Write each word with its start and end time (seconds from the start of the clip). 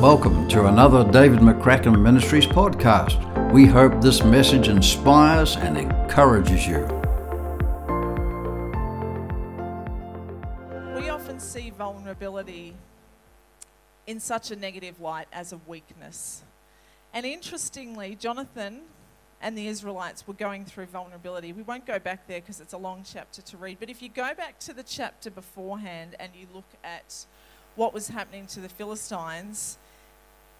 Welcome 0.00 0.48
to 0.48 0.64
another 0.64 1.04
David 1.04 1.40
McCracken 1.40 2.00
Ministries 2.00 2.46
podcast. 2.46 3.52
We 3.52 3.66
hope 3.66 4.00
this 4.00 4.24
message 4.24 4.68
inspires 4.68 5.56
and 5.56 5.76
encourages 5.76 6.66
you. 6.66 6.86
We 10.96 11.10
often 11.10 11.38
see 11.38 11.68
vulnerability 11.68 12.76
in 14.06 14.20
such 14.20 14.50
a 14.50 14.56
negative 14.56 15.02
light 15.02 15.26
as 15.34 15.52
a 15.52 15.60
weakness. 15.66 16.44
And 17.12 17.26
interestingly, 17.26 18.14
Jonathan 18.14 18.84
and 19.42 19.56
the 19.56 19.68
Israelites 19.68 20.26
were 20.26 20.32
going 20.32 20.64
through 20.64 20.86
vulnerability. 20.86 21.52
We 21.52 21.60
won't 21.60 21.84
go 21.84 21.98
back 21.98 22.26
there 22.26 22.40
because 22.40 22.58
it's 22.62 22.72
a 22.72 22.78
long 22.78 23.04
chapter 23.04 23.42
to 23.42 23.56
read. 23.58 23.76
But 23.78 23.90
if 23.90 24.00
you 24.00 24.08
go 24.08 24.32
back 24.32 24.58
to 24.60 24.72
the 24.72 24.82
chapter 24.82 25.30
beforehand 25.30 26.16
and 26.18 26.32
you 26.34 26.46
look 26.54 26.72
at 26.82 27.26
what 27.76 27.92
was 27.92 28.08
happening 28.08 28.46
to 28.46 28.60
the 28.60 28.68
Philistines, 28.70 29.76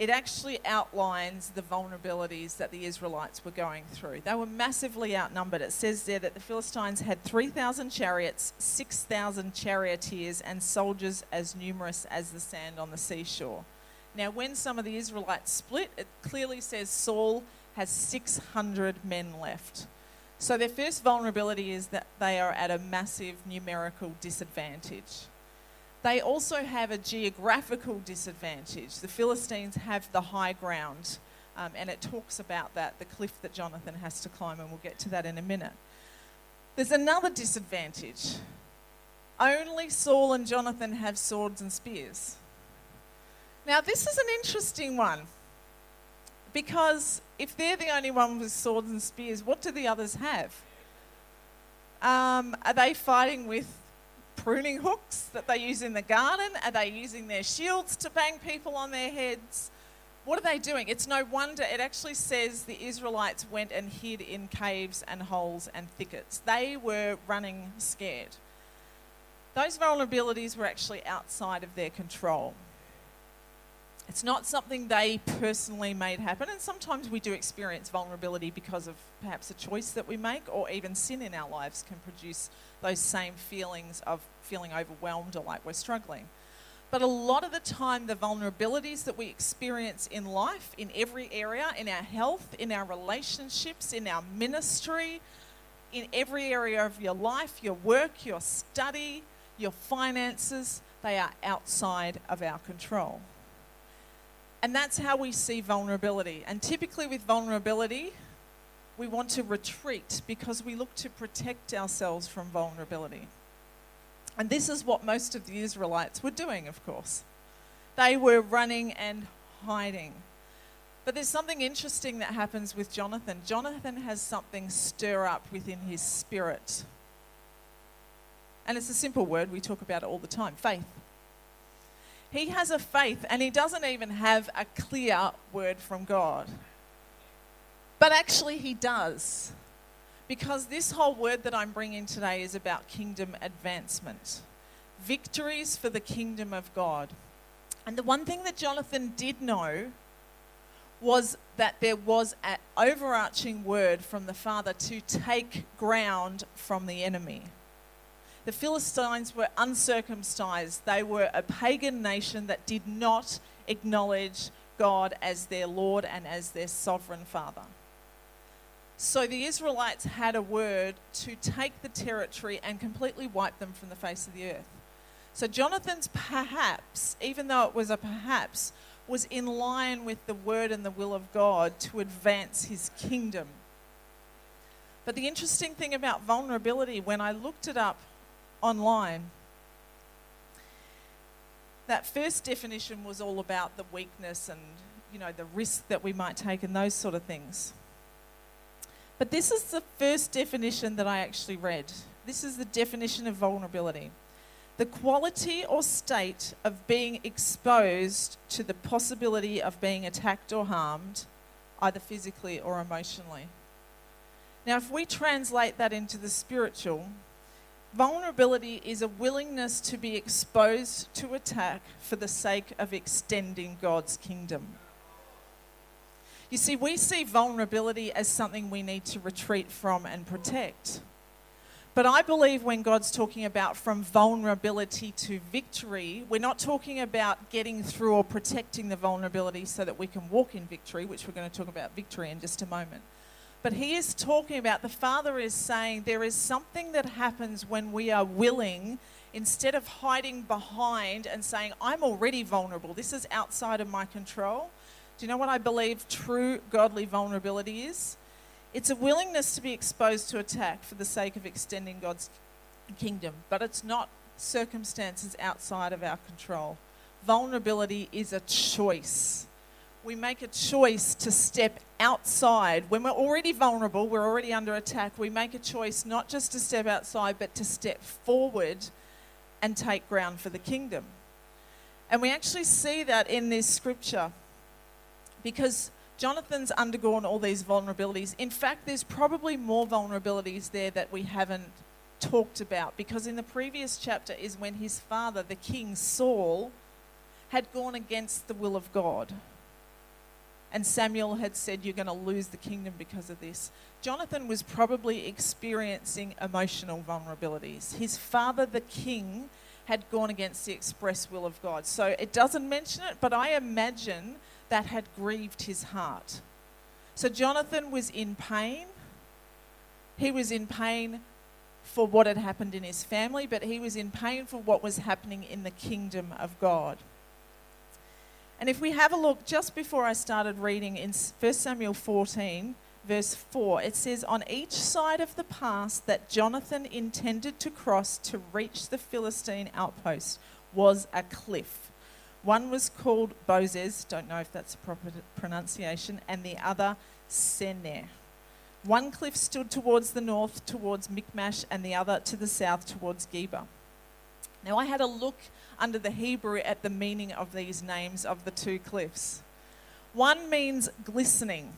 it 0.01 0.09
actually 0.09 0.59
outlines 0.65 1.51
the 1.51 1.61
vulnerabilities 1.61 2.57
that 2.57 2.71
the 2.71 2.87
Israelites 2.87 3.45
were 3.45 3.51
going 3.51 3.85
through. 3.93 4.23
They 4.25 4.35
were 4.35 4.47
massively 4.47 5.15
outnumbered. 5.15 5.61
It 5.61 5.73
says 5.73 6.05
there 6.05 6.19
that 6.21 6.33
the 6.33 6.41
Philistines 6.41 7.03
had 7.03 7.23
3,000 7.23 7.91
chariots, 7.91 8.55
6,000 8.57 9.53
charioteers, 9.53 10.41
and 10.41 10.63
soldiers 10.63 11.23
as 11.31 11.55
numerous 11.55 12.07
as 12.11 12.31
the 12.31 12.41
sand 12.41 12.79
on 12.79 12.91
the 12.91 12.97
seashore. 12.97 13.67
Now, 14.17 14.31
when 14.31 14.55
some 14.55 14.79
of 14.79 14.87
the 14.87 14.97
Israelites 14.97 15.53
split, 15.53 15.91
it 15.99 16.07
clearly 16.23 16.63
says 16.63 16.89
Saul 16.89 17.45
has 17.75 17.91
600 17.91 19.05
men 19.05 19.39
left. 19.39 19.87
So, 20.39 20.57
their 20.57 20.71
first 20.71 21.05
vulnerability 21.05 21.73
is 21.73 21.89
that 21.89 22.07
they 22.19 22.41
are 22.41 22.53
at 22.53 22.71
a 22.71 22.79
massive 22.79 23.35
numerical 23.47 24.15
disadvantage. 24.23 25.27
They 26.03 26.21
also 26.21 26.57
have 26.57 26.91
a 26.91 26.99
geographical 26.99 28.01
disadvantage. 28.05 29.01
The 29.01 29.09
Philistines 29.09 29.77
have 29.77 30.11
the 30.13 30.21
high 30.21 30.55
ground, 30.55 31.19
um, 31.57 31.73
and 31.75 31.91
it 31.91 32.01
talks 32.01 32.41
about 32.41 32.75
that, 32.75 32.99
the 32.99 33.05
cliff 33.05 33.33
that 33.43 33.53
Jonathan 33.53 33.97
has 33.97 34.21
to 34.23 34.29
climb, 34.31 34.61
and 34.61 34.71
we'll 34.71 34.81
get 34.83 34.99
to 35.01 35.09
that 35.11 35.27
in 35.27 35.37
a 35.37 35.43
minute. 35.43 35.73
There's 36.77 36.93
another 36.93 37.29
disadvantage. 37.29 38.37
Only 39.39 39.91
Saul 39.91 40.33
and 40.33 40.47
Jonathan 40.47 40.93
have 40.93 41.19
swords 41.19 41.61
and 41.61 41.73
spears. 41.73 42.37
Now, 43.67 43.81
this 43.81 44.07
is 44.07 44.17
an 44.17 44.27
interesting 44.37 44.97
one 44.97 45.21
because 46.53 47.21
if 47.39 47.57
they're 47.57 47.77
the 47.77 47.91
only 47.91 48.11
one 48.11 48.39
with 48.39 48.51
swords 48.51 48.91
and 48.91 49.01
spears, 49.01 49.45
what 49.45 49.61
do 49.61 49.71
the 49.71 49.87
others 49.87 50.15
have? 50.17 50.55
Um, 52.03 52.57
are 52.65 52.73
they 52.75 52.95
fighting 52.95 53.47
with 53.47 53.67
pruning 54.43 54.79
hooks 54.79 55.29
that 55.33 55.47
they 55.47 55.59
use 55.59 55.83
in 55.83 55.93
the 55.93 56.03
garden? 56.03 56.51
Are 56.65 56.71
they 56.71 56.89
using 56.89 57.29
their 57.29 57.43
shields 57.43 57.97
to 57.97 58.11
bang 58.11 58.39
people 58.39 58.75
on 58.75 58.91
their 58.91 59.11
heads? 59.11 59.71
What 60.25 60.39
are 60.39 60.43
they 60.43 60.59
doing? 60.59 60.89
It's 60.89 61.07
no 61.07 61.25
wonder 61.25 61.63
it 61.63 61.81
actually 61.81 62.15
says 62.15 62.65
the 62.65 62.83
Israelites 62.83 63.47
went 63.51 63.71
and 63.73 63.91
hid 63.91 64.21
in 64.21 64.49
caves 64.49 65.05
and 65.07 65.23
holes 65.23 65.69
and 65.75 65.91
thickets. 65.99 66.43
They 66.47 66.77
were 66.77 67.19
running 67.27 67.73
scared. 67.79 68.37
Those 69.55 69.77
vulnerabilities 69.77 70.57
were 70.57 70.67
actually 70.67 71.05
outside 71.05 71.63
of 71.63 71.75
their 71.75 71.91
control. 71.91 72.55
It's 74.09 74.25
not 74.25 74.45
something 74.45 74.89
they 74.89 75.21
personally 75.39 75.95
made 75.95 76.19
happen, 76.19 76.49
and 76.49 76.61
sometimes 76.61 77.09
we 77.09 77.21
do 77.21 77.33
experience 77.33 77.91
vulnerability 77.91 78.51
because 78.51 78.89
of 78.89 78.97
perhaps 79.23 79.51
a 79.51 79.55
choice 79.55 79.93
that 79.93 80.09
we 80.09 80.17
make, 80.17 80.43
or 80.53 80.69
even 80.69 80.97
sin 80.97 81.23
in 81.23 81.33
our 81.33 81.49
lives 81.49 81.85
can 81.87 81.97
produce 81.99 82.51
those 82.83 82.99
same 82.99 83.35
feelings 83.35 84.03
of 84.09 84.21
feeling 84.43 84.73
overwhelmed 84.73 85.37
or 85.37 85.45
like 85.45 85.65
we're 85.65 85.73
struggling. 85.73 86.29
But 86.91 87.03
a 87.03 87.07
lot 87.07 87.45
of 87.45 87.53
the 87.53 87.61
time, 87.61 88.07
the 88.07 88.17
vulnerabilities 88.17 89.05
that 89.05 89.17
we 89.17 89.27
experience 89.27 90.09
in 90.09 90.27
life, 90.27 90.73
in 90.77 90.91
every 90.95 91.29
area, 91.33 91.73
in 91.79 91.89
our 91.89 92.03
health, 92.03 92.55
in 92.59 92.73
our 92.73 92.85
relationships, 92.85 93.93
in 93.93 94.09
our 94.09 94.23
ministry, 94.37 95.21
in 95.93 96.09
every 96.13 96.47
area 96.47 96.85
of 96.85 97.01
your 97.01 97.15
life, 97.15 97.61
your 97.63 97.75
work, 97.75 98.27
your 98.27 98.41
study, 98.41 99.23
your 99.57 99.71
finances, 99.71 100.83
they 101.03 101.19
are 101.19 101.31
outside 101.45 102.19
of 102.29 102.43
our 102.43 102.59
control. 102.59 103.21
And 104.63 104.75
that's 104.75 104.99
how 104.99 105.17
we 105.17 105.33
see 105.33 105.61
vulnerability. 105.61 106.45
And 106.47 106.61
typically, 106.61 107.07
with 107.07 107.23
vulnerability, 107.23 108.13
we 108.99 109.07
want 109.07 109.31
to 109.31 109.43
retreat 109.43 110.21
because 110.27 110.63
we 110.65 110.75
look 110.75 110.95
to 110.97 111.09
protect 111.09 111.73
ourselves 111.73 112.29
from 112.29 112.49
vulnerability. 112.49 113.29
And 114.41 114.49
this 114.49 114.71
is 114.71 114.87
what 114.87 115.05
most 115.05 115.35
of 115.35 115.45
the 115.45 115.59
Israelites 115.59 116.23
were 116.23 116.31
doing, 116.31 116.67
of 116.67 116.83
course. 116.87 117.25
They 117.97 118.17
were 118.17 118.41
running 118.41 118.93
and 118.93 119.27
hiding. 119.67 120.15
But 121.05 121.15
there's 121.15 121.29
something 121.29 121.61
interesting 121.61 122.21
that 122.21 122.33
happens 122.33 122.75
with 122.75 122.91
Jonathan. 122.91 123.43
Jonathan 123.45 123.99
has 123.99 124.23
something 124.23 124.71
stir 124.71 125.27
up 125.27 125.47
within 125.53 125.81
his 125.81 126.01
spirit. 126.01 126.85
And 128.67 128.79
it's 128.79 128.89
a 128.89 128.95
simple 128.95 129.27
word, 129.27 129.53
we 129.53 129.61
talk 129.61 129.83
about 129.83 130.05
it 130.05 130.07
all 130.07 130.19
the 130.19 130.27
time 130.27 130.55
faith. 130.55 130.87
He 132.31 132.47
has 132.47 132.71
a 132.71 132.79
faith, 132.79 133.27
and 133.29 133.43
he 133.43 133.51
doesn't 133.51 133.85
even 133.85 134.09
have 134.09 134.49
a 134.57 134.65
clear 134.65 135.33
word 135.53 135.77
from 135.77 136.05
God. 136.05 136.49
But 137.99 138.13
actually, 138.13 138.57
he 138.57 138.73
does. 138.73 139.53
Because 140.31 140.67
this 140.67 140.93
whole 140.93 141.17
word 141.17 141.43
that 141.43 141.57
I'm 141.57 141.73
bringing 141.73 142.07
today 142.07 142.43
is 142.43 142.55
about 142.55 142.87
kingdom 142.87 143.37
advancement, 143.43 144.43
victories 145.03 145.77
for 145.77 145.91
the 145.91 145.99
kingdom 145.99 146.53
of 146.53 146.73
God. 146.73 147.09
And 147.85 147.99
the 147.99 148.05
one 148.05 148.25
thing 148.25 148.45
that 148.45 148.57
Jonathan 148.57 149.13
did 149.17 149.43
know 149.43 149.91
was 151.01 151.37
that 151.57 151.81
there 151.81 151.97
was 151.97 152.37
an 152.45 152.59
overarching 152.77 153.65
word 153.65 154.03
from 154.05 154.27
the 154.27 154.33
Father 154.33 154.73
to 154.73 155.01
take 155.01 155.65
ground 155.77 156.45
from 156.55 156.87
the 156.87 157.03
enemy. 157.03 157.43
The 158.45 158.53
Philistines 158.53 159.35
were 159.35 159.49
uncircumcised. 159.59 160.85
They 160.85 161.03
were 161.03 161.31
a 161.35 161.43
pagan 161.43 162.03
nation 162.03 162.47
that 162.47 162.67
did 162.67 162.87
not 162.87 163.41
acknowledge 163.67 164.51
God 164.79 165.13
as 165.21 165.47
their 165.47 165.67
Lord 165.67 166.05
and 166.05 166.25
as 166.25 166.53
their 166.53 166.69
sovereign 166.69 167.25
Father. 167.25 167.63
So 169.03 169.27
the 169.27 169.45
Israelites 169.45 170.05
had 170.05 170.37
a 170.37 170.43
word 170.43 170.95
to 171.15 171.35
take 171.35 171.81
the 171.81 171.89
territory 171.89 172.61
and 172.63 172.79
completely 172.79 173.27
wipe 173.27 173.59
them 173.59 173.73
from 173.73 173.89
the 173.89 173.97
face 173.97 174.27
of 174.27 174.35
the 174.35 174.51
earth. 174.51 174.69
So 175.33 175.47
Jonathan's 175.47 176.09
perhaps, 176.09 177.17
even 177.19 177.49
though 177.49 177.65
it 177.65 177.75
was 177.75 177.89
a 177.89 177.97
perhaps, 177.97 178.75
was 179.09 179.25
in 179.31 179.47
line 179.47 180.05
with 180.05 180.19
the 180.27 180.35
word 180.35 180.71
and 180.71 180.85
the 180.85 180.91
will 180.91 181.15
of 181.15 181.33
God 181.33 181.81
to 181.81 182.01
advance 182.01 182.65
his 182.67 182.91
kingdom. 182.99 183.49
But 185.07 185.15
the 185.15 185.27
interesting 185.27 185.75
thing 185.75 185.95
about 185.95 186.23
vulnerability, 186.25 187.01
when 187.01 187.23
I 187.23 187.33
looked 187.33 187.69
it 187.69 187.79
up 187.79 187.97
online. 188.61 189.31
That 191.87 192.05
first 192.05 192.45
definition 192.45 193.05
was 193.05 193.19
all 193.23 193.41
about 193.41 193.79
the 193.79 193.85
weakness 193.91 194.51
and, 194.51 194.61
you 195.11 195.19
know, 195.19 195.33
the 195.35 195.47
risk 195.47 195.89
that 195.89 196.05
we 196.05 196.13
might 196.13 196.37
take 196.37 196.63
and 196.63 196.77
those 196.77 196.93
sort 196.93 197.15
of 197.15 197.23
things. 197.23 197.73
But 199.21 199.31
this 199.31 199.53
is 199.53 199.65
the 199.65 199.83
first 199.99 200.33
definition 200.33 200.97
that 200.97 201.07
I 201.07 201.19
actually 201.19 201.59
read. 201.59 201.93
This 202.27 202.43
is 202.43 202.57
the 202.57 202.65
definition 202.65 203.29
of 203.29 203.37
vulnerability 203.37 204.11
the 204.79 204.87
quality 204.87 205.63
or 205.69 205.83
state 205.83 206.55
of 206.65 206.87
being 206.87 207.21
exposed 207.23 208.39
to 208.49 208.63
the 208.63 208.73
possibility 208.73 209.61
of 209.61 209.79
being 209.79 210.07
attacked 210.07 210.55
or 210.55 210.65
harmed, 210.65 211.27
either 211.83 212.01
physically 212.01 212.59
or 212.59 212.81
emotionally. 212.81 213.49
Now, 214.67 214.79
if 214.79 214.91
we 214.91 215.05
translate 215.05 215.77
that 215.77 215.93
into 215.93 216.17
the 216.17 216.31
spiritual, 216.31 217.11
Vulnerability 217.93 218.81
is 218.85 219.03
a 219.03 219.09
willingness 219.09 219.81
to 219.81 219.99
be 219.99 220.15
exposed 220.15 221.13
to 221.13 221.35
attack 221.35 221.83
for 221.99 222.15
the 222.15 222.29
sake 222.29 222.73
of 222.79 222.95
extending 222.95 223.79
God's 223.83 224.17
kingdom. 224.17 224.79
You 226.51 226.59
see, 226.59 226.75
we 226.75 226.97
see 226.97 227.23
vulnerability 227.23 228.13
as 228.13 228.27
something 228.27 228.71
we 228.71 228.83
need 228.83 229.05
to 229.07 229.21
retreat 229.21 229.71
from 229.71 230.05
and 230.05 230.27
protect. 230.27 231.01
But 231.95 232.07
I 232.07 232.23
believe 232.23 232.65
when 232.65 232.83
God's 232.83 233.13
talking 233.13 233.45
about 233.45 233.77
from 233.77 234.03
vulnerability 234.03 235.13
to 235.13 235.39
victory, 235.53 236.25
we're 236.29 236.41
not 236.41 236.59
talking 236.59 236.99
about 237.01 237.51
getting 237.51 237.85
through 237.85 238.15
or 238.15 238.25
protecting 238.25 238.89
the 238.89 238.97
vulnerability 238.97 239.65
so 239.65 239.85
that 239.85 239.97
we 239.97 240.09
can 240.09 240.29
walk 240.29 240.57
in 240.57 240.67
victory, 240.67 241.05
which 241.05 241.27
we're 241.29 241.35
going 241.35 241.49
to 241.49 241.57
talk 241.57 241.69
about 241.69 241.95
victory 241.95 242.31
in 242.31 242.41
just 242.41 242.63
a 242.63 242.67
moment. 242.67 243.03
But 243.63 243.75
he 243.75 243.95
is 243.95 244.13
talking 244.13 244.59
about, 244.59 244.83
the 244.83 244.89
Father 244.89 245.39
is 245.39 245.55
saying 245.55 246.03
there 246.05 246.25
is 246.25 246.35
something 246.35 246.91
that 246.93 247.07
happens 247.07 247.69
when 247.69 247.93
we 247.93 248.11
are 248.11 248.25
willing, 248.25 248.99
instead 249.33 249.77
of 249.77 249.87
hiding 249.87 250.43
behind 250.43 251.29
and 251.29 251.45
saying, 251.45 251.75
I'm 251.81 252.03
already 252.03 252.43
vulnerable, 252.43 252.93
this 252.95 253.13
is 253.13 253.29
outside 253.31 253.81
of 253.81 253.89
my 253.89 254.05
control. 254.05 254.71
Do 255.21 255.27
you 255.27 255.29
know 255.29 255.37
what 255.37 255.51
I 255.51 255.59
believe 255.59 256.09
true 256.09 256.61
godly 256.71 257.05
vulnerability 257.05 257.83
is? 257.83 258.17
It's 258.73 258.89
a 258.89 258.97
willingness 258.97 259.55
to 259.55 259.61
be 259.61 259.75
exposed 259.75 260.31
to 260.31 260.39
attack 260.39 260.83
for 260.83 260.95
the 260.95 261.05
sake 261.05 261.37
of 261.37 261.45
extending 261.45 261.99
God's 262.01 262.31
kingdom, 262.99 263.35
but 263.51 263.61
it's 263.61 263.85
not 263.85 264.09
circumstances 264.39 265.37
outside 265.39 265.93
of 265.93 266.03
our 266.03 266.17
control. 266.27 266.79
vulnerability 267.23 268.09
is 268.13 268.33
a 268.33 268.41
choice. 268.41 269.47
We 270.05 270.15
make 270.15 270.41
a 270.41 270.47
choice 270.47 271.15
to 271.17 271.31
step 271.31 271.81
outside. 272.01 272.85
When 272.89 273.03
we're 273.03 273.11
already 273.11 273.53
vulnerable, 273.53 274.09
we're 274.09 274.25
already 274.25 274.55
under 274.55 274.75
attack, 274.75 275.19
we 275.19 275.29
make 275.29 275.53
a 275.53 275.59
choice 275.59 276.07
not 276.07 276.31
just 276.31 276.51
to 276.53 276.59
step 276.59 276.87
outside, 276.87 277.37
but 277.39 277.55
to 277.57 277.65
step 277.67 278.03
forward 278.03 278.87
and 279.61 279.77
take 279.77 280.09
ground 280.09 280.41
for 280.41 280.49
the 280.49 280.59
kingdom. 280.59 281.05
And 282.11 282.23
we 282.23 282.33
actually 282.33 282.65
see 282.65 283.03
that 283.03 283.29
in 283.29 283.51
this 283.51 283.67
scripture 283.67 284.33
because 285.43 285.91
Jonathan's 286.19 286.71
undergone 286.73 287.25
all 287.25 287.39
these 287.39 287.63
vulnerabilities. 287.63 288.35
In 288.39 288.51
fact, 288.51 288.87
there's 288.87 289.03
probably 289.03 289.57
more 289.57 289.87
vulnerabilities 289.87 290.71
there 290.71 290.91
that 290.91 291.11
we 291.13 291.23
haven't 291.23 291.71
talked 292.21 292.61
about 292.61 292.97
because 292.97 293.27
in 293.27 293.37
the 293.37 293.43
previous 293.43 293.97
chapter 293.97 294.35
is 294.35 294.59
when 294.59 294.75
his 294.75 295.01
father, 295.01 295.43
the 295.43 295.55
king 295.55 295.97
Saul, 295.97 296.71
had 297.49 297.73
gone 297.73 297.95
against 297.95 298.49
the 298.49 298.55
will 298.55 298.77
of 298.77 298.93
God. 298.93 299.33
And 300.73 300.87
Samuel 300.87 301.37
had 301.37 301.57
said, 301.57 301.85
You're 301.85 301.95
going 301.95 302.07
to 302.07 302.13
lose 302.13 302.49
the 302.49 302.57
kingdom 302.57 302.95
because 302.97 303.29
of 303.29 303.41
this. 303.41 303.73
Jonathan 304.03 304.47
was 304.47 304.63
probably 304.63 305.27
experiencing 305.27 306.35
emotional 306.41 307.05
vulnerabilities. 307.07 307.97
His 307.97 308.17
father, 308.17 308.67
the 308.67 308.81
king, 308.81 309.51
had 309.87 310.09
gone 310.11 310.31
against 310.31 310.67
the 310.67 310.73
express 310.73 311.29
will 311.31 311.45
of 311.45 311.61
God. 311.63 311.85
So 311.87 312.15
it 312.19 312.33
doesn't 312.33 312.69
mention 312.69 313.03
it, 313.11 313.17
but 313.21 313.33
I 313.33 313.57
imagine 313.57 314.37
that 314.71 314.87
had 314.87 315.05
grieved 315.15 315.63
his 315.63 315.85
heart. 315.85 316.41
So 317.15 317.29
Jonathan 317.29 317.91
was 317.91 318.09
in 318.09 318.35
pain. 318.35 318.87
He 320.17 320.31
was 320.31 320.51
in 320.51 320.67
pain 320.67 321.21
for 321.83 322.07
what 322.07 322.27
had 322.27 322.39
happened 322.39 322.75
in 322.75 322.83
his 322.83 323.05
family, 323.05 323.47
but 323.47 323.65
he 323.65 323.79
was 323.79 323.97
in 323.97 324.11
pain 324.11 324.47
for 324.47 324.61
what 324.61 324.83
was 324.83 324.99
happening 324.99 325.45
in 325.45 325.63
the 325.63 325.71
kingdom 325.71 326.33
of 326.39 326.59
God. 326.61 326.99
And 328.61 328.69
if 328.69 328.81
we 328.81 328.93
have 328.93 329.13
a 329.13 329.17
look 329.17 329.45
just 329.47 329.75
before 329.75 330.05
I 330.05 330.13
started 330.13 330.59
reading 330.59 330.97
in 330.97 331.13
1 331.13 331.53
Samuel 331.55 331.95
14, 331.95 332.75
verse 333.07 333.35
4, 333.35 333.83
it 333.83 333.97
says, 333.97 334.23
On 334.25 334.45
each 334.49 334.73
side 334.73 335.21
of 335.21 335.35
the 335.35 335.45
pass 335.45 335.99
that 336.01 336.29
Jonathan 336.29 336.87
intended 336.87 337.59
to 337.61 337.71
cross 337.71 338.19
to 338.19 338.41
reach 338.53 338.91
the 338.91 338.99
Philistine 338.99 339.71
outpost 339.75 340.39
was 340.75 341.09
a 341.13 341.23
cliff. 341.23 341.90
One 342.43 342.71
was 342.71 342.89
called 342.89 343.35
Bozez, 343.47 344.09
don't 344.09 344.29
know 344.29 344.39
if 344.39 344.51
that's 344.51 344.75
a 344.75 344.79
proper 344.79 345.13
pronunciation, 345.37 346.21
and 346.27 346.43
the 346.43 346.57
other 346.59 346.97
Seneh. 347.29 348.07
One 348.83 349.11
cliff 349.11 349.37
stood 349.37 349.71
towards 349.71 350.13
the 350.13 350.23
north, 350.23 350.65
towards 350.65 351.11
Michmash, 351.11 351.67
and 351.71 351.85
the 351.85 351.95
other 351.95 352.21
to 352.25 352.37
the 352.37 352.47
south, 352.47 352.87
towards 352.87 353.27
Geba. 353.27 353.67
Now, 354.65 354.79
I 354.79 354.87
had 354.87 355.03
a 355.03 355.07
look 355.07 355.39
under 355.79 355.99
the 355.99 356.11
Hebrew 356.11 356.59
at 356.59 356.83
the 356.83 356.91
meaning 356.91 357.33
of 357.33 357.53
these 357.53 357.83
names 357.83 358.25
of 358.25 358.45
the 358.45 358.51
two 358.51 358.79
cliffs. 358.79 359.43
One 360.15 360.49
means 360.49 360.89
glistening. 361.05 361.73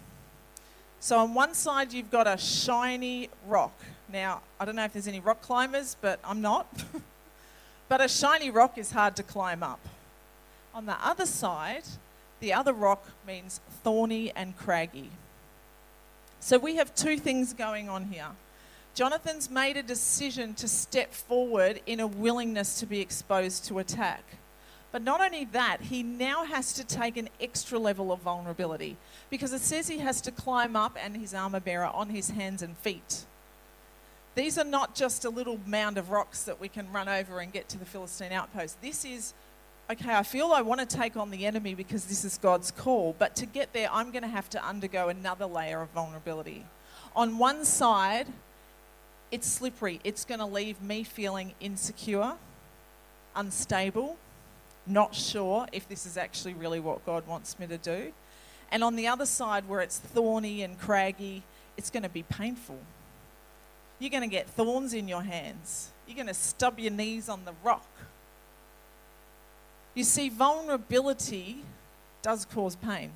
So, 1.00 1.18
on 1.18 1.34
one 1.34 1.54
side, 1.54 1.92
you've 1.92 2.10
got 2.10 2.28
a 2.28 2.38
shiny 2.38 3.30
rock. 3.48 3.74
Now, 4.12 4.42
I 4.60 4.64
don't 4.64 4.76
know 4.76 4.84
if 4.84 4.92
there's 4.92 5.08
any 5.08 5.20
rock 5.20 5.42
climbers, 5.42 5.96
but 6.00 6.20
I'm 6.22 6.40
not. 6.40 6.84
but 7.88 8.00
a 8.00 8.08
shiny 8.08 8.50
rock 8.50 8.78
is 8.78 8.92
hard 8.92 9.16
to 9.16 9.24
climb 9.24 9.64
up. 9.64 9.80
On 10.74 10.86
the 10.86 10.96
other 11.06 11.26
side, 11.26 11.84
the 12.40 12.52
other 12.52 12.72
rock 12.72 13.04
means 13.26 13.60
thorny 13.84 14.32
and 14.34 14.56
craggy. 14.56 15.10
So, 16.40 16.58
we 16.58 16.76
have 16.76 16.94
two 16.94 17.18
things 17.18 17.52
going 17.52 17.88
on 17.88 18.06
here. 18.06 18.28
Jonathan's 18.94 19.48
made 19.48 19.76
a 19.76 19.82
decision 19.82 20.54
to 20.54 20.68
step 20.68 21.12
forward 21.12 21.80
in 21.86 22.00
a 22.00 22.06
willingness 22.06 22.78
to 22.80 22.86
be 22.86 23.00
exposed 23.00 23.64
to 23.66 23.78
attack. 23.78 24.24
But 24.92 25.02
not 25.02 25.22
only 25.22 25.46
that, 25.46 25.80
he 25.80 26.02
now 26.02 26.44
has 26.44 26.74
to 26.74 26.84
take 26.84 27.16
an 27.16 27.30
extra 27.40 27.78
level 27.78 28.12
of 28.12 28.20
vulnerability 28.20 28.98
because 29.30 29.54
it 29.54 29.62
says 29.62 29.88
he 29.88 29.98
has 29.98 30.20
to 30.20 30.30
climb 30.30 30.76
up 30.76 30.98
and 31.02 31.16
his 31.16 31.32
armor 31.32 31.60
bearer 31.60 31.86
on 31.86 32.10
his 32.10 32.30
hands 32.30 32.62
and 32.62 32.76
feet. 32.76 33.24
These 34.34 34.58
are 34.58 34.64
not 34.64 34.94
just 34.94 35.24
a 35.24 35.30
little 35.30 35.58
mound 35.66 35.96
of 35.96 36.10
rocks 36.10 36.44
that 36.44 36.60
we 36.60 36.68
can 36.68 36.92
run 36.92 37.08
over 37.08 37.40
and 37.40 37.52
get 37.52 37.70
to 37.70 37.78
the 37.78 37.86
Philistine 37.86 38.32
outpost. 38.32 38.80
This 38.82 39.04
is, 39.06 39.32
okay, 39.92 40.14
I 40.14 40.22
feel 40.22 40.52
I 40.52 40.62
want 40.62 40.80
to 40.80 40.86
take 40.86 41.16
on 41.16 41.30
the 41.30 41.46
enemy 41.46 41.74
because 41.74 42.06
this 42.06 42.24
is 42.24 42.38
God's 42.38 42.70
call, 42.70 43.14
but 43.18 43.36
to 43.36 43.46
get 43.46 43.72
there, 43.72 43.88
I'm 43.92 44.10
going 44.10 44.22
to 44.22 44.28
have 44.28 44.48
to 44.50 44.64
undergo 44.64 45.08
another 45.08 45.46
layer 45.46 45.82
of 45.82 45.90
vulnerability. 45.90 46.64
On 47.14 47.36
one 47.36 47.64
side, 47.64 48.26
it's 49.30 49.46
slippery. 49.46 50.00
It's 50.02 50.24
going 50.24 50.40
to 50.40 50.46
leave 50.46 50.80
me 50.80 51.04
feeling 51.04 51.52
insecure, 51.60 52.32
unstable, 53.36 54.16
not 54.86 55.14
sure 55.14 55.66
if 55.72 55.88
this 55.88 56.06
is 56.06 56.16
actually 56.16 56.54
really 56.54 56.80
what 56.80 57.04
God 57.04 57.26
wants 57.26 57.58
me 57.58 57.66
to 57.66 57.78
do. 57.78 58.12
And 58.70 58.82
on 58.82 58.96
the 58.96 59.06
other 59.08 59.26
side, 59.26 59.68
where 59.68 59.82
it's 59.82 59.98
thorny 59.98 60.62
and 60.62 60.78
craggy, 60.78 61.42
it's 61.76 61.90
going 61.90 62.02
to 62.02 62.08
be 62.08 62.22
painful. 62.22 62.78
You're 63.98 64.10
going 64.10 64.22
to 64.22 64.28
get 64.28 64.48
thorns 64.48 64.94
in 64.94 65.06
your 65.06 65.22
hands. 65.22 65.90
You're 66.06 66.16
going 66.16 66.28
to 66.28 66.34
stub 66.34 66.78
your 66.78 66.92
knees 66.92 67.28
on 67.28 67.44
the 67.44 67.52
rock. 67.62 67.86
You 69.94 70.04
see, 70.04 70.28
vulnerability 70.28 71.58
does 72.22 72.44
cause 72.44 72.76
pain. 72.76 73.12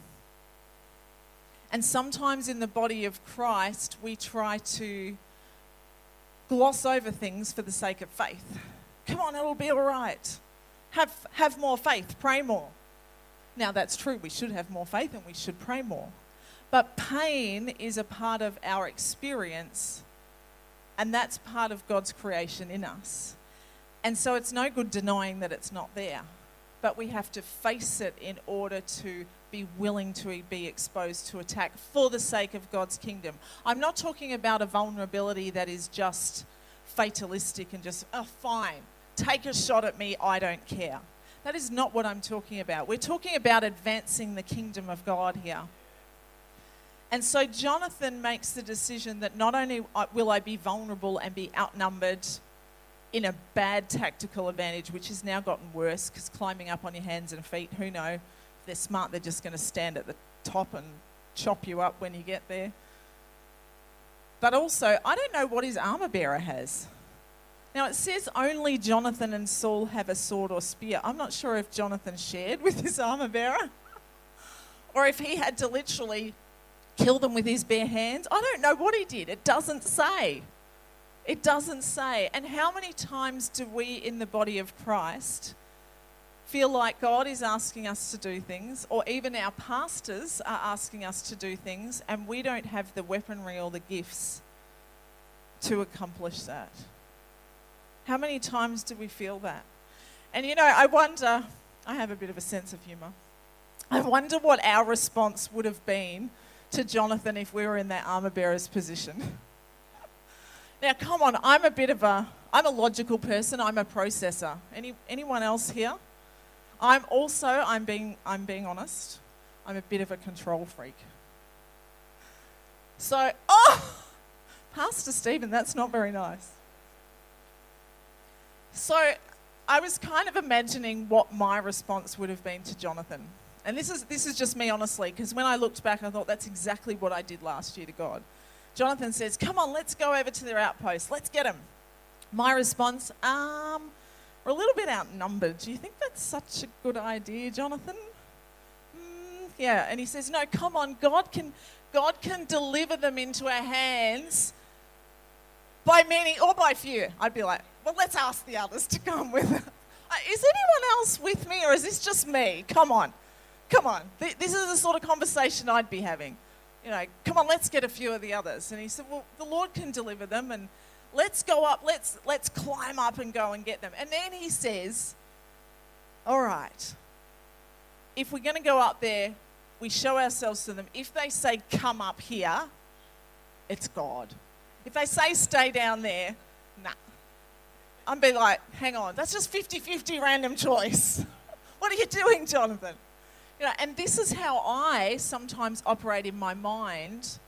And 1.73 1.85
sometimes 1.85 2.49
in 2.49 2.61
the 2.61 2.67
body 2.67 3.05
of 3.05 3.25
Christ, 3.25 3.97
we 4.03 4.17
try 4.17 4.59
to 4.59 5.17
gloss 6.49 6.87
over 6.87 7.11
things 7.11 7.53
for 7.53 7.63
the 7.63 7.73
sake 7.73 8.03
of 8.03 8.09
faith. 8.11 8.59
Come 9.07 9.21
on, 9.21 9.35
it'll 9.35 9.55
be 9.55 9.71
all 9.71 9.81
right. 9.81 10.39
Have, 10.91 11.27
have 11.33 11.59
more 11.59 11.77
faith, 11.77 12.17
pray 12.21 12.43
more. 12.43 12.69
Now, 13.57 13.73
that's 13.73 13.97
true, 13.97 14.19
we 14.23 14.31
should 14.31 14.53
have 14.53 14.71
more 14.71 14.87
faith 14.87 15.15
and 15.15 15.25
we 15.27 15.35
should 15.35 15.59
pray 15.59 15.83
more. 15.83 16.09
But 16.71 16.97
pain 16.97 17.71
is 17.79 17.97
a 17.97 18.05
part 18.05 18.43
of 18.43 18.59
our 18.63 18.89
experience, 18.89 20.03
and 20.99 21.15
that's 21.15 21.39
part 21.39 21.71
of 21.71 21.87
God's 21.87 22.13
creation 22.13 22.71
in 22.71 22.85
us. 22.85 23.37
And 24.03 24.19
so 24.19 24.35
it's 24.35 24.53
no 24.53 24.69
good 24.69 24.91
denying 24.91 25.41
that 25.41 25.53
it's 25.53 25.73
not 25.73 25.95
there, 25.95 26.23
but 26.87 26.97
we 26.97 27.09
have 27.09 27.33
to 27.33 27.43
face 27.43 28.01
it 28.01 28.15
in 28.21 28.39
order 28.47 28.81
to 28.81 29.25
be 29.51 29.67
willing 29.77 30.13
to 30.13 30.41
be 30.49 30.69
exposed 30.69 31.27
to 31.27 31.41
attack 31.41 31.77
for 31.77 32.11
the 32.11 32.21
sake 32.21 32.55
of 32.55 32.71
God's 32.71 32.97
kingdom. 32.97 33.35
I'm 33.65 33.81
not 33.81 33.97
talking 33.97 34.33
about 34.33 34.63
a 34.63 34.67
vulnerability 34.67 35.51
that 35.51 35.69
is 35.69 35.89
just 35.89 36.47
fatalistic 36.85 37.73
and 37.73 37.83
just, 37.83 38.07
oh, 38.15 38.23
fine, 38.23 38.83
take 39.17 39.47
a 39.47 39.53
shot 39.53 39.85
at 39.85 39.99
me, 39.99 40.15
I 40.23 40.39
don't 40.39 40.65
care. 40.65 41.01
That 41.43 41.57
is 41.57 41.73
not 41.73 41.93
what 41.93 42.07
I'm 42.07 42.21
talking 42.21 42.61
about. 42.61 42.87
We're 42.87 42.99
talking 42.99 43.35
about 43.35 43.65
advancing 43.65 44.37
the 44.37 44.45
kingdom 44.45 44.89
of 44.89 45.05
God 45.05 45.41
here. 45.43 45.63
And 47.11 47.25
so 47.25 47.47
Jonathan 47.47 48.23
makes 48.23 48.53
the 48.53 48.63
decision 48.63 49.19
that 49.21 49.37
not 49.37 49.57
only 49.57 49.85
uh, 49.97 50.07
will 50.15 50.31
I 50.31 50.39
be 50.39 50.57
vulnerable 50.57 51.19
and 51.19 51.35
be 51.35 51.51
outnumbered 51.59 52.25
in 53.17 53.25
a 53.25 53.35
bad 53.55 53.89
tactical 53.89 54.49
advantage, 54.49 54.91
which 54.91 55.09
has 55.09 55.25
now 55.25 55.41
gotten 55.41 55.73
worse 55.73 56.11
because 56.11 56.29
climbing 56.29 56.69
up 56.69 56.85
on 56.85 56.95
your 56.95 57.03
hands 57.03 57.33
and 57.33 57.45
feet, 57.45 57.71
who 57.79 57.91
knows? 57.91 58.21
they're 58.67 58.75
smart, 58.75 59.13
they're 59.13 59.21
just 59.21 59.43
going 59.43 59.53
to 59.53 59.59
stand 59.59 59.97
at 59.97 60.07
the 60.07 60.15
top 60.45 60.75
and 60.75 60.85
chop 61.35 61.67
you 61.67 61.81
up 61.81 61.95
when 62.01 62.15
you 62.15 62.23
get 62.23 62.43
there. 62.49 62.73
But 64.41 64.53
also, 64.53 64.99
I 65.05 65.17
don't 65.17 65.33
know 65.33 65.47
what 65.47 65.65
his 65.65 65.77
armor 65.77 66.09
bearer 66.09 66.39
has. 66.39 66.87
Now, 67.75 67.87
it 67.87 67.95
says 67.95 68.29
only 68.35 68.77
Jonathan 68.77 69.33
and 69.33 69.49
Saul 69.49 69.87
have 69.87 70.09
a 70.09 70.15
sword 70.15 70.51
or 70.51 70.61
spear. 70.61 71.01
I'm 71.05 71.17
not 71.17 71.33
sure 71.33 71.57
if 71.57 71.71
Jonathan 71.71 72.17
shared 72.17 72.61
with 72.61 72.81
his 72.81 72.99
armor 72.99 73.29
bearer 73.29 73.71
or 74.95 75.07
if 75.07 75.19
he 75.19 75.37
had 75.37 75.59
to 75.59 75.69
literally 75.69 76.35
kill 76.97 77.19
them 77.19 77.35
with 77.35 77.47
his 77.47 77.65
bare 77.65 77.87
hands. 77.87 78.27
I 78.31 78.41
don't 78.41 78.61
know 78.61 78.75
what 78.75 78.95
he 78.95 79.05
did. 79.05 79.29
It 79.29 79.45
doesn't 79.45 79.85
say. 79.85 80.43
It 81.27 81.43
doesn't 81.43 81.83
say. 81.83 82.31
And 82.33 82.47
how 82.47 82.71
many 82.73 82.93
times 82.93 83.49
do 83.49 83.67
we 83.67 83.95
in 83.95 84.19
the 84.19 84.27
body 84.27 84.59
of 84.59 84.77
Christ 84.85 85.55
feel 86.47 86.69
like 86.69 87.01
God 87.01 87.27
is 87.27 87.43
asking 87.43 87.89
us 87.89 88.13
to 88.13 88.19
do 88.19 88.41
things, 88.41 88.87
or 88.89 89.03
even 89.09 89.35
our 89.35 89.51
pastors 89.51 90.41
are 90.43 90.61
asking 90.63 91.05
us 91.05 91.23
to 91.23 91.37
do 91.37 91.57
things, 91.57 92.03
and 92.07 92.29
we 92.29 92.41
don't 92.43 92.67
have 92.67 92.95
the 92.95 93.03
weaponry 93.03 93.59
or 93.59 93.71
the 93.71 93.81
gifts 93.81 94.43
to 95.63 95.81
accomplish 95.81 96.43
that? 96.43 96.71
How 98.05 98.17
many 98.17 98.39
times 98.39 98.85
do 98.85 98.95
we 98.95 99.09
feel 99.09 99.41
that? 99.41 99.65
And 100.33 100.47
you 100.47 100.55
know, 100.55 100.65
I 100.65 100.87
wonder, 100.87 101.45
I 101.85 101.95
have 101.97 102.13
a 102.13 102.17
bit 102.17 102.31
of 102.31 102.39
a 102.39 102.41
sense 102.41 102.73
of 102.73 102.79
humour. 102.85 103.13
I 103.91 104.01
wonder 104.01 104.39
what 104.39 104.65
our 104.65 104.85
response 104.85 105.51
would 105.53 105.65
have 105.65 105.85
been 105.85 106.31
to 106.71 106.85
Jonathan 106.85 107.37
if 107.37 107.53
we 107.53 107.67
were 107.67 107.77
in 107.77 107.89
that 107.89 108.07
armour 108.07 108.31
bearer's 108.31 108.69
position. 108.69 109.39
now, 110.83 110.93
come 110.93 111.23
on, 111.23 111.37
I'm 111.43 111.65
a 111.65 111.71
bit 111.71 111.91
of 111.91 112.03
a, 112.03 112.27
I'm 112.53 112.67
a 112.67 112.71
logical 112.71 113.19
person, 113.19 113.61
I'm 113.61 113.79
a 113.79 113.85
processor. 113.85 114.57
Any, 114.75 114.95
anyone 115.09 115.43
else 115.43 115.71
here? 115.71 115.95
I'm 116.81 117.05
also, 117.09 117.47
I'm 117.47 117.85
being, 117.85 118.17
I'm 118.27 118.45
being 118.45 118.67
honest, 118.67 119.19
I'm 119.67 119.77
a 119.77 119.83
bit 119.83 120.01
of 120.01 120.11
a 120.11 120.17
control 120.17 120.67
freak. 120.67 120.97
So, 122.99 123.31
oh, 123.49 124.05
Pastor 124.75 125.13
Stephen, 125.13 125.51
that's 125.51 125.75
not 125.75 125.91
very 125.91 126.13
nice. 126.13 126.51
So, 128.73 129.15
I 129.69 129.81
was 129.81 129.99
kind 129.99 130.29
of 130.29 130.37
imagining 130.37 131.09
what 131.09 131.33
my 131.33 131.59
response 131.59 132.19
would 132.19 132.31
have 132.31 132.45
been 132.45 132.63
to 132.63 132.77
Jonathan. 132.77 133.23
And 133.65 133.77
this 133.77 133.91
is, 133.91 134.05
this 134.05 134.27
is 134.27 134.37
just 134.37 134.57
me, 134.57 134.71
honestly, 134.71 135.11
because 135.11 135.35
when 135.35 135.45
I 135.45 135.57
looked 135.57 135.83
back, 135.83 136.03
I 136.05 136.11
thought 136.11 136.29
that's 136.29 136.47
exactly 136.47 136.95
what 136.95 137.13
I 137.13 137.23
did 137.23 137.43
last 137.43 137.77
year 137.77 137.87
to 137.87 137.93
God. 137.93 138.23
Jonathan 138.77 139.11
says, 139.11 139.39
Come 139.39 139.59
on, 139.59 139.73
let's 139.73 139.95
go 139.95 140.15
over 140.15 140.31
to 140.31 140.45
their 140.45 140.59
outpost. 140.59 141.11
Let's 141.11 141.31
get 141.31 141.45
them. 141.45 141.57
My 142.31 142.53
response, 142.53 143.11
um, 143.23 143.91
we're 144.45 144.53
a 144.53 144.55
little 144.55 144.75
bit 144.75 144.89
outnumbered. 144.89 145.59
Do 145.59 145.71
you 145.73 145.79
think 145.79 145.95
that's 145.99 146.23
such 146.23 146.63
a 146.63 146.67
good 146.83 146.99
idea, 146.99 147.51
Jonathan? 147.51 147.97
Mm, 148.95 149.49
yeah. 149.59 149.87
And 149.89 149.99
he 149.99 150.05
says, 150.05 150.31
No, 150.31 150.45
come 150.53 150.77
on, 150.77 150.99
God 151.01 151.33
can, 151.33 151.55
God 151.93 152.21
can 152.21 152.45
deliver 152.45 152.99
them 152.99 153.17
into 153.17 153.47
our 153.47 153.63
hands 153.63 154.53
by 155.87 156.05
many 156.07 156.39
or 156.39 156.53
by 156.53 156.75
few. 156.75 157.09
I'd 157.19 157.33
be 157.33 157.45
like, 157.45 157.63
Well, 157.83 157.95
let's 157.97 158.15
ask 158.15 158.45
the 158.45 158.59
others 158.59 158.87
to 158.89 158.99
come 159.01 159.33
with 159.33 159.51
us. 159.51 159.63
Uh, 160.09 160.15
is 160.31 160.39
anyone 160.39 160.91
else 160.99 161.21
with 161.21 161.49
me 161.49 161.65
or 161.67 161.73
is 161.73 161.83
this 161.83 161.99
just 161.99 162.29
me? 162.29 162.65
Come 162.69 162.93
on. 162.93 163.13
Come 163.69 163.89
on. 163.89 164.03
This 164.21 164.55
is 164.55 164.69
the 164.69 164.77
sort 164.77 164.95
of 164.95 165.03
conversation 165.03 165.69
I'd 165.69 165.91
be 165.91 166.01
having. 166.01 166.37
You 166.87 166.93
know, 166.93 167.05
come 167.25 167.37
on, 167.37 167.49
let's 167.49 167.69
get 167.69 167.83
a 167.83 167.89
few 167.89 168.13
of 168.13 168.21
the 168.21 168.33
others. 168.33 168.71
And 168.71 168.81
he 168.81 168.87
said, 168.87 169.07
Well, 169.11 169.25
the 169.39 169.45
Lord 169.45 169.75
can 169.75 169.91
deliver 169.91 170.25
them 170.25 170.53
and 170.53 170.69
let's 171.13 171.43
go 171.43 171.65
up, 171.65 171.83
let's 171.85 172.17
let's 172.25 172.49
climb 172.49 173.01
up 173.01 173.19
and 173.19 173.35
go 173.35 173.55
and 173.55 173.65
get 173.65 173.81
them. 173.81 173.91
And 173.99 174.09
then 174.09 174.33
he 174.33 174.49
says, 174.49 175.17
All 176.25 176.41
right, 176.41 176.95
if 178.15 178.31
we're 178.31 178.39
going 178.39 178.55
to 178.55 178.63
go 178.63 178.79
up 178.79 179.01
there, 179.01 179.35
we 179.81 179.89
show 179.89 180.17
ourselves 180.17 180.65
to 180.67 180.75
them. 180.75 180.87
If 180.95 181.13
they 181.13 181.29
say, 181.29 181.61
Come 181.73 182.01
up 182.01 182.21
here, 182.21 182.63
it's 183.69 183.89
God. 183.89 184.33
If 184.85 184.93
they 184.93 185.07
say, 185.07 185.35
Stay 185.35 185.73
down 185.73 186.03
there, 186.03 186.37
nah. 186.85 186.91
I'd 188.07 188.21
be 188.21 188.31
like, 188.31 188.61
Hang 188.75 188.95
on, 188.95 189.17
that's 189.17 189.33
just 189.33 189.51
50 189.51 189.81
50 189.81 190.21
random 190.21 190.55
choice. 190.55 191.25
what 191.81 191.91
are 191.91 191.97
you 191.97 192.07
doing, 192.07 192.47
Jonathan? 192.47 192.95
You 193.59 193.67
know, 193.67 193.73
and 193.79 193.97
this 193.97 194.19
is 194.19 194.33
how 194.33 194.59
I 194.59 195.17
sometimes 195.17 195.83
operate 195.87 196.27
in 196.27 196.39
my 196.39 196.53
mind 196.53 197.39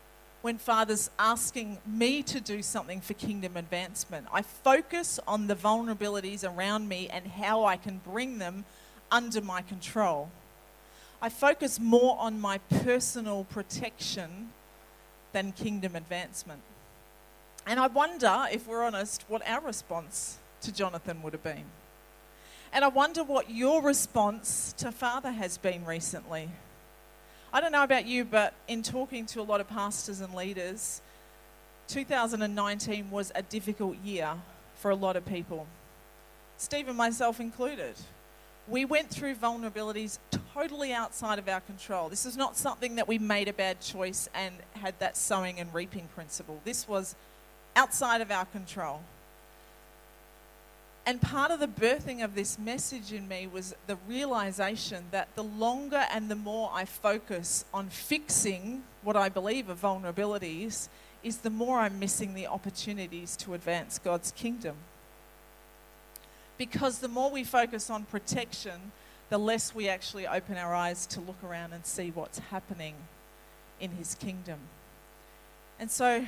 when 0.40 0.56
Father's 0.56 1.10
asking 1.18 1.78
me 1.86 2.22
to 2.22 2.40
do 2.40 2.62
something 2.62 3.00
for 3.00 3.12
kingdom 3.14 3.56
advancement. 3.56 4.26
I 4.32 4.42
focus 4.42 5.20
on 5.26 5.48
the 5.48 5.54
vulnerabilities 5.54 6.48
around 6.48 6.88
me 6.88 7.08
and 7.08 7.26
how 7.26 7.64
I 7.64 7.76
can 7.76 8.00
bring 8.04 8.38
them 8.38 8.64
under 9.10 9.42
my 9.42 9.60
control. 9.60 10.30
I 11.20 11.28
focus 11.28 11.78
more 11.80 12.16
on 12.18 12.40
my 12.40 12.58
personal 12.58 13.44
protection 13.44 14.50
than 15.32 15.52
kingdom 15.52 15.94
advancement. 15.94 16.62
And 17.66 17.78
I 17.78 17.88
wonder, 17.88 18.46
if 18.50 18.66
we're 18.66 18.84
honest, 18.84 19.24
what 19.28 19.46
our 19.46 19.60
response 19.60 20.38
to 20.62 20.72
Jonathan 20.72 21.22
would 21.22 21.34
have 21.34 21.42
been. 21.42 21.64
And 22.72 22.84
I 22.84 22.88
wonder 22.88 23.24
what 23.24 23.50
your 23.50 23.82
response 23.82 24.74
to 24.78 24.92
Father 24.92 25.32
has 25.32 25.58
been 25.58 25.84
recently. 25.84 26.48
I 27.52 27.60
don't 27.60 27.72
know 27.72 27.82
about 27.82 28.06
you, 28.06 28.24
but 28.24 28.54
in 28.68 28.82
talking 28.82 29.24
to 29.26 29.40
a 29.40 29.42
lot 29.42 29.60
of 29.60 29.68
pastors 29.68 30.20
and 30.20 30.34
leaders, 30.34 31.00
2019 31.88 33.10
was 33.10 33.32
a 33.34 33.42
difficult 33.42 33.96
year 34.04 34.34
for 34.76 34.90
a 34.90 34.94
lot 34.94 35.16
of 35.16 35.24
people, 35.24 35.66
Steve 36.56 36.88
and 36.88 36.96
myself 36.96 37.40
included. 37.40 37.94
We 38.68 38.84
went 38.84 39.08
through 39.10 39.36
vulnerabilities 39.36 40.18
totally 40.54 40.92
outside 40.92 41.38
of 41.38 41.48
our 41.48 41.60
control. 41.60 42.08
This 42.08 42.26
is 42.26 42.36
not 42.36 42.56
something 42.56 42.96
that 42.96 43.08
we 43.08 43.18
made 43.18 43.48
a 43.48 43.52
bad 43.52 43.80
choice 43.80 44.28
and 44.34 44.54
had 44.74 44.98
that 44.98 45.16
sowing 45.16 45.58
and 45.58 45.72
reaping 45.72 46.08
principle. 46.14 46.60
This 46.64 46.86
was 46.86 47.16
outside 47.74 48.20
of 48.20 48.30
our 48.30 48.44
control. 48.44 49.00
And 51.08 51.22
part 51.22 51.50
of 51.50 51.58
the 51.58 51.66
birthing 51.66 52.22
of 52.22 52.34
this 52.34 52.58
message 52.58 53.14
in 53.14 53.26
me 53.28 53.46
was 53.46 53.74
the 53.86 53.96
realization 54.06 55.04
that 55.10 55.34
the 55.36 55.42
longer 55.42 56.04
and 56.12 56.30
the 56.30 56.36
more 56.36 56.70
I 56.70 56.84
focus 56.84 57.64
on 57.72 57.88
fixing 57.88 58.82
what 59.02 59.16
I 59.16 59.30
believe 59.30 59.70
are 59.70 59.74
vulnerabilities, 59.74 60.90
is 61.22 61.38
the 61.38 61.48
more 61.48 61.78
I'm 61.78 61.98
missing 61.98 62.34
the 62.34 62.46
opportunities 62.46 63.38
to 63.38 63.54
advance 63.54 63.98
God's 63.98 64.32
kingdom. 64.32 64.76
Because 66.58 66.98
the 66.98 67.08
more 67.08 67.30
we 67.30 67.42
focus 67.42 67.88
on 67.88 68.04
protection, 68.04 68.92
the 69.30 69.38
less 69.38 69.74
we 69.74 69.88
actually 69.88 70.26
open 70.26 70.58
our 70.58 70.74
eyes 70.74 71.06
to 71.06 71.22
look 71.22 71.42
around 71.42 71.72
and 71.72 71.86
see 71.86 72.10
what's 72.10 72.40
happening 72.50 72.96
in 73.80 73.92
His 73.92 74.14
kingdom. 74.14 74.58
And 75.80 75.90
so 75.90 76.26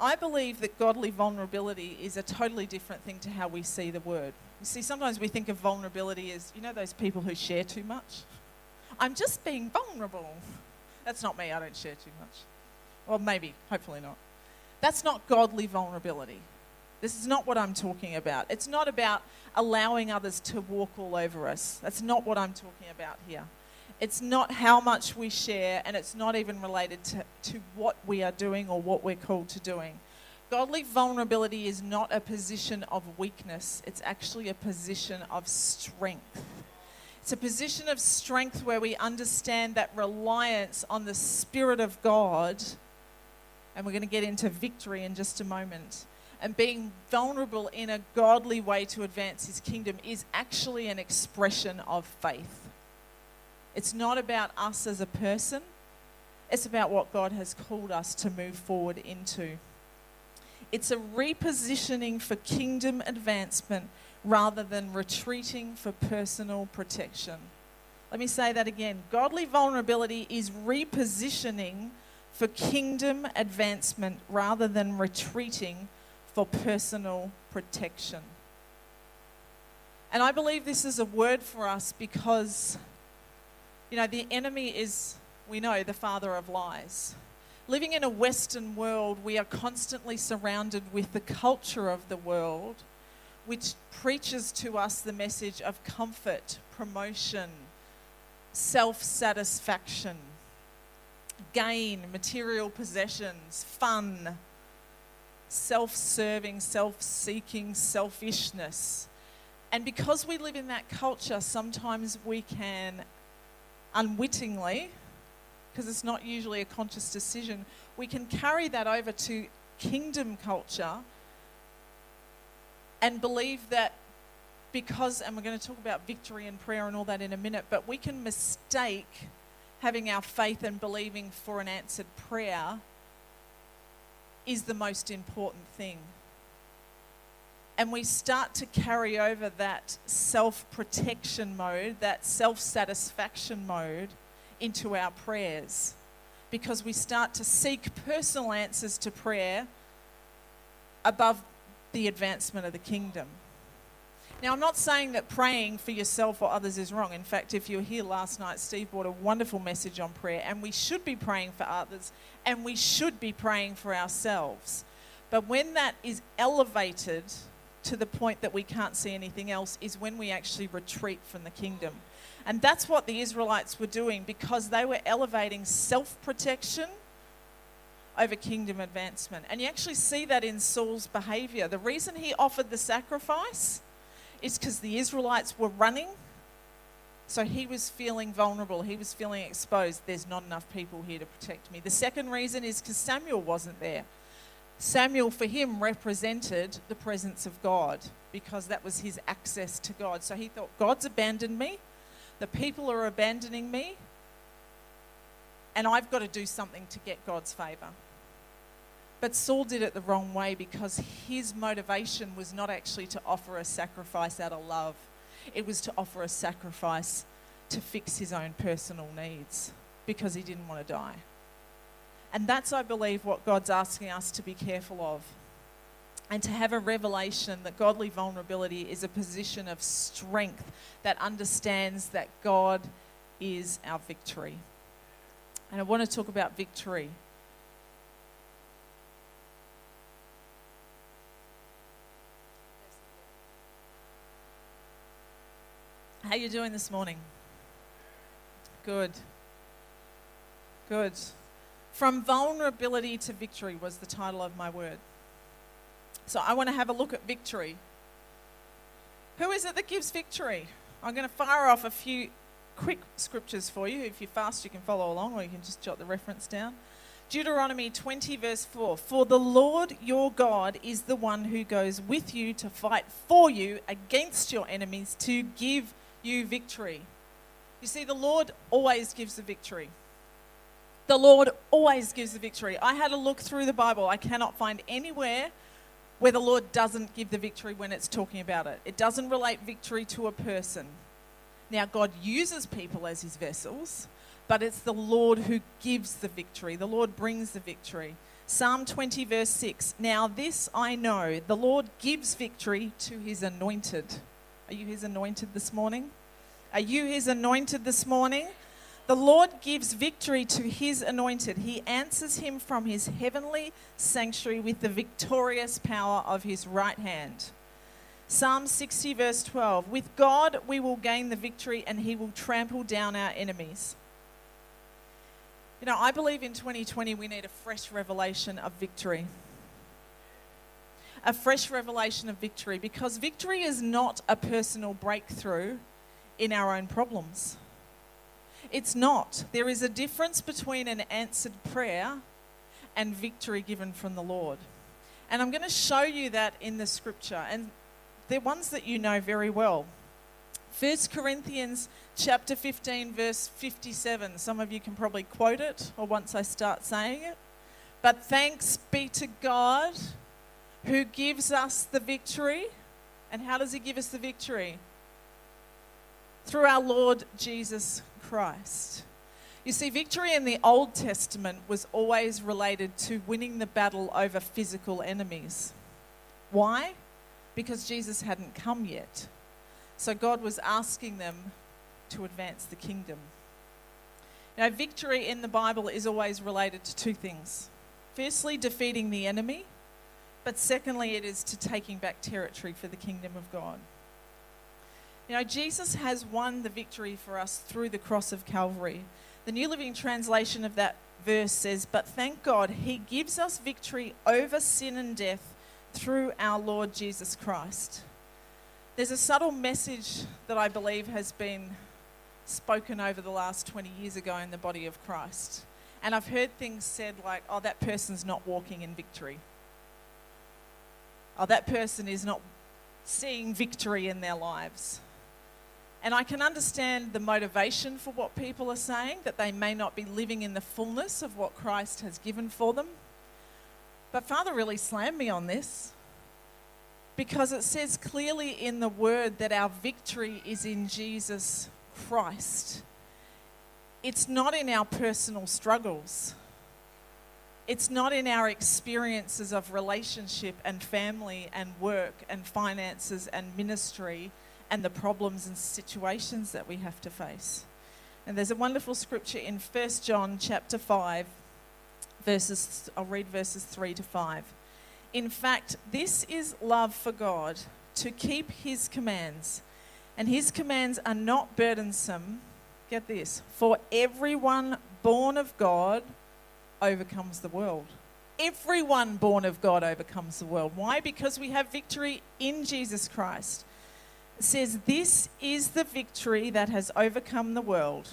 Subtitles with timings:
[0.00, 4.00] I believe that godly vulnerability is a totally different thing to how we see the
[4.00, 4.32] word.
[4.60, 7.84] You see, sometimes we think of vulnerability as, you know, those people who share too
[7.84, 8.22] much?
[8.98, 10.34] I'm just being vulnerable.
[11.04, 12.40] That's not me, I don't share too much.
[13.06, 14.16] Well, maybe, hopefully not.
[14.80, 16.40] That's not godly vulnerability.
[17.00, 18.46] This is not what I'm talking about.
[18.48, 19.22] It's not about
[19.54, 21.78] allowing others to walk all over us.
[21.82, 23.44] That's not what I'm talking about here.
[24.00, 28.22] It's not how much we share, and it's not even related to, to what we
[28.22, 30.00] are doing or what we're called to doing.
[30.50, 36.42] Godly vulnerability is not a position of weakness, it's actually a position of strength.
[37.20, 42.64] It's a position of strength where we understand that reliance on the Spirit of God,
[43.76, 46.06] and we're going to get into victory in just a moment,
[46.40, 51.80] and being vulnerable in a godly way to advance His kingdom is actually an expression
[51.80, 52.59] of faith.
[53.74, 55.62] It's not about us as a person,
[56.50, 59.58] it's about what God has called us to move forward into.
[60.72, 63.88] It's a repositioning for kingdom advancement
[64.24, 67.36] rather than retreating for personal protection.
[68.10, 69.02] Let me say that again.
[69.10, 71.90] Godly vulnerability is repositioning
[72.32, 75.88] for kingdom advancement rather than retreating
[76.34, 78.20] for personal protection.
[80.12, 82.78] And I believe this is a word for us because
[83.90, 85.16] you know, the enemy is,
[85.48, 87.14] we know, the father of lies.
[87.66, 92.76] Living in a Western world, we are constantly surrounded with the culture of the world,
[93.46, 97.50] which preaches to us the message of comfort, promotion,
[98.52, 100.16] self satisfaction,
[101.52, 104.36] gain, material possessions, fun,
[105.48, 109.08] self serving, self seeking, selfishness.
[109.72, 113.04] And because we live in that culture, sometimes we can
[113.94, 114.90] unwittingly,
[115.72, 117.64] because it's not usually a conscious decision,
[117.96, 119.46] we can carry that over to
[119.78, 120.98] kingdom culture
[123.02, 123.94] and believe that
[124.72, 127.36] because, and we're going to talk about victory and prayer and all that in a
[127.36, 129.28] minute, but we can mistake
[129.80, 132.80] having our faith and believing for an answered prayer
[134.46, 135.98] is the most important thing
[137.80, 144.10] and we start to carry over that self protection mode, that self satisfaction mode
[144.60, 145.94] into our prayers
[146.50, 149.66] because we start to seek personal answers to prayer
[151.06, 151.42] above
[151.92, 153.26] the advancement of the kingdom.
[154.42, 157.14] Now, I'm not saying that praying for yourself or others is wrong.
[157.14, 160.42] In fact, if you were here last night, Steve brought a wonderful message on prayer,
[160.44, 162.12] and we should be praying for others
[162.44, 164.84] and we should be praying for ourselves.
[165.30, 167.24] But when that is elevated
[167.84, 171.44] to the point that we can't see anything else, is when we actually retreat from
[171.44, 171.94] the kingdom.
[172.46, 176.88] And that's what the Israelites were doing because they were elevating self protection
[178.18, 179.44] over kingdom advancement.
[179.48, 181.68] And you actually see that in Saul's behavior.
[181.68, 183.80] The reason he offered the sacrifice
[184.42, 186.08] is because the Israelites were running.
[187.26, 188.82] So he was feeling vulnerable.
[188.82, 190.02] He was feeling exposed.
[190.06, 191.80] There's not enough people here to protect me.
[191.80, 194.04] The second reason is because Samuel wasn't there.
[194.80, 198.00] Samuel, for him, represented the presence of God
[198.32, 200.24] because that was his access to God.
[200.24, 201.78] So he thought, God's abandoned me.
[202.38, 203.96] The people are abandoning me.
[205.76, 207.88] And I've got to do something to get God's favor.
[209.20, 213.58] But Saul did it the wrong way because his motivation was not actually to offer
[213.58, 214.94] a sacrifice out of love,
[215.54, 217.26] it was to offer a sacrifice
[217.68, 219.74] to fix his own personal needs
[220.06, 221.16] because he didn't want to die.
[222.32, 225.22] And that's, I believe, what God's asking us to be careful of.
[226.30, 230.70] And to have a revelation that godly vulnerability is a position of strength
[231.02, 232.82] that understands that God
[233.40, 234.54] is our victory.
[235.72, 237.10] And I want to talk about victory.
[246.22, 247.16] How are you doing this morning?
[248.84, 249.10] Good.
[250.88, 251.14] Good.
[251.92, 254.98] From vulnerability to victory was the title of my word.
[256.26, 257.76] So I want to have a look at victory.
[259.38, 260.68] Who is it that gives victory?
[261.02, 262.28] I'm going to fire off a few
[262.76, 264.02] quick scriptures for you.
[264.02, 266.74] If you're fast, you can follow along, or you can just jot the reference down.
[267.30, 272.34] Deuteronomy 20, verse 4 For the Lord your God is the one who goes with
[272.34, 277.02] you to fight for you against your enemies to give you victory.
[277.80, 279.90] You see, the Lord always gives the victory.
[281.10, 282.78] The Lord always gives the victory.
[282.78, 284.08] I had a look through the Bible.
[284.08, 285.50] I cannot find anywhere
[286.20, 288.78] where the Lord doesn't give the victory when it's talking about it.
[288.84, 290.86] It doesn't relate victory to a person.
[291.68, 294.06] Now, God uses people as his vessels,
[294.46, 296.76] but it's the Lord who gives the victory.
[296.76, 298.14] The Lord brings the victory.
[298.46, 304.04] Psalm 20, verse 6 Now, this I know the Lord gives victory to his anointed.
[304.68, 306.12] Are you his anointed this morning?
[306.72, 308.46] Are you his anointed this morning?
[309.10, 311.58] The Lord gives victory to his anointed.
[311.58, 317.50] He answers him from his heavenly sanctuary with the victorious power of his right hand.
[318.28, 322.84] Psalm 60, verse 12 With God we will gain the victory and he will trample
[322.84, 323.96] down our enemies.
[325.80, 329.26] You know, I believe in 2020 we need a fresh revelation of victory
[331.24, 335.78] a fresh revelation of victory because victory is not a personal breakthrough
[336.38, 337.56] in our own problems.
[338.70, 339.44] It's not.
[339.52, 342.18] There is a difference between an answered prayer
[342.96, 344.58] and victory given from the Lord.
[345.30, 347.46] And I'm going to show you that in the scripture.
[347.50, 347.70] And
[348.28, 349.86] they're ones that you know very well.
[350.78, 354.38] 1 Corinthians chapter 15 verse 57.
[354.38, 357.36] Some of you can probably quote it or once I start saying it.
[358.02, 359.94] But thanks be to God
[360.84, 362.66] who gives us the victory.
[363.32, 364.78] And how does he give us the victory?
[366.46, 369.02] Through our Lord Jesus Christ.
[369.64, 374.38] You see, victory in the Old Testament was always related to winning the battle over
[374.38, 375.72] physical enemies.
[376.52, 376.94] Why?
[377.56, 379.26] Because Jesus hadn't come yet.
[379.96, 381.50] So God was asking them
[382.10, 383.18] to advance the kingdom.
[384.56, 387.68] Now, victory in the Bible is always related to two things.
[388.14, 389.64] Firstly, defeating the enemy,
[390.44, 393.80] but secondly, it is to taking back territory for the kingdom of God.
[395.30, 399.04] You know, Jesus has won the victory for us through the cross of Calvary.
[399.44, 404.16] The New Living Translation of that verse says, But thank God, He gives us victory
[404.26, 405.54] over sin and death
[405.92, 408.02] through our Lord Jesus Christ.
[408.96, 411.76] There's a subtle message that I believe has been
[412.44, 415.64] spoken over the last 20 years ago in the body of Christ.
[416.02, 419.38] And I've heard things said like, oh, that person's not walking in victory
[421.38, 422.40] oh, that person is not
[423.04, 425.00] seeing victory in their lives.
[426.02, 429.94] And I can understand the motivation for what people are saying, that they may not
[429.94, 432.86] be living in the fullness of what Christ has given for them.
[434.12, 435.92] But Father really slammed me on this
[437.16, 442.82] because it says clearly in the word that our victory is in Jesus Christ.
[444.02, 446.34] It's not in our personal struggles,
[447.70, 454.32] It's not in our experiences of relationship and family and work and finances and ministry
[454.70, 457.64] and the problems and situations that we have to face.
[458.26, 461.26] And there's a wonderful scripture in 1 John chapter 5
[462.24, 464.44] verses I'll read verses 3 to 5.
[465.12, 467.58] In fact, this is love for God,
[467.96, 469.62] to keep his commands.
[470.16, 472.40] And his commands are not burdensome.
[472.90, 473.42] Get this.
[473.54, 476.02] For everyone born of God
[476.80, 477.86] overcomes the world.
[478.38, 480.72] Everyone born of God overcomes the world.
[480.74, 481.00] Why?
[481.00, 483.64] Because we have victory in Jesus Christ.
[484.40, 488.08] Says, This is the victory that has overcome the world,